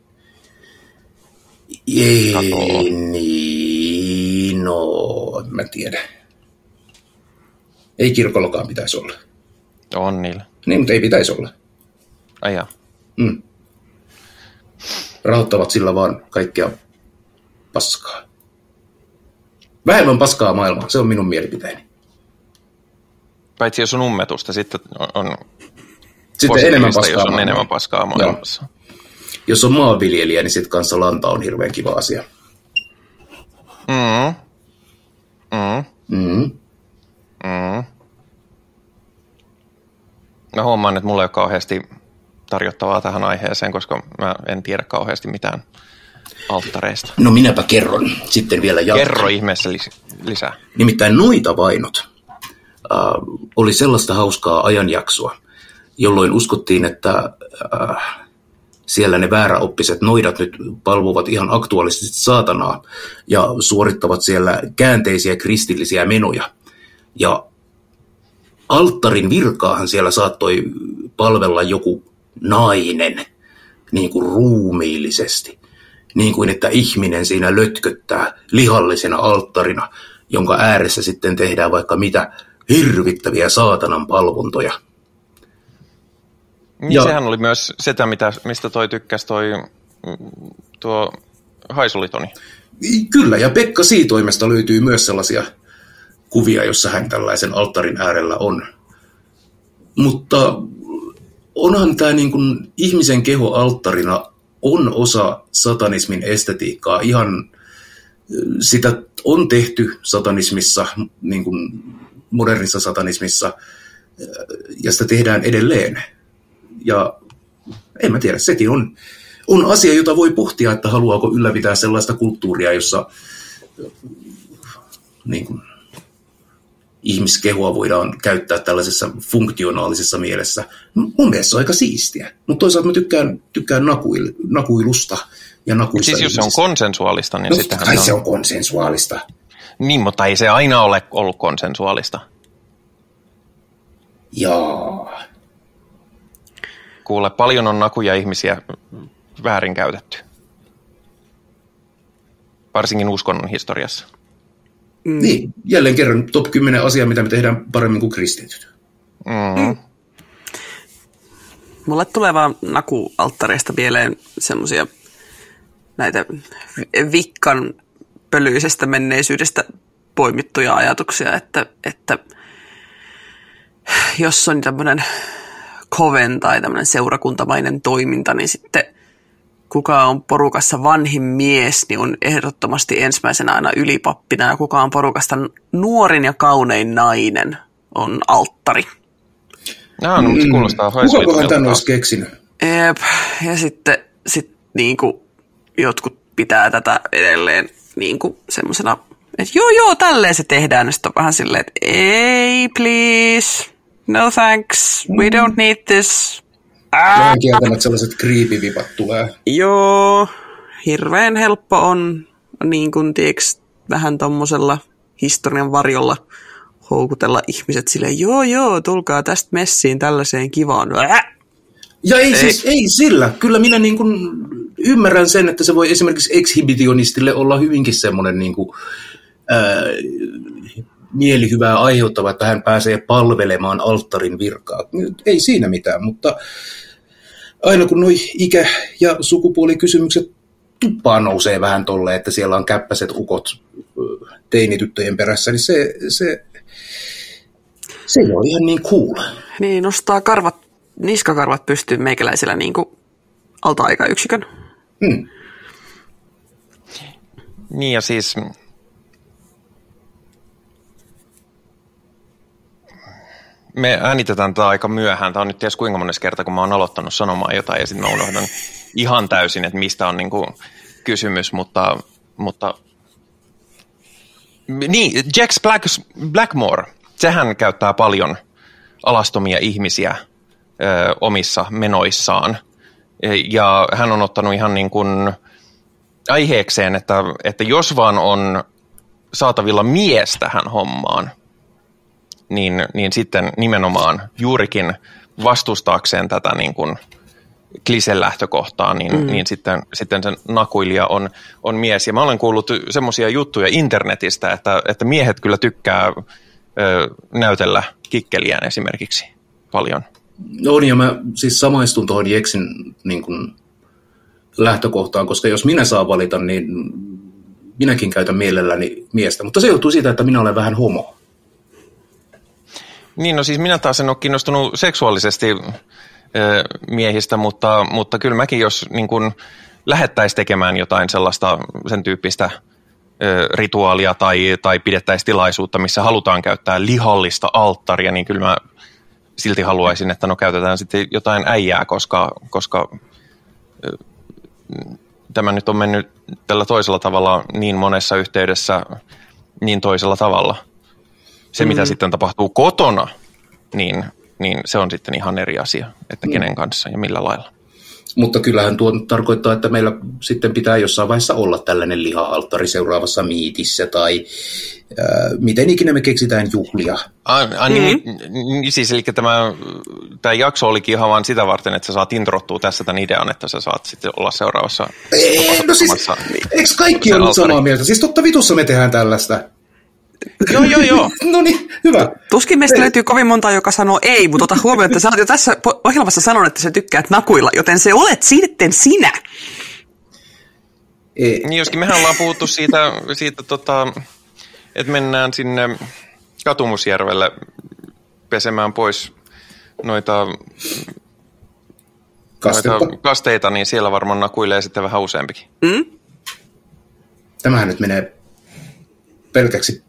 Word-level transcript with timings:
Ei, 1.87 2.91
niin, 2.91 4.65
no, 4.65 5.43
en 5.47 5.55
mä 5.55 5.65
tiedä. 5.65 6.01
Ei 7.99 8.13
kirkollakaan 8.13 8.67
pitäisi 8.67 8.97
olla. 8.97 9.13
On 9.97 10.23
niillä. 10.23 10.45
Niin, 10.67 10.81
mutta 10.81 10.93
ei 10.93 11.01
pitäisi 11.01 11.33
olla. 11.33 11.51
Ai 12.43 12.55
jaa. 12.55 12.69
Mm. 13.17 13.43
Rahoittavat 15.25 15.71
sillä 15.71 15.95
vaan 15.95 16.23
kaikkea 16.31 16.71
paskaa. 17.73 18.21
Vähemmän 19.87 20.19
paskaa 20.19 20.55
maailmaa, 20.55 20.89
se 20.89 20.99
on 20.99 21.07
minun 21.07 21.29
mielipiteeni. 21.29 21.89
Paitsi 23.59 23.83
jos 23.83 23.95
on 23.95 24.01
ummetusta, 24.01 24.53
sitten 24.53 24.81
on 25.15 25.37
sitten 26.39 26.67
enemmän 26.67 26.93
paskaa 26.95 27.13
jos 27.13 27.25
on 27.25 27.41
enemmän 27.41 27.69
paskaa 27.69 28.07
maailmassa. 28.07 28.63
Joo. 28.63 28.97
Jos 29.47 29.65
on 29.65 29.73
maanviljelijä, 29.73 30.43
niin 30.43 30.51
sitten 30.51 30.71
kanssa 30.71 31.01
lanta 31.01 31.29
on 31.29 31.43
hirveän 31.43 31.73
kiva 31.73 31.91
asia. 31.91 32.25
Mm. 33.89 34.35
Mm. 35.53 35.85
Mm. 36.09 36.51
Mm. 37.45 37.85
Mä 40.57 40.63
huomaan, 40.63 40.97
että 40.97 41.07
mulla 41.07 41.23
ei 41.23 41.25
ole 41.25 41.29
kauheasti 41.29 41.83
tarjottavaa 42.51 43.01
tähän 43.01 43.25
aiheeseen, 43.25 43.73
koska 43.73 44.03
mä 44.19 44.35
en 44.49 44.63
tiedä 44.63 44.83
kauheasti 44.83 45.29
mitään 45.29 45.63
alttareista. 46.49 47.13
No 47.17 47.31
minäpä 47.31 47.63
kerron 47.63 48.11
sitten 48.25 48.63
vielä 48.63 48.81
jatkan. 48.81 49.07
Kerro 49.07 49.29
ihmeessä 49.29 49.71
lisää. 50.23 50.55
Nimittäin 50.79 51.17
noita 51.17 51.57
vainot 51.57 52.09
äh, 52.93 52.99
oli 53.57 53.73
sellaista 53.73 54.15
hauskaa 54.15 54.67
ajanjaksoa, 54.67 55.37
jolloin 55.99 56.33
uskottiin, 56.33 56.85
että 56.85 57.33
äh, 57.75 58.27
siellä 58.87 59.19
ne 59.19 59.31
vääräoppiset 59.31 60.01
noidat 60.01 60.39
nyt 60.39 60.57
palvovat 60.85 61.29
ihan 61.29 61.49
aktuaalisesti 61.51 62.21
saatanaa 62.21 62.83
ja 63.27 63.49
suorittavat 63.61 64.23
siellä 64.23 64.63
käänteisiä 64.77 65.37
kristillisiä 65.37 66.05
menoja. 66.05 66.51
Ja 67.15 67.45
alttarin 68.69 69.31
virkaahan 69.31 69.89
siellä 69.89 70.11
saattoi 70.11 70.65
palvella 71.17 71.63
joku 71.63 72.03
nainen 72.41 73.27
niin 73.93 74.11
kuin 74.11 74.27
ruumiillisesti. 74.27 75.59
Niin 76.15 76.35
kuin 76.35 76.49
että 76.49 76.69
ihminen 76.69 77.27
siinä 77.27 77.57
lötköttää 77.57 78.39
lihallisena 78.53 79.17
alttarina, 79.17 79.89
jonka 80.29 80.57
ääressä 80.61 81.03
sitten 81.03 81.37
tehdään 81.37 81.71
vaikka 81.71 81.97
mitä 81.97 82.33
hirvittäviä 82.69 83.49
saatanan 83.49 84.07
palvontoja– 84.07 84.73
niin 86.79 86.93
ja, 86.93 87.03
sehän 87.03 87.25
oli 87.25 87.37
myös 87.37 87.73
sitä, 87.81 88.07
mitä, 88.07 88.33
mistä 88.45 88.71
toi 88.71 88.89
tykkäsi 88.89 89.27
toi 89.27 89.45
mm, 90.07 90.31
tuo 90.81 91.13
Haisulitoni. 91.69 92.27
Kyllä, 93.13 93.37
ja 93.37 93.51
Pekka 93.51 93.85
Siitoimesta 93.85 94.49
löytyy 94.49 94.81
myös 94.81 95.07
sellaisia 95.07 95.43
kuvia, 96.31 96.65
jossa 96.65 96.91
hän 96.91 97.09
tällaisen 97.09 97.55
alttarin 97.55 98.01
äärellä 98.01 98.37
on. 98.37 98.67
Mutta 99.97 100.55
onhan 101.59 101.97
tämä 101.97 102.13
niin 102.13 102.31
kuin 102.31 102.73
ihmisen 102.77 103.23
keho 103.23 103.53
alttarina 103.53 104.25
on 104.63 104.95
osa 104.95 105.45
satanismin 105.53 106.23
estetiikkaa. 106.23 107.01
Ihan 107.01 107.51
sitä 108.61 109.03
on 109.25 109.49
tehty 109.49 109.99
satanismissa, 110.03 110.87
niin 111.23 111.45
kuin 111.45 111.85
modernissa 112.31 112.81
satanismissa, 112.81 113.53
ja 114.83 114.93
sitä 114.93 115.05
tehdään 115.05 115.45
edelleen. 115.45 116.03
Ja 116.85 117.19
en 118.03 118.13
mä 118.13 118.19
tiedä, 118.19 118.39
sekin 118.39 118.71
on, 118.71 118.97
on 119.47 119.65
asia, 119.65 119.95
jota 119.95 120.17
voi 120.17 120.33
pohtia, 120.33 120.73
että 120.73 120.89
haluaako 120.89 121.33
ylläpitää 121.35 121.75
sellaista 121.75 122.15
kulttuuria, 122.15 122.73
jossa 122.73 123.07
niin 125.25 125.45
kuin, 125.47 125.61
ihmiskehoa 127.03 127.75
voidaan 127.75 128.19
käyttää 128.23 128.59
tällaisessa 128.59 129.11
funktionaalisessa 129.21 130.19
mielessä. 130.19 130.65
Mun 130.95 131.31
mielestä 131.31 131.51
se 131.51 131.57
on 131.57 131.61
aika 131.61 131.73
siistiä, 131.73 132.33
mutta 132.47 132.61
toisaalta 132.61 132.87
mä 132.87 132.93
tykkään, 132.93 133.43
tykkään 133.53 133.87
nakuil, 133.87 134.33
nakuilusta 134.49 135.17
ja 135.67 135.75
nakuista 135.75 136.07
Siis 136.07 136.21
jos 136.23 136.35
se 136.35 136.43
on 136.43 136.51
konsensuaalista, 136.57 137.39
niin 137.39 137.51
no, 137.51 137.57
sittenhän 137.57 137.87
kai 137.87 137.97
se 137.97 138.13
on... 138.13 138.25
konsensuaalista. 138.25 139.21
Niin, 139.79 140.01
mutta 140.01 140.27
ei 140.27 140.37
se 140.37 140.49
aina 140.49 140.83
ole 140.83 141.03
ollut 141.11 141.39
konsensuaalista. 141.39 142.21
Jaa. 144.33 145.23
Kuule, 147.05 147.31
paljon 147.31 147.67
on 147.67 147.79
nakuja 147.79 148.15
ihmisiä 148.15 148.63
väärinkäytetty. 149.43 150.19
Varsinkin 152.75 153.09
uskonnon 153.09 153.49
historiassa. 153.49 154.07
Mm. 155.05 155.19
Niin, 155.19 155.55
jälleen 155.65 155.95
kerran 155.95 156.27
top 156.33 156.51
10 156.51 156.83
asiaa, 156.83 157.07
mitä 157.07 157.23
me 157.23 157.29
tehdään 157.29 157.67
paremmin 157.73 158.01
kuin 158.01 158.13
kristityt. 158.13 158.69
Mm. 159.27 159.63
Mm. 159.63 159.77
Mulle 161.87 162.05
tulee 162.05 162.35
vaan 162.35 162.57
nakualttareista 162.63 163.73
mieleen 163.77 164.17
semmoisia 164.39 164.87
näitä 165.97 166.27
vikkan 167.13 167.75
pölyisestä 168.31 168.87
menneisyydestä 168.87 169.65
poimittuja 170.15 170.75
ajatuksia, 170.75 171.37
että, 171.37 171.67
että 171.85 172.19
jos 174.19 174.49
on 174.49 174.61
tämmöinen 174.61 175.05
koven 175.89 176.41
tai 176.41 176.61
tämmöinen 176.61 176.87
seurakuntamainen 176.87 177.81
toiminta, 177.81 178.35
niin 178.35 178.49
sitten 178.49 178.85
kuka 179.69 180.05
on 180.05 180.23
porukassa 180.23 180.83
vanhin 180.83 181.23
mies, 181.23 181.87
niin 181.89 182.01
on 182.01 182.17
ehdottomasti 182.23 183.03
ensimmäisenä 183.03 183.53
aina 183.53 183.71
ylipappina, 183.77 184.45
ja 184.45 184.57
kuka 184.57 184.83
on 184.83 184.91
porukasta 184.91 185.37
nuorin 185.73 186.25
ja 186.25 186.33
kaunein 186.33 186.95
nainen 186.95 187.57
on 187.95 188.19
alttari. 188.29 188.85
No, 190.03 190.21
no 190.21 190.29
mutta 190.29 190.43
se 190.43 190.49
kuulostaa 190.51 190.91
mm. 190.91 191.09
Kukakohan 191.11 191.49
tämän 191.49 191.69
olisi 191.69 191.87
keksinyt? 191.87 192.29
Eep, 192.61 192.97
ja 193.47 193.57
sitten 193.57 193.99
sit, 194.27 194.51
niin 194.75 194.97
kuin, 194.97 195.13
jotkut 195.79 196.19
pitää 196.37 196.71
tätä 196.71 197.01
edelleen 197.13 197.69
niin 197.97 198.19
kuin 198.19 198.37
semmoisena, 198.49 198.97
että 199.39 199.59
joo 199.59 199.71
joo, 199.71 199.95
tälleen 199.95 200.35
se 200.35 200.45
tehdään, 200.45 200.87
ja 200.87 200.93
sitten 200.93 201.11
on 201.11 201.15
vähän 201.17 201.33
silleen, 201.33 201.61
että 201.61 201.73
ei 201.83 202.69
please, 202.69 203.71
no 204.07 204.31
thanks, 204.31 205.07
we 205.19 205.29
don't 205.29 205.55
need 205.57 205.77
this. 205.87 206.43
Vähän 206.93 207.39
kieltämättä 207.41 207.83
sellaiset 207.83 208.15
kriipivivat 208.19 208.87
tulee. 208.97 209.29
Joo, 209.47 210.29
hirveän 210.87 211.37
helppo 211.37 211.77
on 211.77 212.27
niin 212.65 212.91
kuin, 212.91 213.15
tiiäks, 213.15 213.61
vähän 213.91 214.19
tommosella 214.19 214.79
historian 215.23 215.73
varjolla 215.73 216.17
houkutella 216.91 217.43
ihmiset 217.47 217.89
sille, 217.89 218.11
joo 218.11 218.43
joo, 218.43 218.81
tulkaa 218.81 219.23
tästä 219.23 219.49
messiin 219.53 219.99
tällaiseen 219.99 220.51
kivaan. 220.51 220.89
Ja 222.03 222.19
ei, 222.19 222.25
ei. 222.25 222.41
siis, 222.41 222.65
ei 222.65 222.89
sillä. 222.89 223.33
Kyllä 223.39 223.59
minä 223.59 223.79
niin 223.79 223.97
kuin 223.97 224.31
ymmärrän 224.79 225.29
sen, 225.29 225.49
että 225.49 225.65
se 225.65 225.75
voi 225.75 225.91
esimerkiksi 225.91 226.39
exhibitionistille 226.39 227.35
olla 227.35 227.59
hyvinkin 227.59 227.95
semmoinen 227.95 228.39
niin 228.39 228.55
kuin, 228.55 228.69
ää, 229.51 229.83
mielihyvää 231.13 231.79
aiheuttava, 231.79 232.31
että 232.31 232.47
hän 232.47 232.63
pääsee 232.63 232.99
palvelemaan 232.99 233.81
alttarin 233.81 234.39
virkaa. 234.39 234.85
Ei 235.27 235.41
siinä 235.41 235.69
mitään, 235.69 236.05
mutta 236.05 236.37
aina 237.63 237.87
kun 237.87 238.01
nuo 238.01 238.11
ikä- 238.39 238.69
ja 239.01 239.17
sukupuolikysymykset 239.21 240.31
tuppaan 240.81 241.25
nousee 241.25 241.61
vähän 241.61 241.85
tolle, 241.85 242.15
että 242.15 242.31
siellä 242.31 242.57
on 242.57 242.67
käppäiset 242.67 243.11
ukot 243.15 243.63
teinityttöjen 244.51 245.17
perässä, 245.17 245.51
niin 245.51 245.59
se, 245.59 245.95
se, 246.09 246.45
se 248.07 248.21
on 248.21 248.47
ihan 248.47 248.67
niin 248.67 248.83
cool. 248.83 249.15
Niin, 249.61 249.83
nostaa 249.83 250.21
karvat, 250.21 250.57
niskakarvat 251.01 251.67
pystyy 251.67 251.99
meikäläisellä 251.99 252.57
niin 252.57 252.73
kuin 252.73 252.87
alta-aikayksikön. 253.63 254.47
Hmm. 255.07 255.29
Niin 257.71 257.93
ja 257.93 258.01
siis 258.01 258.35
me 263.77 263.99
äänitetään 264.03 264.55
tätä 264.55 264.69
aika 264.69 264.89
myöhään. 264.89 265.33
Tämä 265.33 265.41
on 265.41 265.47
nyt 265.49 265.59
ties 265.59 265.77
kuinka 265.77 265.99
monessa 265.99 266.21
kerta, 266.21 266.45
kun 266.45 266.55
mä 266.55 266.61
oon 266.61 266.73
aloittanut 266.73 267.15
sanomaan 267.15 267.57
jotain 267.57 267.81
ja 267.81 267.87
sitten 267.87 268.07
mä 268.07 268.15
unohdan 268.15 268.45
ihan 268.95 269.29
täysin, 269.29 269.65
että 269.65 269.79
mistä 269.79 270.09
on 270.09 270.17
niin 270.17 270.31
kuin 270.31 270.47
kysymys, 271.05 271.53
mutta, 271.53 271.97
mutta 272.37 272.75
niin, 274.69 275.25
Jax 275.37 275.61
Black, 275.63 275.85
Blackmore, 276.33 276.85
sehän 277.17 277.57
käyttää 277.57 277.95
paljon 277.95 278.37
alastomia 279.07 279.59
ihmisiä 279.61 280.17
ö, 280.17 281.15
omissa 281.21 281.67
menoissaan. 281.71 282.59
Ja 283.51 283.89
hän 283.93 284.13
on 284.13 284.23
ottanut 284.23 284.55
ihan 284.55 284.75
niin 284.75 284.91
kuin 284.91 285.33
aiheekseen, 286.29 286.95
että, 286.95 287.15
että 287.45 287.65
jos 287.65 287.97
vaan 287.97 288.19
on 288.19 288.65
saatavilla 289.35 289.83
mies 289.83 290.37
tähän 290.41 290.69
hommaan, 290.73 291.31
niin, 292.49 292.85
niin 292.95 293.13
sitten 293.13 293.53
nimenomaan 293.57 294.23
juurikin 294.39 294.95
vastustaakseen 295.45 296.29
tätä 296.29 296.55
niin 296.55 296.75
kuin 296.75 296.97
kliselähtökohtaa, 297.87 298.95
niin, 298.95 299.13
mm. 299.13 299.27
niin 299.27 299.47
sitten, 299.47 299.83
sitten 299.95 300.23
sen 300.23 300.37
nakuilija 300.49 301.07
on, 301.07 301.31
on 301.63 301.75
mies. 301.75 302.07
Ja 302.07 302.13
mä 302.13 302.23
olen 302.23 302.39
kuullut 302.39 302.71
semmoisia 302.91 303.29
juttuja 303.29 303.69
internetistä, 303.71 304.53
että, 304.53 304.83
että 304.89 305.05
miehet 305.05 305.41
kyllä 305.41 305.59
tykkää 305.59 306.07
ö, 306.07 307.11
näytellä 307.35 307.83
kikkeliään 308.11 308.67
esimerkiksi 308.67 309.25
paljon. 309.71 310.03
On, 310.69 310.85
ja 310.85 310.95
mä 310.95 311.17
siis 311.35 311.61
samaistun 311.61 312.07
tuohon 312.07 312.27
Jeksin 312.27 312.63
niin 313.05 313.23
kuin, 313.23 313.55
lähtökohtaan, 314.59 315.27
koska 315.27 315.49
jos 315.49 315.65
minä 315.65 315.85
saan 315.85 316.09
valita, 316.09 316.39
niin 316.39 316.67
minäkin 317.79 318.11
käytän 318.11 318.37
mielelläni 318.37 319.07
miestä. 319.13 319.45
Mutta 319.45 319.61
se 319.61 319.67
johtuu 319.67 319.91
siitä, 319.91 320.11
että 320.11 320.25
minä 320.25 320.41
olen 320.41 320.55
vähän 320.55 320.75
homo. 320.75 321.18
Niin, 323.19 323.37
no 323.37 323.45
siis 323.45 323.59
minä 323.59 323.79
taas 323.79 324.01
en 324.01 324.09
ole 324.09 324.17
kiinnostunut 324.21 324.73
seksuaalisesti 324.75 325.57
miehistä, 326.91 327.37
mutta, 327.37 327.87
mutta 327.91 328.19
kyllä 328.19 328.37
mäkin, 328.37 328.59
jos 328.59 328.87
niin 328.91 329.09
kun 329.09 329.33
lähettäisiin 329.87 330.37
tekemään 330.37 330.77
jotain 330.77 331.09
sellaista, 331.09 331.59
sen 331.87 332.03
tyyppistä 332.03 332.51
rituaalia 333.55 334.15
tai, 334.15 334.57
tai 334.63 334.79
pidettäisiin 334.79 335.27
tilaisuutta, 335.27 335.79
missä 335.79 336.03
halutaan 336.03 336.43
käyttää 336.43 336.81
lihallista 336.81 337.49
alttaria, 337.53 338.13
niin 338.13 338.25
kyllä 338.25 338.41
mä 338.41 338.57
silti 339.37 339.63
haluaisin, 339.63 340.11
että 340.11 340.27
no 340.27 340.37
käytetään 340.37 340.79
sitten 340.79 341.07
jotain 341.11 341.43
äijää, 341.47 341.85
koska, 341.85 342.33
koska 342.51 342.89
tämä 345.35 345.53
nyt 345.53 345.69
on 345.69 345.77
mennyt 345.77 346.11
tällä 346.47 346.65
toisella 346.65 346.99
tavalla 346.99 347.45
niin 347.53 347.77
monessa 347.77 348.17
yhteydessä 348.17 348.83
niin 349.61 349.81
toisella 349.81 350.17
tavalla. 350.17 350.68
Se, 351.59 351.65
mm. 351.65 351.69
mitä 351.69 351.85
sitten 351.85 352.11
tapahtuu 352.11 352.49
kotona, 352.49 353.09
niin, 353.75 354.05
niin 354.39 354.61
se 354.65 354.79
on 354.79 354.91
sitten 354.91 355.15
ihan 355.15 355.39
eri 355.39 355.59
asia, 355.59 355.87
että 356.11 356.27
mm. 356.27 356.33
kenen 356.33 356.55
kanssa 356.55 356.89
ja 356.89 356.99
millä 356.99 357.25
lailla. 357.25 357.53
Mutta 358.17 358.41
kyllähän 358.41 358.77
tuo 358.77 358.93
tarkoittaa, 359.09 359.53
että 359.53 359.69
meillä 359.69 359.93
sitten 360.23 360.55
pitää 360.55 360.77
jossain 360.77 361.09
vaiheessa 361.09 361.35
olla 361.35 361.59
tällainen 361.59 362.03
liha-alttari 362.03 362.67
seuraavassa 362.67 363.23
miitissä 363.23 363.87
tai 363.87 364.27
äh, 365.01 365.07
miten 365.39 365.71
ikinä 365.71 365.93
me 365.93 366.01
keksitään 366.01 366.49
juhlia. 366.53 366.99
Ah, 367.25 367.49
ah, 367.59 367.71
niin, 367.71 368.03
mm-hmm. 368.07 368.71
siis 368.71 368.93
eli 368.93 369.03
tämä, 369.03 369.55
tämä 370.23 370.33
jakso 370.33 370.69
olikin 370.69 370.93
ihan 370.93 371.11
vain 371.11 371.25
sitä 371.25 371.47
varten, 371.47 371.75
että 371.75 371.87
sä 371.87 371.93
saat 371.93 372.13
introttua 372.13 372.59
tässä 372.59 372.85
tämän 372.85 373.03
idean, 373.03 373.31
että 373.31 373.49
sä 373.49 373.61
saat 373.61 373.87
sitten 373.87 374.11
olla 374.17 374.31
seuraavassa. 374.31 374.91
Ei, 375.13 375.67
no 375.67 375.75
siis, 375.75 376.09
eikö 376.51 376.71
kaikki 376.79 377.13
ollut 377.13 377.35
samaa 377.35 377.61
mieltä? 377.61 377.85
Siis 377.85 378.01
totta 378.01 378.23
vitussa 378.23 378.55
me 378.55 378.65
tehdään 378.65 378.91
tällaista. 378.91 379.41
Joo, 380.53 380.65
joo, 380.65 380.81
joo. 380.81 381.11
no 381.33 381.43
niin, 381.43 381.69
hyvä. 381.85 382.11
Tuskin 382.31 382.59
meistä 382.59 382.81
löytyy 382.81 383.03
kovin 383.03 383.27
monta, 383.27 383.51
joka 383.51 383.71
sanoo 383.71 383.99
ei, 384.03 384.29
mutta 384.29 384.45
ota 384.45 384.57
huomioon, 384.63 384.87
että 384.87 385.01
sä 385.01 385.09
olet 385.09 385.19
jo 385.19 385.27
tässä 385.27 385.57
ohjelmassa 385.85 386.21
sanonut, 386.21 386.47
että 386.47 386.61
sä 386.61 386.71
tykkäät 386.71 387.11
nakuilla, 387.11 387.51
joten 387.53 387.79
se 387.79 387.95
olet 387.95 388.23
sitten 388.23 388.73
sinä. 388.73 389.13
Ei. 391.17 391.43
Niin 391.47 391.59
joskin 391.59 391.81
mehän 391.81 391.97
ollaan 391.97 392.17
puhuttu 392.19 392.47
siitä, 392.47 392.93
siitä 393.13 393.43
tota, 393.43 393.93
että 394.75 394.93
mennään 394.93 395.33
sinne 395.33 395.79
Katumusjärvelle 396.45 397.31
pesemään 398.31 398.73
pois 398.73 399.13
noita, 399.83 400.27
noita 402.45 402.79
kasteita, 403.03 403.51
niin 403.51 403.67
siellä 403.67 403.91
varmaan 403.91 404.21
nakuilee 404.21 404.63
sitten 404.63 404.83
vähän 404.83 405.01
useampikin. 405.01 405.49
Mm? 405.63 405.85
Tämähän 407.43 407.69
nyt 407.69 407.81
menee 407.81 408.17
pelkäksi 409.33 409.88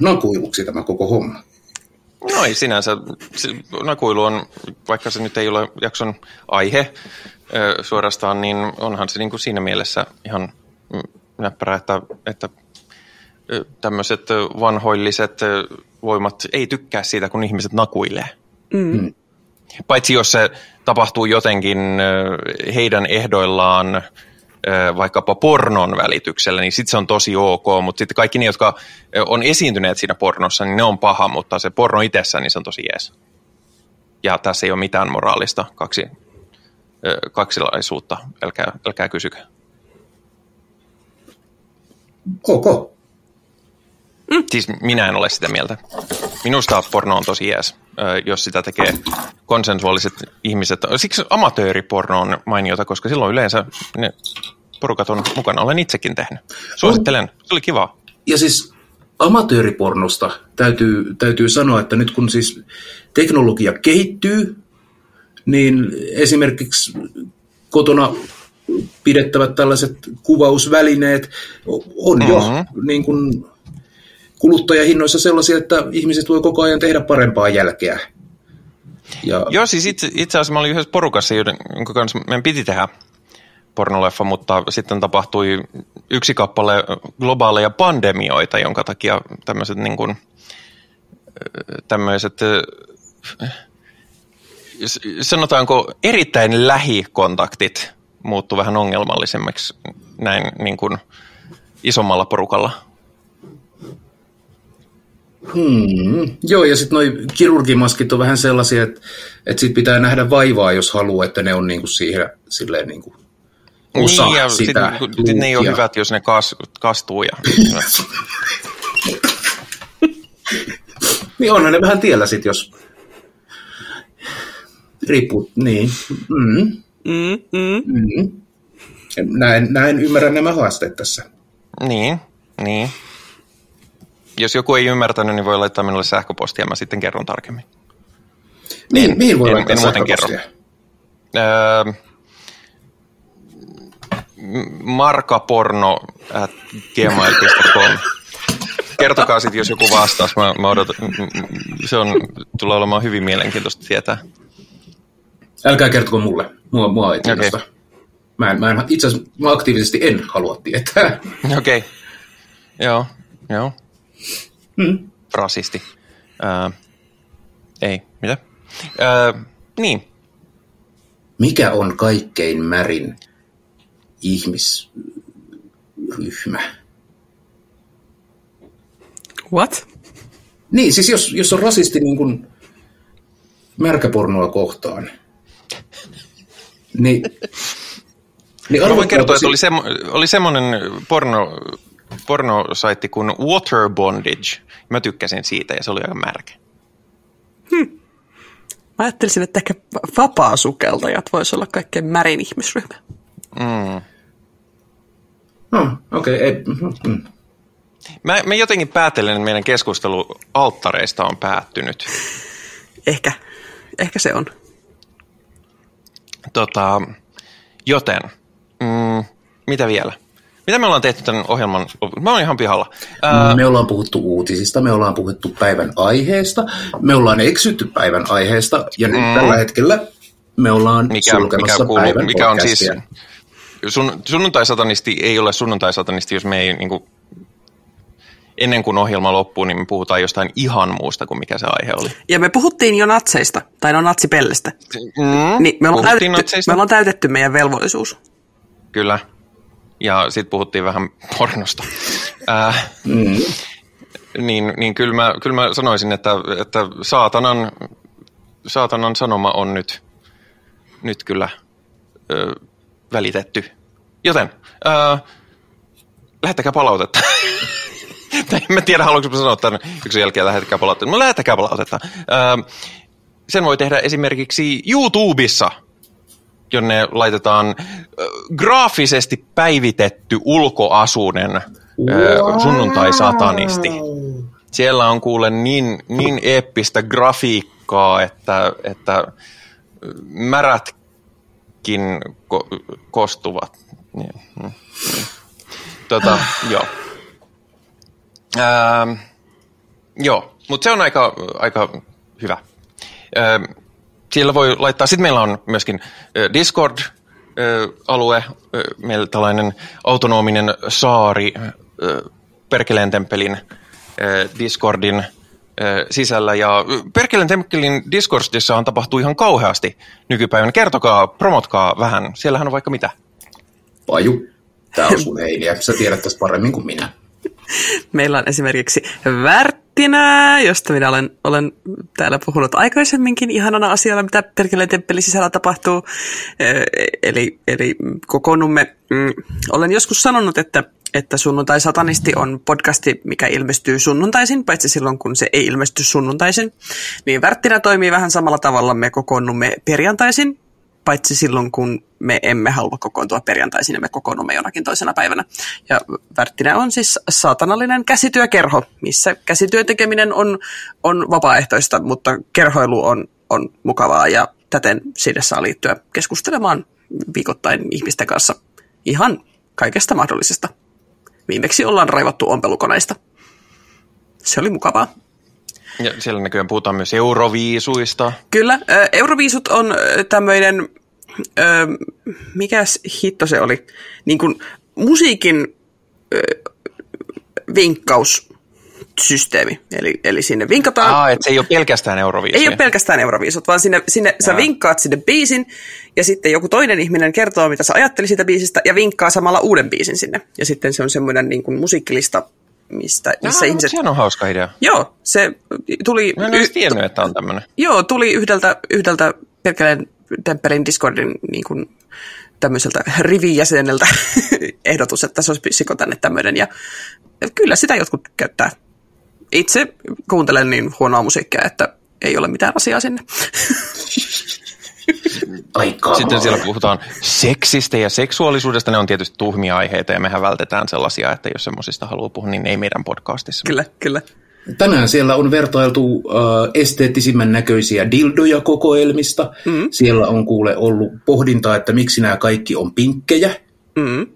nakuiluksi 0.00 0.64
tämä 0.64 0.82
koko 0.82 1.06
homma. 1.06 1.42
No 2.34 2.44
ei 2.44 2.54
sinänsä. 2.54 2.96
Nakuilu 3.84 4.22
on, 4.22 4.46
vaikka 4.88 5.10
se 5.10 5.22
nyt 5.22 5.36
ei 5.36 5.48
ole 5.48 5.68
jakson 5.80 6.14
aihe 6.48 6.92
suorastaan, 7.82 8.40
niin 8.40 8.56
onhan 8.80 9.08
se 9.08 9.18
niin 9.18 9.30
kuin 9.30 9.40
siinä 9.40 9.60
mielessä 9.60 10.06
ihan 10.24 10.52
näppärä, 11.38 11.74
että, 11.74 12.02
että 12.26 12.48
tämmöiset 13.80 14.28
vanhoilliset 14.60 15.40
voimat 16.02 16.46
ei 16.52 16.66
tykkää 16.66 17.02
siitä, 17.02 17.28
kun 17.28 17.44
ihmiset 17.44 17.72
nakuilee. 17.72 18.28
Mm. 18.74 19.14
Paitsi 19.86 20.14
jos 20.14 20.32
se 20.32 20.50
tapahtuu 20.84 21.24
jotenkin 21.24 21.78
heidän 22.74 23.06
ehdoillaan 23.06 24.02
vaikkapa 24.96 25.34
pornon 25.34 25.96
välityksellä, 25.96 26.60
niin 26.60 26.72
sitten 26.72 26.90
se 26.90 26.96
on 26.96 27.06
tosi 27.06 27.36
ok, 27.36 27.64
mutta 27.82 27.98
sitten 27.98 28.14
kaikki 28.14 28.38
ne, 28.38 28.44
jotka 28.44 28.74
on 29.26 29.42
esiintyneet 29.42 29.98
siinä 29.98 30.14
pornossa, 30.14 30.64
niin 30.64 30.76
ne 30.76 30.82
on 30.82 30.98
paha, 30.98 31.28
mutta 31.28 31.58
se 31.58 31.70
porno 31.70 32.00
itsessään, 32.00 32.42
niin 32.42 32.50
se 32.50 32.58
on 32.58 32.64
tosi 32.64 32.82
jees. 32.92 33.12
Ja 34.22 34.38
tässä 34.38 34.66
ei 34.66 34.70
ole 34.72 34.78
mitään 34.78 35.12
moraalista 35.12 35.64
kaksi, 35.74 36.06
kaksilaisuutta, 37.32 38.16
älkää, 38.42 38.72
älkää 38.86 39.08
kysykö. 39.08 39.38
Ok. 42.48 42.92
Mm. 44.30 44.44
Siis 44.50 44.68
minä 44.80 45.08
en 45.08 45.16
ole 45.16 45.28
sitä 45.28 45.48
mieltä. 45.48 45.76
Minusta 46.44 46.82
porno 46.90 47.16
on 47.16 47.24
tosi 47.26 47.48
jees, 47.48 47.76
jos 48.26 48.44
sitä 48.44 48.62
tekee 48.62 48.94
konsensuaaliset 49.46 50.12
ihmiset. 50.44 50.80
Siksi 50.96 51.22
amatööriporno 51.30 52.20
on 52.20 52.38
mainiota, 52.46 52.84
koska 52.84 53.08
silloin 53.08 53.32
yleensä 53.32 53.64
ne 53.96 54.12
porukat 54.80 55.10
on 55.10 55.22
mukana. 55.36 55.62
Olen 55.62 55.78
itsekin 55.78 56.14
tehnyt. 56.14 56.40
Suosittelen. 56.76 57.30
Se 57.44 57.54
oli 57.54 57.60
kiva. 57.60 57.96
Ja 58.26 58.38
siis 58.38 58.74
amatööripornosta 59.18 60.30
täytyy, 60.56 61.14
täytyy 61.14 61.48
sanoa, 61.48 61.80
että 61.80 61.96
nyt 61.96 62.10
kun 62.10 62.28
siis 62.30 62.62
teknologia 63.14 63.78
kehittyy, 63.78 64.56
niin 65.46 65.90
esimerkiksi 66.12 66.92
kotona 67.70 68.14
pidettävät 69.04 69.54
tällaiset 69.54 69.96
kuvausvälineet 70.22 71.30
on 71.96 72.28
jo 72.28 72.40
mm-hmm. 72.40 72.86
niin 72.86 73.04
kuin 73.04 73.44
kuluttajahinnoissa 74.42 75.18
sellaisia, 75.18 75.58
että 75.58 75.76
ihmiset 75.92 76.28
voi 76.28 76.40
koko 76.40 76.62
ajan 76.62 76.78
tehdä 76.78 77.00
parempaa 77.00 77.48
jälkeä. 77.48 78.00
Ja... 79.24 79.46
Joo, 79.50 79.66
siis 79.66 79.86
itse, 79.86 80.10
itse 80.14 80.38
asiassa 80.38 80.52
mä 80.52 80.58
olin 80.58 80.70
yhdessä 80.70 80.90
porukassa, 80.90 81.34
jonka 81.74 81.94
kanssa 81.94 82.18
meidän 82.18 82.42
piti 82.42 82.64
tehdä 82.64 82.88
pornoleffa, 83.74 84.24
mutta 84.24 84.62
sitten 84.68 85.00
tapahtui 85.00 85.62
yksi 86.10 86.34
kappale 86.34 86.84
globaaleja 87.20 87.70
pandemioita, 87.70 88.58
jonka 88.58 88.84
takia 88.84 89.20
tämmöiset 89.44 89.78
niin 89.78 89.96
kuin, 89.96 90.16
tämmöiset 91.88 92.40
sanotaanko 95.20 95.92
erittäin 96.02 96.66
lähikontaktit 96.68 97.92
muuttu 98.22 98.56
vähän 98.56 98.76
ongelmallisemmiksi 98.76 99.74
näin 100.18 100.42
niin 100.58 100.76
kuin 100.76 100.98
isommalla 101.82 102.24
porukalla. 102.24 102.70
Hmm. 105.54 106.36
Joo, 106.42 106.64
ja 106.64 106.76
sitten 106.76 106.96
noi 106.96 107.18
kirurgimaskit 107.34 108.12
on 108.12 108.18
vähän 108.18 108.38
sellaisia, 108.38 108.82
että, 108.82 109.00
että 109.46 109.60
sit 109.60 109.74
pitää 109.74 109.98
nähdä 109.98 110.30
vaivaa, 110.30 110.72
jos 110.72 110.92
haluaa, 110.92 111.24
että 111.24 111.42
ne 111.42 111.54
on 111.54 111.66
niinku 111.66 111.86
siihen 111.86 112.30
silleen 112.48 112.88
niinku 112.88 113.14
osa 113.94 114.24
niin, 114.24 114.36
ja 114.36 114.48
sitä 114.48 114.92
sit, 115.00 115.26
sit 115.26 115.36
ne 115.36 115.46
ei 115.46 115.56
ole 115.56 115.70
hyvät, 115.70 115.96
jos 115.96 116.10
ne 116.10 116.20
kas, 116.20 116.54
kastuu. 116.80 117.22
Ja, 117.22 117.36
niin 121.38 121.52
onhan 121.52 121.72
ne 121.72 121.80
vähän 121.80 122.00
tiellä 122.00 122.26
sitten, 122.26 122.50
jos 122.50 122.72
riippuu, 125.08 125.50
niin. 125.54 125.90
Mm. 126.28 126.82
Mm, 127.04 127.38
mm. 127.52 127.82
Mm. 127.84 128.30
Näin, 129.38 129.72
näin 129.72 129.98
ymmärrän 129.98 130.34
nämä 130.34 130.52
haasteet 130.52 130.96
tässä. 130.96 131.24
Niin, 131.88 132.18
niin. 132.64 132.90
Jos 134.38 134.54
joku 134.54 134.74
ei 134.74 134.86
ymmärtänyt, 134.86 135.34
niin 135.34 135.44
voi 135.44 135.58
laittaa 135.58 135.84
minulle 135.84 136.04
sähköpostia 136.04 136.62
ja 136.62 136.66
mä 136.66 136.74
sitten 136.74 137.00
kerron 137.00 137.26
tarkemmin. 137.26 137.64
Niin, 138.92 139.10
en, 139.10 139.18
mihin 139.18 139.38
voi 139.38 139.48
en, 139.48 139.54
laittaa 139.54 139.74
en 139.74 139.80
muuten 139.80 140.04
kerro. 140.04 140.28
Öö, 141.36 141.92
markaporno 144.82 145.98
at 146.32 146.50
gmail.com. 146.94 147.98
Kertokaa 148.98 149.40
sitten, 149.40 149.58
jos 149.58 149.70
joku 149.70 149.84
vastaisi. 149.90 150.34
Mä, 150.36 150.54
mä 150.60 150.68
odotan. 150.68 150.96
Se 151.84 151.96
on, 151.96 152.08
tulee 152.58 152.76
olemaan 152.76 153.02
hyvin 153.02 153.24
mielenkiintoista 153.24 153.86
tietää. 153.88 154.18
Älkää 155.64 155.88
kertoko 155.88 156.18
mulle. 156.18 156.50
Mua, 156.70 156.88
mua 156.88 157.14
ei 157.14 157.20
Okay. 157.20 157.60
Mä, 158.36 158.50
en, 158.50 158.60
mä 158.60 158.70
en, 158.70 158.84
itse 158.88 159.06
asiassa 159.06 159.30
mä 159.38 159.52
aktiivisesti 159.52 159.98
en 160.02 160.22
halua 160.28 160.56
tietää. 160.64 161.20
Okei. 161.58 161.78
Okay. 161.78 161.90
Joo, 162.80 163.06
joo. 163.48 163.72
Hmm. 164.82 165.10
Rasisti. 165.34 165.82
Uh, 166.42 166.72
ei, 167.82 168.02
mitä? 168.22 168.36
Uh, 168.84 169.40
niin. 169.78 170.08
Mikä 171.38 171.72
on 171.72 171.96
kaikkein 171.96 172.62
märin 172.62 173.16
ihmisryhmä? 174.22 176.62
What? 179.52 179.88
Niin, 180.70 180.92
siis 180.92 181.08
jos, 181.08 181.32
jos 181.32 181.52
on 181.52 181.58
rasisti 181.58 182.00
niin 182.00 182.16
kuin 182.16 182.46
märkäpornoa 183.76 184.48
kohtaan, 184.48 185.10
niin, 186.98 187.22
niin 188.68 188.82
Mä 188.82 188.96
voin 188.96 189.08
kertoa, 189.08 189.36
että 189.36 189.48
oli, 189.48 189.56
semmo, 189.56 189.84
oli 190.10 190.26
semmoinen 190.26 190.64
porno, 191.08 191.58
pornosaitti 192.26 193.08
kuin 193.08 193.28
Water 193.28 193.90
Bondage. 193.90 194.62
Mä 194.88 195.00
tykkäsin 195.00 195.44
siitä 195.44 195.74
ja 195.74 195.82
se 195.82 195.90
oli 195.90 196.00
aika 196.00 196.14
märkä. 196.14 196.54
Hmm. 197.70 198.00
Mä 198.98 199.04
ajattelisin, 199.04 199.42
että 199.42 199.60
ehkä 199.60 199.74
vapaa-sukeltajat 200.18 201.32
voisi 201.32 201.56
olla 201.56 201.66
kaikkein 201.66 202.04
märin 202.04 202.40
ihmisryhmä. 202.40 202.94
Mm. 203.60 204.00
No, 205.72 205.98
okei. 206.12 206.50
Okay, 206.50 206.64
mm. 207.06 207.22
Mä, 208.22 208.42
mä 208.46 208.54
jotenkin 208.54 208.88
päätelen, 208.88 209.32
että 209.32 209.44
meidän 209.44 209.64
keskustelu 209.64 210.38
alttareista 210.54 211.24
on 211.24 211.36
päättynyt. 211.36 212.06
Ehkä. 213.06 213.32
Ehkä 213.98 214.18
se 214.18 214.34
on. 214.34 214.46
Tota, 216.52 217.02
joten, 217.86 218.20
mm, 218.80 219.24
mitä 219.66 219.86
vielä? 219.86 220.12
Mitä 220.66 220.78
me 220.78 220.86
ollaan 220.86 221.02
tehty 221.02 221.22
tämän 221.22 221.44
ohjelman? 221.48 221.86
Mä 222.20 222.30
oon 222.30 222.40
ihan 222.40 222.56
pihalla. 222.56 222.90
Ää... 223.22 223.56
Me 223.56 223.66
ollaan 223.66 223.86
puhuttu 223.86 224.18
uutisista, 224.18 224.80
me 224.80 224.92
ollaan 224.92 225.14
puhuttu 225.14 225.56
päivän 225.58 225.92
aiheesta, 225.96 226.64
me 227.00 227.14
ollaan 227.14 227.40
eksytty 227.40 227.84
päivän 227.84 228.24
aiheesta, 228.28 228.84
ja 228.98 229.08
nyt 229.08 229.20
mm. 229.20 229.34
tällä 229.34 229.56
hetkellä 229.56 229.98
me 230.56 230.70
ollaan 230.70 231.06
mikä, 231.06 231.30
sulkemassa 231.30 231.74
mikä 231.74 231.86
kuuluu, 231.86 232.04
päivän 232.04 232.26
mikä 232.26 232.50
on 232.50 232.60
siis 232.60 232.90
sun, 233.88 234.22
sunnuntai-satanisti 234.24 235.16
ei 235.22 235.38
ole 235.38 235.52
sunnuntai-satanisti, 235.52 236.34
jos 236.34 236.44
me 236.44 236.60
ei 236.60 236.74
niin 236.74 236.88
kuin, 236.88 237.04
ennen 238.58 238.82
kuin 238.82 238.98
ohjelma 238.98 239.32
loppuu, 239.32 239.64
niin 239.64 239.78
me 239.78 239.84
puhutaan 239.88 240.20
jostain 240.20 240.50
ihan 240.56 240.94
muusta 241.00 241.26
kuin 241.26 241.38
mikä 241.38 241.58
se 241.58 241.66
aihe 241.68 241.92
oli. 241.96 242.10
Ja 242.28 242.38
me 242.38 242.48
puhuttiin 242.48 242.94
jo 242.94 243.06
natseista, 243.06 243.62
tai 243.80 243.92
no 243.92 244.00
natsipellestä. 244.00 244.72
Mm, 245.18 245.62
niin 245.62 245.76
me, 245.80 245.88
ollaan 245.88 246.04
täytetty, 246.04 246.56
me 246.66 246.72
ollaan 246.72 246.88
täytetty 246.88 247.28
meidän 247.28 247.52
velvollisuus. 247.52 248.18
Kyllä. 248.92 249.18
Ja 250.02 250.30
sitten 250.30 250.50
puhuttiin 250.50 250.84
vähän 250.84 251.08
pornosta. 251.38 251.84
Äh, 252.50 252.90
mm. 253.04 253.36
niin, 254.38 254.74
niin 254.76 254.94
kyllä, 254.94 255.14
mä, 255.14 255.34
kyllä 255.42 255.54
mä 255.54 255.74
sanoisin, 255.74 256.12
että, 256.12 256.30
että 256.60 256.78
saatanan, 257.02 257.72
saatanan 258.66 259.16
sanoma 259.16 259.50
on 259.50 259.74
nyt, 259.74 260.02
nyt 261.02 261.24
kyllä 261.24 261.48
ö, 262.32 262.52
välitetty. 263.12 263.64
Joten 264.24 264.50
äh, 264.86 265.22
lähettäkää 266.42 266.72
palautetta. 266.72 267.18
tai 268.50 268.60
en 268.70 268.74
mä 268.74 268.80
tiedä, 268.80 269.04
haluanko 269.04 269.28
mä 269.28 269.36
sanoa 269.36 269.56
tämän 269.56 269.80
yksin 270.06 270.20
jälkeen 270.20 270.46
lähettäkää 270.46 270.78
palautetta. 270.78 271.10
No 271.10 271.18
lähettäkää 271.18 271.56
palautetta. 271.56 271.98
Äh, 272.02 272.72
sen 273.48 273.64
voi 273.64 273.76
tehdä 273.76 273.98
esimerkiksi 273.98 274.82
YouTubessa, 274.86 275.70
jonne 276.72 277.08
laitetaan 277.12 277.74
graafisesti 278.56 279.44
päivitetty 279.54 280.38
ulkoasunen 280.44 281.60
wow. 282.10 282.60
sunnuntai-satanisti. 282.60 283.88
Siellä 284.70 285.08
on 285.08 285.20
kuule 285.20 285.50
niin, 285.50 286.02
niin 286.08 286.40
eeppistä 286.42 287.02
grafiikkaa, 287.02 288.22
että, 288.22 288.72
että 288.84 289.24
märätkin 290.28 292.20
ko- 292.54 292.98
kostuvat. 293.10 293.78
Niin, 294.12 294.40
niin. 294.62 294.74
Tota, 296.08 296.38
joo. 296.70 296.84
Ähm, 298.58 299.12
joo, 300.16 300.54
mutta 300.68 300.84
se 300.84 300.90
on 300.90 301.00
aika, 301.00 301.34
aika 301.58 302.02
hyvä. 302.42 302.56
Ähm, 303.38 303.64
siellä 304.32 304.54
voi 304.54 304.76
laittaa, 304.78 305.06
sitten 305.06 305.22
meillä 305.22 305.40
on 305.40 305.58
myöskin 305.66 306.00
Discord-alue, 306.52 308.44
meillä 308.98 309.26
tällainen 309.26 309.74
autonominen 310.04 310.74
saari 310.88 311.54
Perkeleen 312.70 313.10
temppelin 313.10 313.56
Discordin 314.58 315.24
sisällä. 316.10 316.54
Ja 316.54 316.84
Perkeleen 317.12 317.48
temppelin 317.48 318.02
Discordissahan 318.10 318.84
tapahtuu 318.84 319.18
ihan 319.18 319.36
kauheasti 319.36 319.98
nykypäivänä. 320.28 320.72
Kertokaa, 320.72 321.26
promotkaa 321.26 321.94
vähän. 321.98 322.32
Siellähän 322.34 322.68
on 322.68 322.72
vaikka 322.72 322.90
mitä. 322.90 323.10
Paju, 324.06 324.46
tämä 324.94 325.08
on 325.08 325.20
sun 325.20 325.40
heiliä. 325.40 325.80
Sä 325.80 325.92
tiedät 325.92 326.22
tästä 326.22 326.38
paremmin 326.38 326.72
kuin 326.72 326.86
minä. 326.86 327.08
Meillä 328.12 328.38
on 328.38 328.44
esimerkiksi 328.46 329.02
Värttinää, 329.42 330.60
josta 330.60 330.92
minä 330.92 331.08
olen, 331.08 331.30
olen 331.44 331.72
täällä 332.16 332.38
puhunut 332.46 332.74
aikaisemminkin 332.74 333.50
ihanana 333.50 333.92
asiana, 333.92 334.22
mitä 334.22 334.42
Perkeleen 334.42 334.88
temppelin 334.88 335.22
sisällä 335.22 335.50
tapahtuu. 335.50 336.02
Eli, 337.22 337.58
eli 337.68 337.94
kokoonnumme. 338.26 338.96
Mm, 339.10 339.32
olen 339.72 339.92
joskus 339.92 340.22
sanonut, 340.22 340.58
että 340.58 340.84
että 341.14 341.36
Sunnuntai 341.36 341.80
Satanisti 341.80 342.32
on 342.36 342.60
podcasti, 342.64 343.20
mikä 343.24 343.46
ilmestyy 343.46 343.98
sunnuntaisin, 343.98 344.64
paitsi 344.64 344.88
silloin 344.88 345.18
kun 345.18 345.36
se 345.36 345.46
ei 345.52 345.66
ilmesty 345.66 346.04
sunnuntaisin. 346.04 346.72
Niin 347.26 347.40
Värttinä 347.40 347.80
toimii 347.80 348.10
vähän 348.10 348.30
samalla 348.30 348.58
tavalla, 348.58 348.94
me 348.94 349.10
kokoonnumme 349.10 349.76
perjantaisin, 349.84 350.58
paitsi 351.04 351.34
silloin 351.34 351.72
kun 351.72 352.04
me 352.18 352.38
emme 352.42 352.70
halua 352.70 352.98
kokoontua 353.00 353.40
perjantaisin 353.40 353.94
ja 353.94 354.00
me 354.00 354.08
kokoonnumme 354.08 354.54
jonakin 354.54 354.84
toisena 354.84 355.14
päivänä. 355.14 355.44
Ja 355.88 356.00
Värttinä 356.36 356.76
on 356.76 356.92
siis 356.92 357.18
saatanallinen 357.28 358.04
käsityökerho, 358.04 358.82
missä 359.00 359.36
käsityön 359.44 359.86
tekeminen 359.86 360.32
on, 360.32 360.58
on 361.02 361.30
vapaaehtoista, 361.30 362.02
mutta 362.02 362.38
kerhoilu 362.52 363.04
on, 363.04 363.28
on 363.50 363.68
mukavaa 363.82 364.28
ja 364.28 364.48
täten 364.70 365.00
sinne 365.16 365.42
saa 365.42 365.62
liittyä 365.62 365.96
keskustelemaan 366.12 366.86
viikoittain 367.34 367.80
ihmisten 367.90 368.26
kanssa 368.26 368.54
ihan 369.04 369.44
kaikesta 369.74 370.14
mahdollisesta. 370.14 370.68
Viimeksi 371.48 371.84
ollaan 371.84 372.08
raivattu 372.08 372.50
ompelukoneista. 372.50 373.14
Se 374.38 374.60
oli 374.60 374.70
mukavaa. 374.70 375.14
Ja 375.98 376.12
siellä 376.18 376.40
näköjään 376.40 376.66
puhutaan 376.66 376.96
myös 376.96 377.14
euroviisuista. 377.14 378.32
Kyllä, 378.50 378.78
euroviisut 379.12 379.68
on 379.68 379.94
tämmöinen, 380.28 380.88
mikäs 382.54 383.00
hitto 383.22 383.46
se 383.46 383.60
oli, 383.60 383.86
niin 384.24 384.38
kuin 384.38 384.58
musiikin 384.94 385.76
vinkkaus 387.74 388.52
systeemi. 389.20 389.80
Eli, 389.98 390.20
eli 390.24 390.42
sinne 390.42 390.68
vinkataan. 390.68 391.14
Aa, 391.14 391.30
että 391.30 391.44
se 391.44 391.50
ei 391.50 391.58
ole 391.58 391.66
pelkästään 391.66 392.18
Euroviisut. 392.18 392.60
Ei 392.60 392.68
ole 392.68 392.76
pelkästään 392.76 393.20
Euroviisut, 393.20 393.68
vaan 393.68 393.80
sinne, 393.80 394.02
sinne 394.08 394.36
sä 394.44 394.56
vinkkaat 394.56 394.98
sinne 394.98 395.16
biisin, 395.16 395.66
ja 396.16 396.24
sitten 396.24 396.52
joku 396.52 396.68
toinen 396.68 397.00
ihminen 397.00 397.32
kertoo, 397.32 397.68
mitä 397.68 397.82
sä 397.82 397.92
ajattelit 397.96 398.28
siitä 398.28 398.44
biisistä, 398.44 398.80
ja 398.84 398.94
vinkkaa 398.94 399.30
samalla 399.30 399.60
uuden 399.60 399.90
biisin 399.90 400.16
sinne. 400.16 400.40
Ja 400.58 400.66
sitten 400.66 400.92
se 400.92 401.02
on 401.02 401.10
semmoinen 401.10 401.48
niin 401.48 401.62
kuin 401.62 401.78
musiikkilista, 401.78 402.48
mistä, 402.92 403.32
missä 403.42 403.66
Jaa, 403.66 403.70
ihmiset... 403.70 403.90
Se 403.90 404.00
on 404.00 404.16
hauska 404.16 404.48
idea. 404.48 404.68
Joo, 404.80 405.14
se 405.22 405.52
tuli... 406.04 406.32
Mä 406.38 406.46
en 406.46 406.54
y- 406.54 406.68
tiennyt, 406.68 407.04
että 407.04 407.22
on 407.22 407.34
tämmöinen. 407.34 407.62
Joo, 407.76 408.02
tuli 408.02 408.32
yhdeltä, 408.32 408.76
yhdeltä 408.90 409.34
Perkeleen 409.62 410.06
Temppelin 410.44 410.84
Discordin 410.84 411.34
niin 411.50 411.64
kuin, 411.64 411.96
tämmöiseltä 412.62 413.04
rivijäseneltä 413.18 414.06
ehdotus, 414.84 415.24
että 415.24 415.42
se 415.42 415.52
olisi 415.52 415.84
tänne 415.98 416.16
tämmöinen. 416.16 416.56
Ja 416.56 416.68
kyllä 417.54 417.76
sitä 417.76 417.96
jotkut 417.96 418.28
käyttää 418.36 418.70
itse 419.52 419.94
kuuntelen 420.30 420.70
niin 420.70 420.94
huonoa 421.00 421.22
musiikkia, 421.22 421.60
että 421.64 421.94
ei 422.22 422.36
ole 422.36 422.48
mitään 422.48 422.72
asiaa 422.76 423.00
sinne. 423.00 423.22
Aikaa. 425.74 426.14
Sitten 426.14 426.40
siellä 426.40 426.64
puhutaan 426.64 426.98
seksistä 427.20 427.96
ja 427.96 428.10
seksuaalisuudesta. 428.10 428.90
Ne 428.90 428.98
on 428.98 429.06
tietysti 429.06 429.34
tuhmia 429.38 429.76
aiheita 429.76 430.12
ja 430.12 430.20
mehän 430.20 430.42
vältetään 430.42 430.88
sellaisia, 430.88 431.32
että 431.32 431.50
jos 431.54 431.64
semmoisista 431.64 432.06
haluaa 432.06 432.28
puhua, 432.28 432.50
niin 432.50 432.66
ei 432.66 432.76
meidän 432.76 433.04
podcastissa. 433.04 433.62
Kyllä, 433.66 433.84
kyllä. 434.00 434.22
Tänään 434.78 435.08
siellä 435.08 435.36
on 435.36 435.50
vertailtu 435.50 436.04
uh, 436.04 436.22
esteettisimmän 436.74 437.52
näköisiä 437.52 438.10
dildoja 438.10 438.60
kokoelmista. 438.60 439.50
Mm-hmm. 439.64 439.88
Siellä 439.90 440.26
on 440.26 440.46
kuule 440.46 440.76
ollut 440.76 441.12
pohdintaa, 441.26 441.76
että 441.76 441.92
miksi 441.92 442.20
nämä 442.20 442.36
kaikki 442.36 442.76
on 442.76 442.94
pinkkejä. 442.94 443.50
Mm-hmm. 443.96 444.26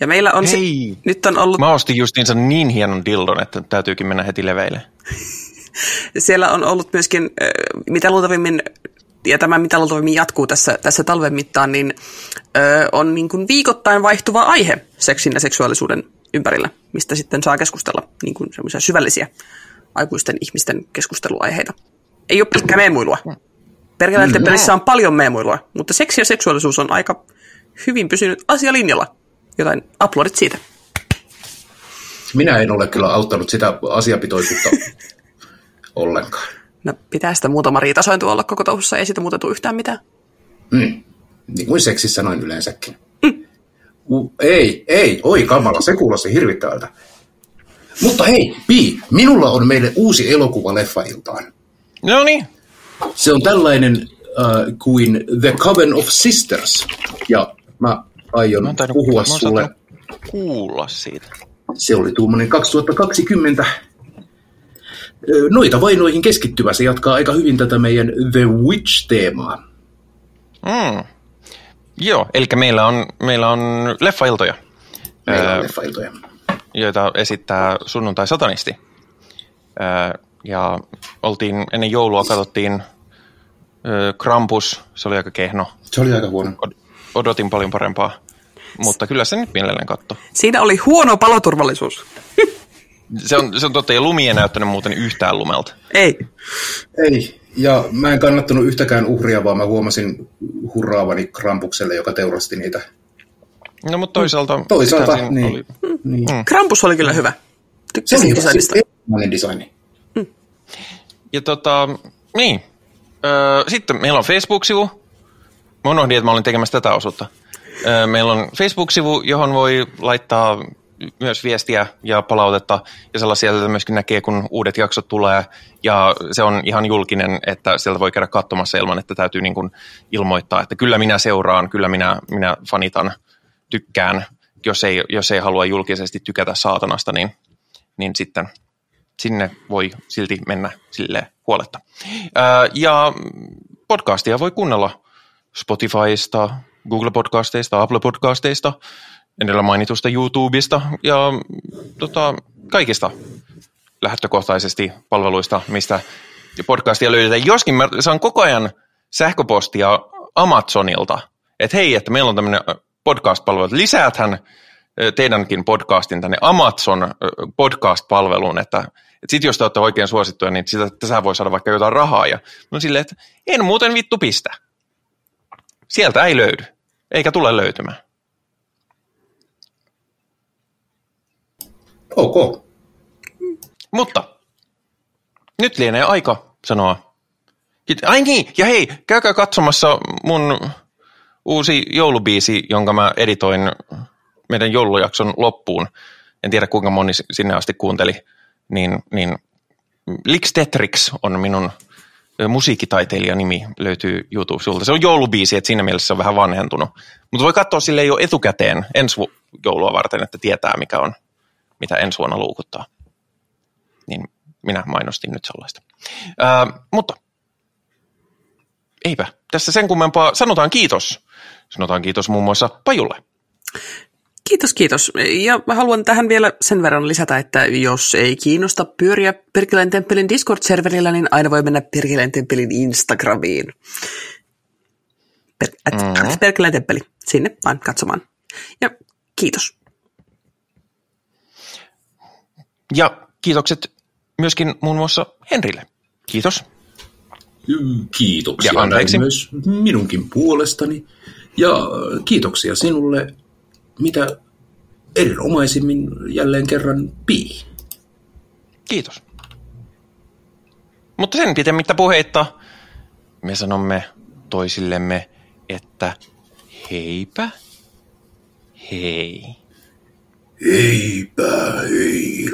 Ja 0.00 0.06
meillä 0.06 0.32
on 0.32 0.44
Hei, 0.44 0.92
se, 0.94 1.00
nyt 1.04 1.26
on 1.26 1.38
ollut... 1.38 1.58
Mä 1.58 1.72
ostin 1.72 1.96
justiinsa 1.96 2.34
niin 2.34 2.68
hienon 2.68 3.04
dildon, 3.04 3.42
että 3.42 3.62
täytyykin 3.68 4.06
mennä 4.06 4.22
heti 4.22 4.46
leveille. 4.46 4.82
Siellä 6.18 6.50
on 6.50 6.64
ollut 6.64 6.92
myöskin, 6.92 7.30
mitä 7.90 8.10
luultavimmin, 8.10 8.62
ja 9.26 9.38
tämä 9.38 9.58
mitä 9.58 9.78
luultavimmin 9.78 10.14
jatkuu 10.14 10.46
tässä, 10.46 10.78
tässä 10.82 11.04
talven 11.04 11.34
mittaan, 11.34 11.72
niin 11.72 11.94
on 12.92 13.14
niin 13.14 13.28
kuin 13.28 13.48
viikoittain 13.48 14.02
vaihtuva 14.02 14.42
aihe 14.42 14.84
seksin 14.98 15.32
ja 15.34 15.40
seksuaalisuuden 15.40 16.04
ympärillä, 16.34 16.70
mistä 16.92 17.14
sitten 17.14 17.42
saa 17.42 17.58
keskustella 17.58 18.08
niin 18.22 18.34
kuin 18.34 18.50
syvällisiä 18.78 19.28
aikuisten 19.94 20.36
ihmisten 20.40 20.84
keskusteluaiheita. 20.92 21.74
Ei 22.28 22.40
ole 22.40 22.48
pelkkää 22.52 22.76
meemuilua. 22.76 23.18
Perkeleen 23.98 24.44
pelissä 24.44 24.72
on 24.72 24.80
paljon 24.80 25.14
meemuilua, 25.14 25.58
mutta 25.74 25.94
seksi 25.94 26.20
ja 26.20 26.24
seksuaalisuus 26.24 26.78
on 26.78 26.92
aika 26.92 27.24
hyvin 27.86 28.08
pysynyt 28.08 28.44
asialinjalla 28.48 29.16
jotain 29.58 29.82
aplodit 29.98 30.36
siitä. 30.36 30.58
Minä 32.34 32.58
en 32.58 32.70
ole 32.70 32.86
kyllä 32.86 33.14
auttanut 33.14 33.48
sitä 33.48 33.78
asiapitoisuutta 33.90 34.70
ollenkaan. 35.96 36.48
No 36.86 36.94
pitää 37.10 37.34
sitä 37.34 37.48
muutama 37.48 37.80
riitasointu 37.80 38.28
olla 38.28 38.44
koko 38.44 38.64
touhussa, 38.64 38.98
ei 38.98 39.06
siitä 39.06 39.20
muuta 39.20 39.38
yhtään 39.50 39.76
mitään. 39.76 39.98
Mm. 40.70 41.02
Niin 41.46 41.66
kuin 41.66 41.80
seksissä 41.80 42.22
noin 42.22 42.40
yleensäkin. 42.40 42.96
Mm. 43.22 43.44
Uh, 44.04 44.32
ei, 44.40 44.84
ei, 44.88 45.20
oi 45.22 45.44
kamala, 45.44 45.80
se 45.80 45.96
kuulosti 45.96 46.32
hirvittävältä. 46.32 46.88
Mutta 48.02 48.24
hei, 48.24 48.56
Pi, 48.66 48.98
minulla 49.10 49.50
on 49.50 49.66
meille 49.66 49.92
uusi 49.96 50.32
elokuva 50.32 50.74
leffailtaan. 50.74 51.52
No 52.02 52.24
niin. 52.24 52.46
Se 53.14 53.32
on 53.32 53.42
tällainen 53.42 54.08
uh, 54.22 54.78
kuin 54.84 55.24
The 55.40 55.52
Coven 55.52 55.94
of 55.94 56.08
Sisters. 56.08 56.86
Ja 57.28 57.54
mä 57.78 58.04
aion 58.32 58.74
puhua 58.92 59.24
sulle. 59.24 59.68
kuulla 60.30 60.88
siitä. 60.88 61.26
Se 61.74 61.96
oli 61.96 62.12
tuommoinen 62.12 62.48
2020 62.48 63.64
noita 65.50 65.80
vainoihin 65.80 66.22
keskittyvä. 66.22 66.72
Se 66.72 66.84
jatkaa 66.84 67.14
aika 67.14 67.32
hyvin 67.32 67.56
tätä 67.56 67.78
meidän 67.78 68.12
The 68.32 68.44
Witch-teemaa. 68.44 69.62
Mm. 70.66 71.04
Joo, 71.98 72.26
eli 72.34 72.46
meillä 72.54 72.86
on, 72.86 73.06
meillä 73.22 73.48
on 73.48 73.60
leffailtoja. 74.00 74.54
Meillä 75.26 75.54
on 75.54 75.62
leffailtoja. 75.62 76.12
Joita 76.74 77.10
esittää 77.14 77.76
sunnuntai 77.86 78.26
satanisti. 78.26 78.76
Ja 80.44 80.78
oltiin 81.22 81.66
ennen 81.72 81.90
joulua, 81.90 82.24
katsottiin 82.24 82.82
Krampus, 84.18 84.80
se 84.94 85.08
oli 85.08 85.16
aika 85.16 85.30
kehno. 85.30 85.66
Se 85.82 86.00
oli 86.00 86.12
aika 86.12 86.28
huono. 86.28 86.50
Odotin 87.14 87.50
paljon 87.50 87.70
parempaa, 87.70 88.10
mutta 88.78 89.06
kyllä 89.06 89.24
se 89.24 89.36
nyt 89.36 89.50
mielelläni 89.54 89.86
katto. 89.86 90.16
Siinä 90.34 90.62
oli 90.62 90.76
huono 90.76 91.16
paloturvallisuus. 91.16 92.06
Se 93.18 93.36
on, 93.36 93.60
se 93.60 93.66
on 93.66 93.72
totta, 93.72 93.92
ja 93.92 94.00
lumi 94.00 94.28
ei 94.28 94.34
näyttänyt 94.34 94.68
muuten 94.68 94.92
yhtään 94.92 95.38
lumelta. 95.38 95.74
Ei. 95.94 96.18
Ei, 97.04 97.40
ja 97.56 97.84
mä 97.92 98.12
en 98.12 98.18
kannattanut 98.18 98.64
yhtäkään 98.64 99.06
uhria, 99.06 99.44
vaan 99.44 99.56
mä 99.56 99.66
huomasin 99.66 100.28
hurraavani 100.74 101.26
Krampukselle, 101.26 101.94
joka 101.94 102.12
teurasti 102.12 102.56
niitä. 102.56 102.80
No, 103.90 103.98
mutta 103.98 104.20
toisaalta... 104.20 104.64
Toisaalta, 104.68 105.30
niin. 105.30 105.46
Oli... 105.46 105.64
niin. 106.04 106.28
Mm. 106.30 106.44
Krampus 106.44 106.84
oli 106.84 106.96
kyllä 106.96 107.12
hyvä. 107.12 107.32
Tykkäsin 107.94 108.36
designista. 108.36 108.74
Se 108.74 109.30
designi. 109.30 109.72
Mm. 110.14 110.26
Ja 111.32 111.40
tota, 111.40 111.88
niin. 112.36 112.60
Öö, 113.24 113.64
sitten 113.68 114.00
meillä 114.00 114.18
on 114.18 114.24
Facebook-sivu. 114.24 114.90
Mä 115.84 115.90
unohdin, 115.90 116.16
että 116.16 116.24
mä 116.24 116.30
olin 116.30 116.44
tekemässä 116.44 116.72
tätä 116.72 116.94
osuutta. 116.94 117.26
Öö, 117.86 118.06
meillä 118.06 118.32
on 118.32 118.48
Facebook-sivu, 118.58 119.22
johon 119.24 119.52
voi 119.54 119.86
laittaa 119.98 120.64
myös 121.20 121.44
viestiä 121.44 121.86
ja 122.02 122.22
palautetta 122.22 122.80
ja 123.12 123.18
sellaisia, 123.18 123.52
joita 123.52 123.68
myöskin 123.68 123.94
näkee, 123.94 124.20
kun 124.20 124.46
uudet 124.50 124.76
jaksot 124.76 125.08
tulee. 125.08 125.44
Ja 125.82 126.14
se 126.32 126.42
on 126.42 126.62
ihan 126.64 126.86
julkinen, 126.86 127.40
että 127.46 127.78
sieltä 127.78 128.00
voi 128.00 128.12
käydä 128.12 128.26
katsomassa 128.26 128.78
ilman, 128.78 128.98
että 128.98 129.14
täytyy 129.14 129.40
niin 129.42 129.54
kuin 129.54 129.70
ilmoittaa, 130.12 130.62
että 130.62 130.76
kyllä 130.76 130.98
minä 130.98 131.18
seuraan, 131.18 131.70
kyllä 131.70 131.88
minä, 131.88 132.20
minä 132.30 132.56
fanitan, 132.70 133.12
tykkään. 133.70 134.24
Jos 134.66 134.84
ei, 134.84 135.04
jos 135.08 135.30
ei 135.30 135.38
halua 135.38 135.64
julkisesti 135.64 136.20
tykätä 136.20 136.54
saatanasta, 136.54 137.12
niin, 137.12 137.30
niin 137.96 138.16
sitten 138.16 138.48
sinne 139.20 139.50
voi 139.70 139.90
silti 140.08 140.38
mennä 140.46 140.70
sille 140.90 141.26
huoletta. 141.46 141.80
Ja 142.74 143.12
podcastia 143.88 144.38
voi 144.38 144.50
kuunnella 144.50 145.00
Spotifysta, 145.56 146.50
Google 146.90 147.10
Podcasteista, 147.10 147.82
Apple 147.82 148.00
Podcasteista, 148.00 148.72
edellä 149.42 149.62
mainitusta 149.62 150.08
YouTubesta 150.08 150.82
ja 151.02 151.16
tota, 151.98 152.34
kaikista 152.70 153.10
lähtökohtaisesti 154.02 154.92
palveluista, 155.08 155.60
mistä 155.68 156.00
podcastia 156.66 157.12
löydetään. 157.12 157.46
Joskin 157.46 157.74
mä 157.74 157.88
saan 158.00 158.20
koko 158.20 158.42
ajan 158.42 158.70
sähköpostia 159.10 159.98
Amazonilta, 160.34 161.18
että 161.60 161.76
hei, 161.76 161.94
että 161.94 162.10
meillä 162.10 162.28
on 162.28 162.36
tämmöinen 162.36 162.60
podcast-palvelu, 163.04 163.64
että 163.64 163.76
lisääthän 163.76 164.38
teidänkin 165.14 165.64
podcastin 165.64 166.20
tänne 166.20 166.36
Amazon 166.40 167.14
podcast-palveluun, 167.56 168.58
että, 168.58 168.78
että 168.78 169.30
sitten 169.30 169.48
jos 169.48 169.58
te 169.58 169.64
olette 169.64 169.80
oikein 169.80 170.08
suosittuja, 170.08 170.50
niin 170.50 170.68
sitä, 170.68 170.88
tässä 171.00 171.22
voi 171.22 171.36
saada 171.36 171.50
vaikka 171.50 171.70
jotain 171.70 171.92
rahaa. 171.92 172.26
Ja 172.26 172.38
no 172.70 172.80
silleen, 172.80 173.00
että 173.00 173.14
en 173.46 173.64
muuten 173.64 173.94
vittu 173.94 174.18
pistä. 174.18 174.50
Sieltä 175.88 176.24
ei 176.24 176.36
löydy, 176.36 176.64
eikä 177.10 177.32
tule 177.32 177.56
löytymään. 177.56 178.05
Ok. 182.16 182.64
Mutta 183.92 184.24
nyt 185.62 185.78
lienee 185.78 186.02
aika 186.02 186.54
sanoa. 186.66 187.14
Ai 188.06 188.22
niin, 188.22 188.52
ja 188.58 188.66
hei, 188.66 188.88
käykää 189.06 189.34
katsomassa 189.34 189.98
mun 190.24 190.58
uusi 191.44 191.86
joulubiisi, 191.90 192.62
jonka 192.70 192.92
mä 192.92 193.12
editoin 193.16 193.60
meidän 194.48 194.72
joulujakson 194.72 195.34
loppuun. 195.36 195.86
En 196.42 196.50
tiedä 196.50 196.66
kuinka 196.66 196.90
moni 196.90 197.12
sinne 197.32 197.54
asti 197.54 197.74
kuunteli. 197.74 198.12
Niin, 198.68 198.98
niin 199.12 199.38
Lix 200.24 200.52
Tetrix 200.52 201.12
on 201.22 201.40
minun 201.40 201.70
musiikkitaiteilijan 202.48 203.38
nimi, 203.38 203.66
löytyy 203.78 204.28
YouTube-sulta. 204.30 204.84
Se 204.84 204.92
on 204.92 205.02
joulubiisi, 205.02 205.56
että 205.56 205.66
siinä 205.66 205.82
mielessä 205.82 206.06
se 206.06 206.12
on 206.12 206.18
vähän 206.18 206.36
vanhentunut. 206.36 206.90
Mutta 207.32 207.44
voi 207.44 207.52
katsoa 207.52 207.80
sille 207.80 208.04
jo 208.04 208.18
etukäteen 208.20 208.86
ensi 208.94 209.20
joulua 209.64 209.92
varten, 209.92 210.22
että 210.22 210.38
tietää 210.40 210.74
mikä 210.78 210.98
on 210.98 211.14
mitä 211.80 211.96
ensi 211.96 212.18
vuonna 212.18 212.38
luukuttaa. 212.38 212.86
Niin 214.06 214.24
minä 214.62 214.82
mainostin 214.86 215.32
nyt 215.32 215.44
sellaista. 215.44 215.82
Ää, 216.38 216.66
mutta 216.92 217.14
eipä 219.04 219.26
tässä 219.50 219.72
sen 219.72 219.88
kummempaa. 219.88 220.34
Sanotaan 220.34 220.70
kiitos. 220.70 221.26
Sanotaan 221.68 222.02
kiitos 222.02 222.28
muun 222.28 222.44
muassa 222.44 222.68
Pajulle. 222.84 223.22
Kiitos, 224.48 224.74
kiitos. 224.74 225.12
Ja 225.44 225.60
mä 225.66 225.74
haluan 225.74 226.04
tähän 226.04 226.28
vielä 226.28 226.52
sen 226.60 226.82
verran 226.82 227.08
lisätä, 227.08 227.38
että 227.38 227.66
jos 227.66 228.14
ei 228.14 228.36
kiinnosta 228.36 228.84
pyöriä 228.84 229.34
Perkeleen 229.52 229.90
Temppelin 229.90 230.28
Discord-serverillä, 230.28 231.12
niin 231.12 231.28
aina 231.30 231.50
voi 231.50 231.62
mennä 231.62 231.80
Perkeleen 231.80 232.32
Temppelin 232.32 232.72
Instagramiin. 232.72 233.64
Per- 235.58 235.70
mm-hmm. 235.92 236.38
Perkeleen 236.40 236.72
Temppeli. 236.72 237.00
Sinne 237.24 237.56
vaan 237.64 237.80
katsomaan. 237.80 238.22
Ja 238.80 238.90
kiitos. 239.40 239.78
Ja 242.94 243.28
kiitokset 243.42 243.92
myöskin 244.40 244.74
muun 244.80 244.96
muassa 244.96 245.26
Henrille. 245.50 245.86
Kiitos. 246.26 246.64
Kiitoksia 248.18 248.72
ja 248.72 249.18
myös 249.18 249.48
minunkin 249.66 250.30
puolestani. 250.30 251.04
Ja 251.56 251.72
kiitoksia 252.24 252.74
sinulle, 252.74 253.34
mitä 253.98 254.36
erinomaisimmin 255.16 256.10
jälleen 256.28 256.66
kerran 256.66 257.12
Pi. 257.26 257.66
Kiitos. 258.88 259.22
Mutta 261.16 261.38
sen 261.38 261.54
pitemmittä 261.54 261.94
puheitta 261.94 262.46
me 263.42 263.54
sanomme 263.54 264.04
toisillemme, 264.50 265.30
että 265.68 266.16
heipä, 266.90 267.50
hei. 268.90 269.65
Eibahel 270.60 272.46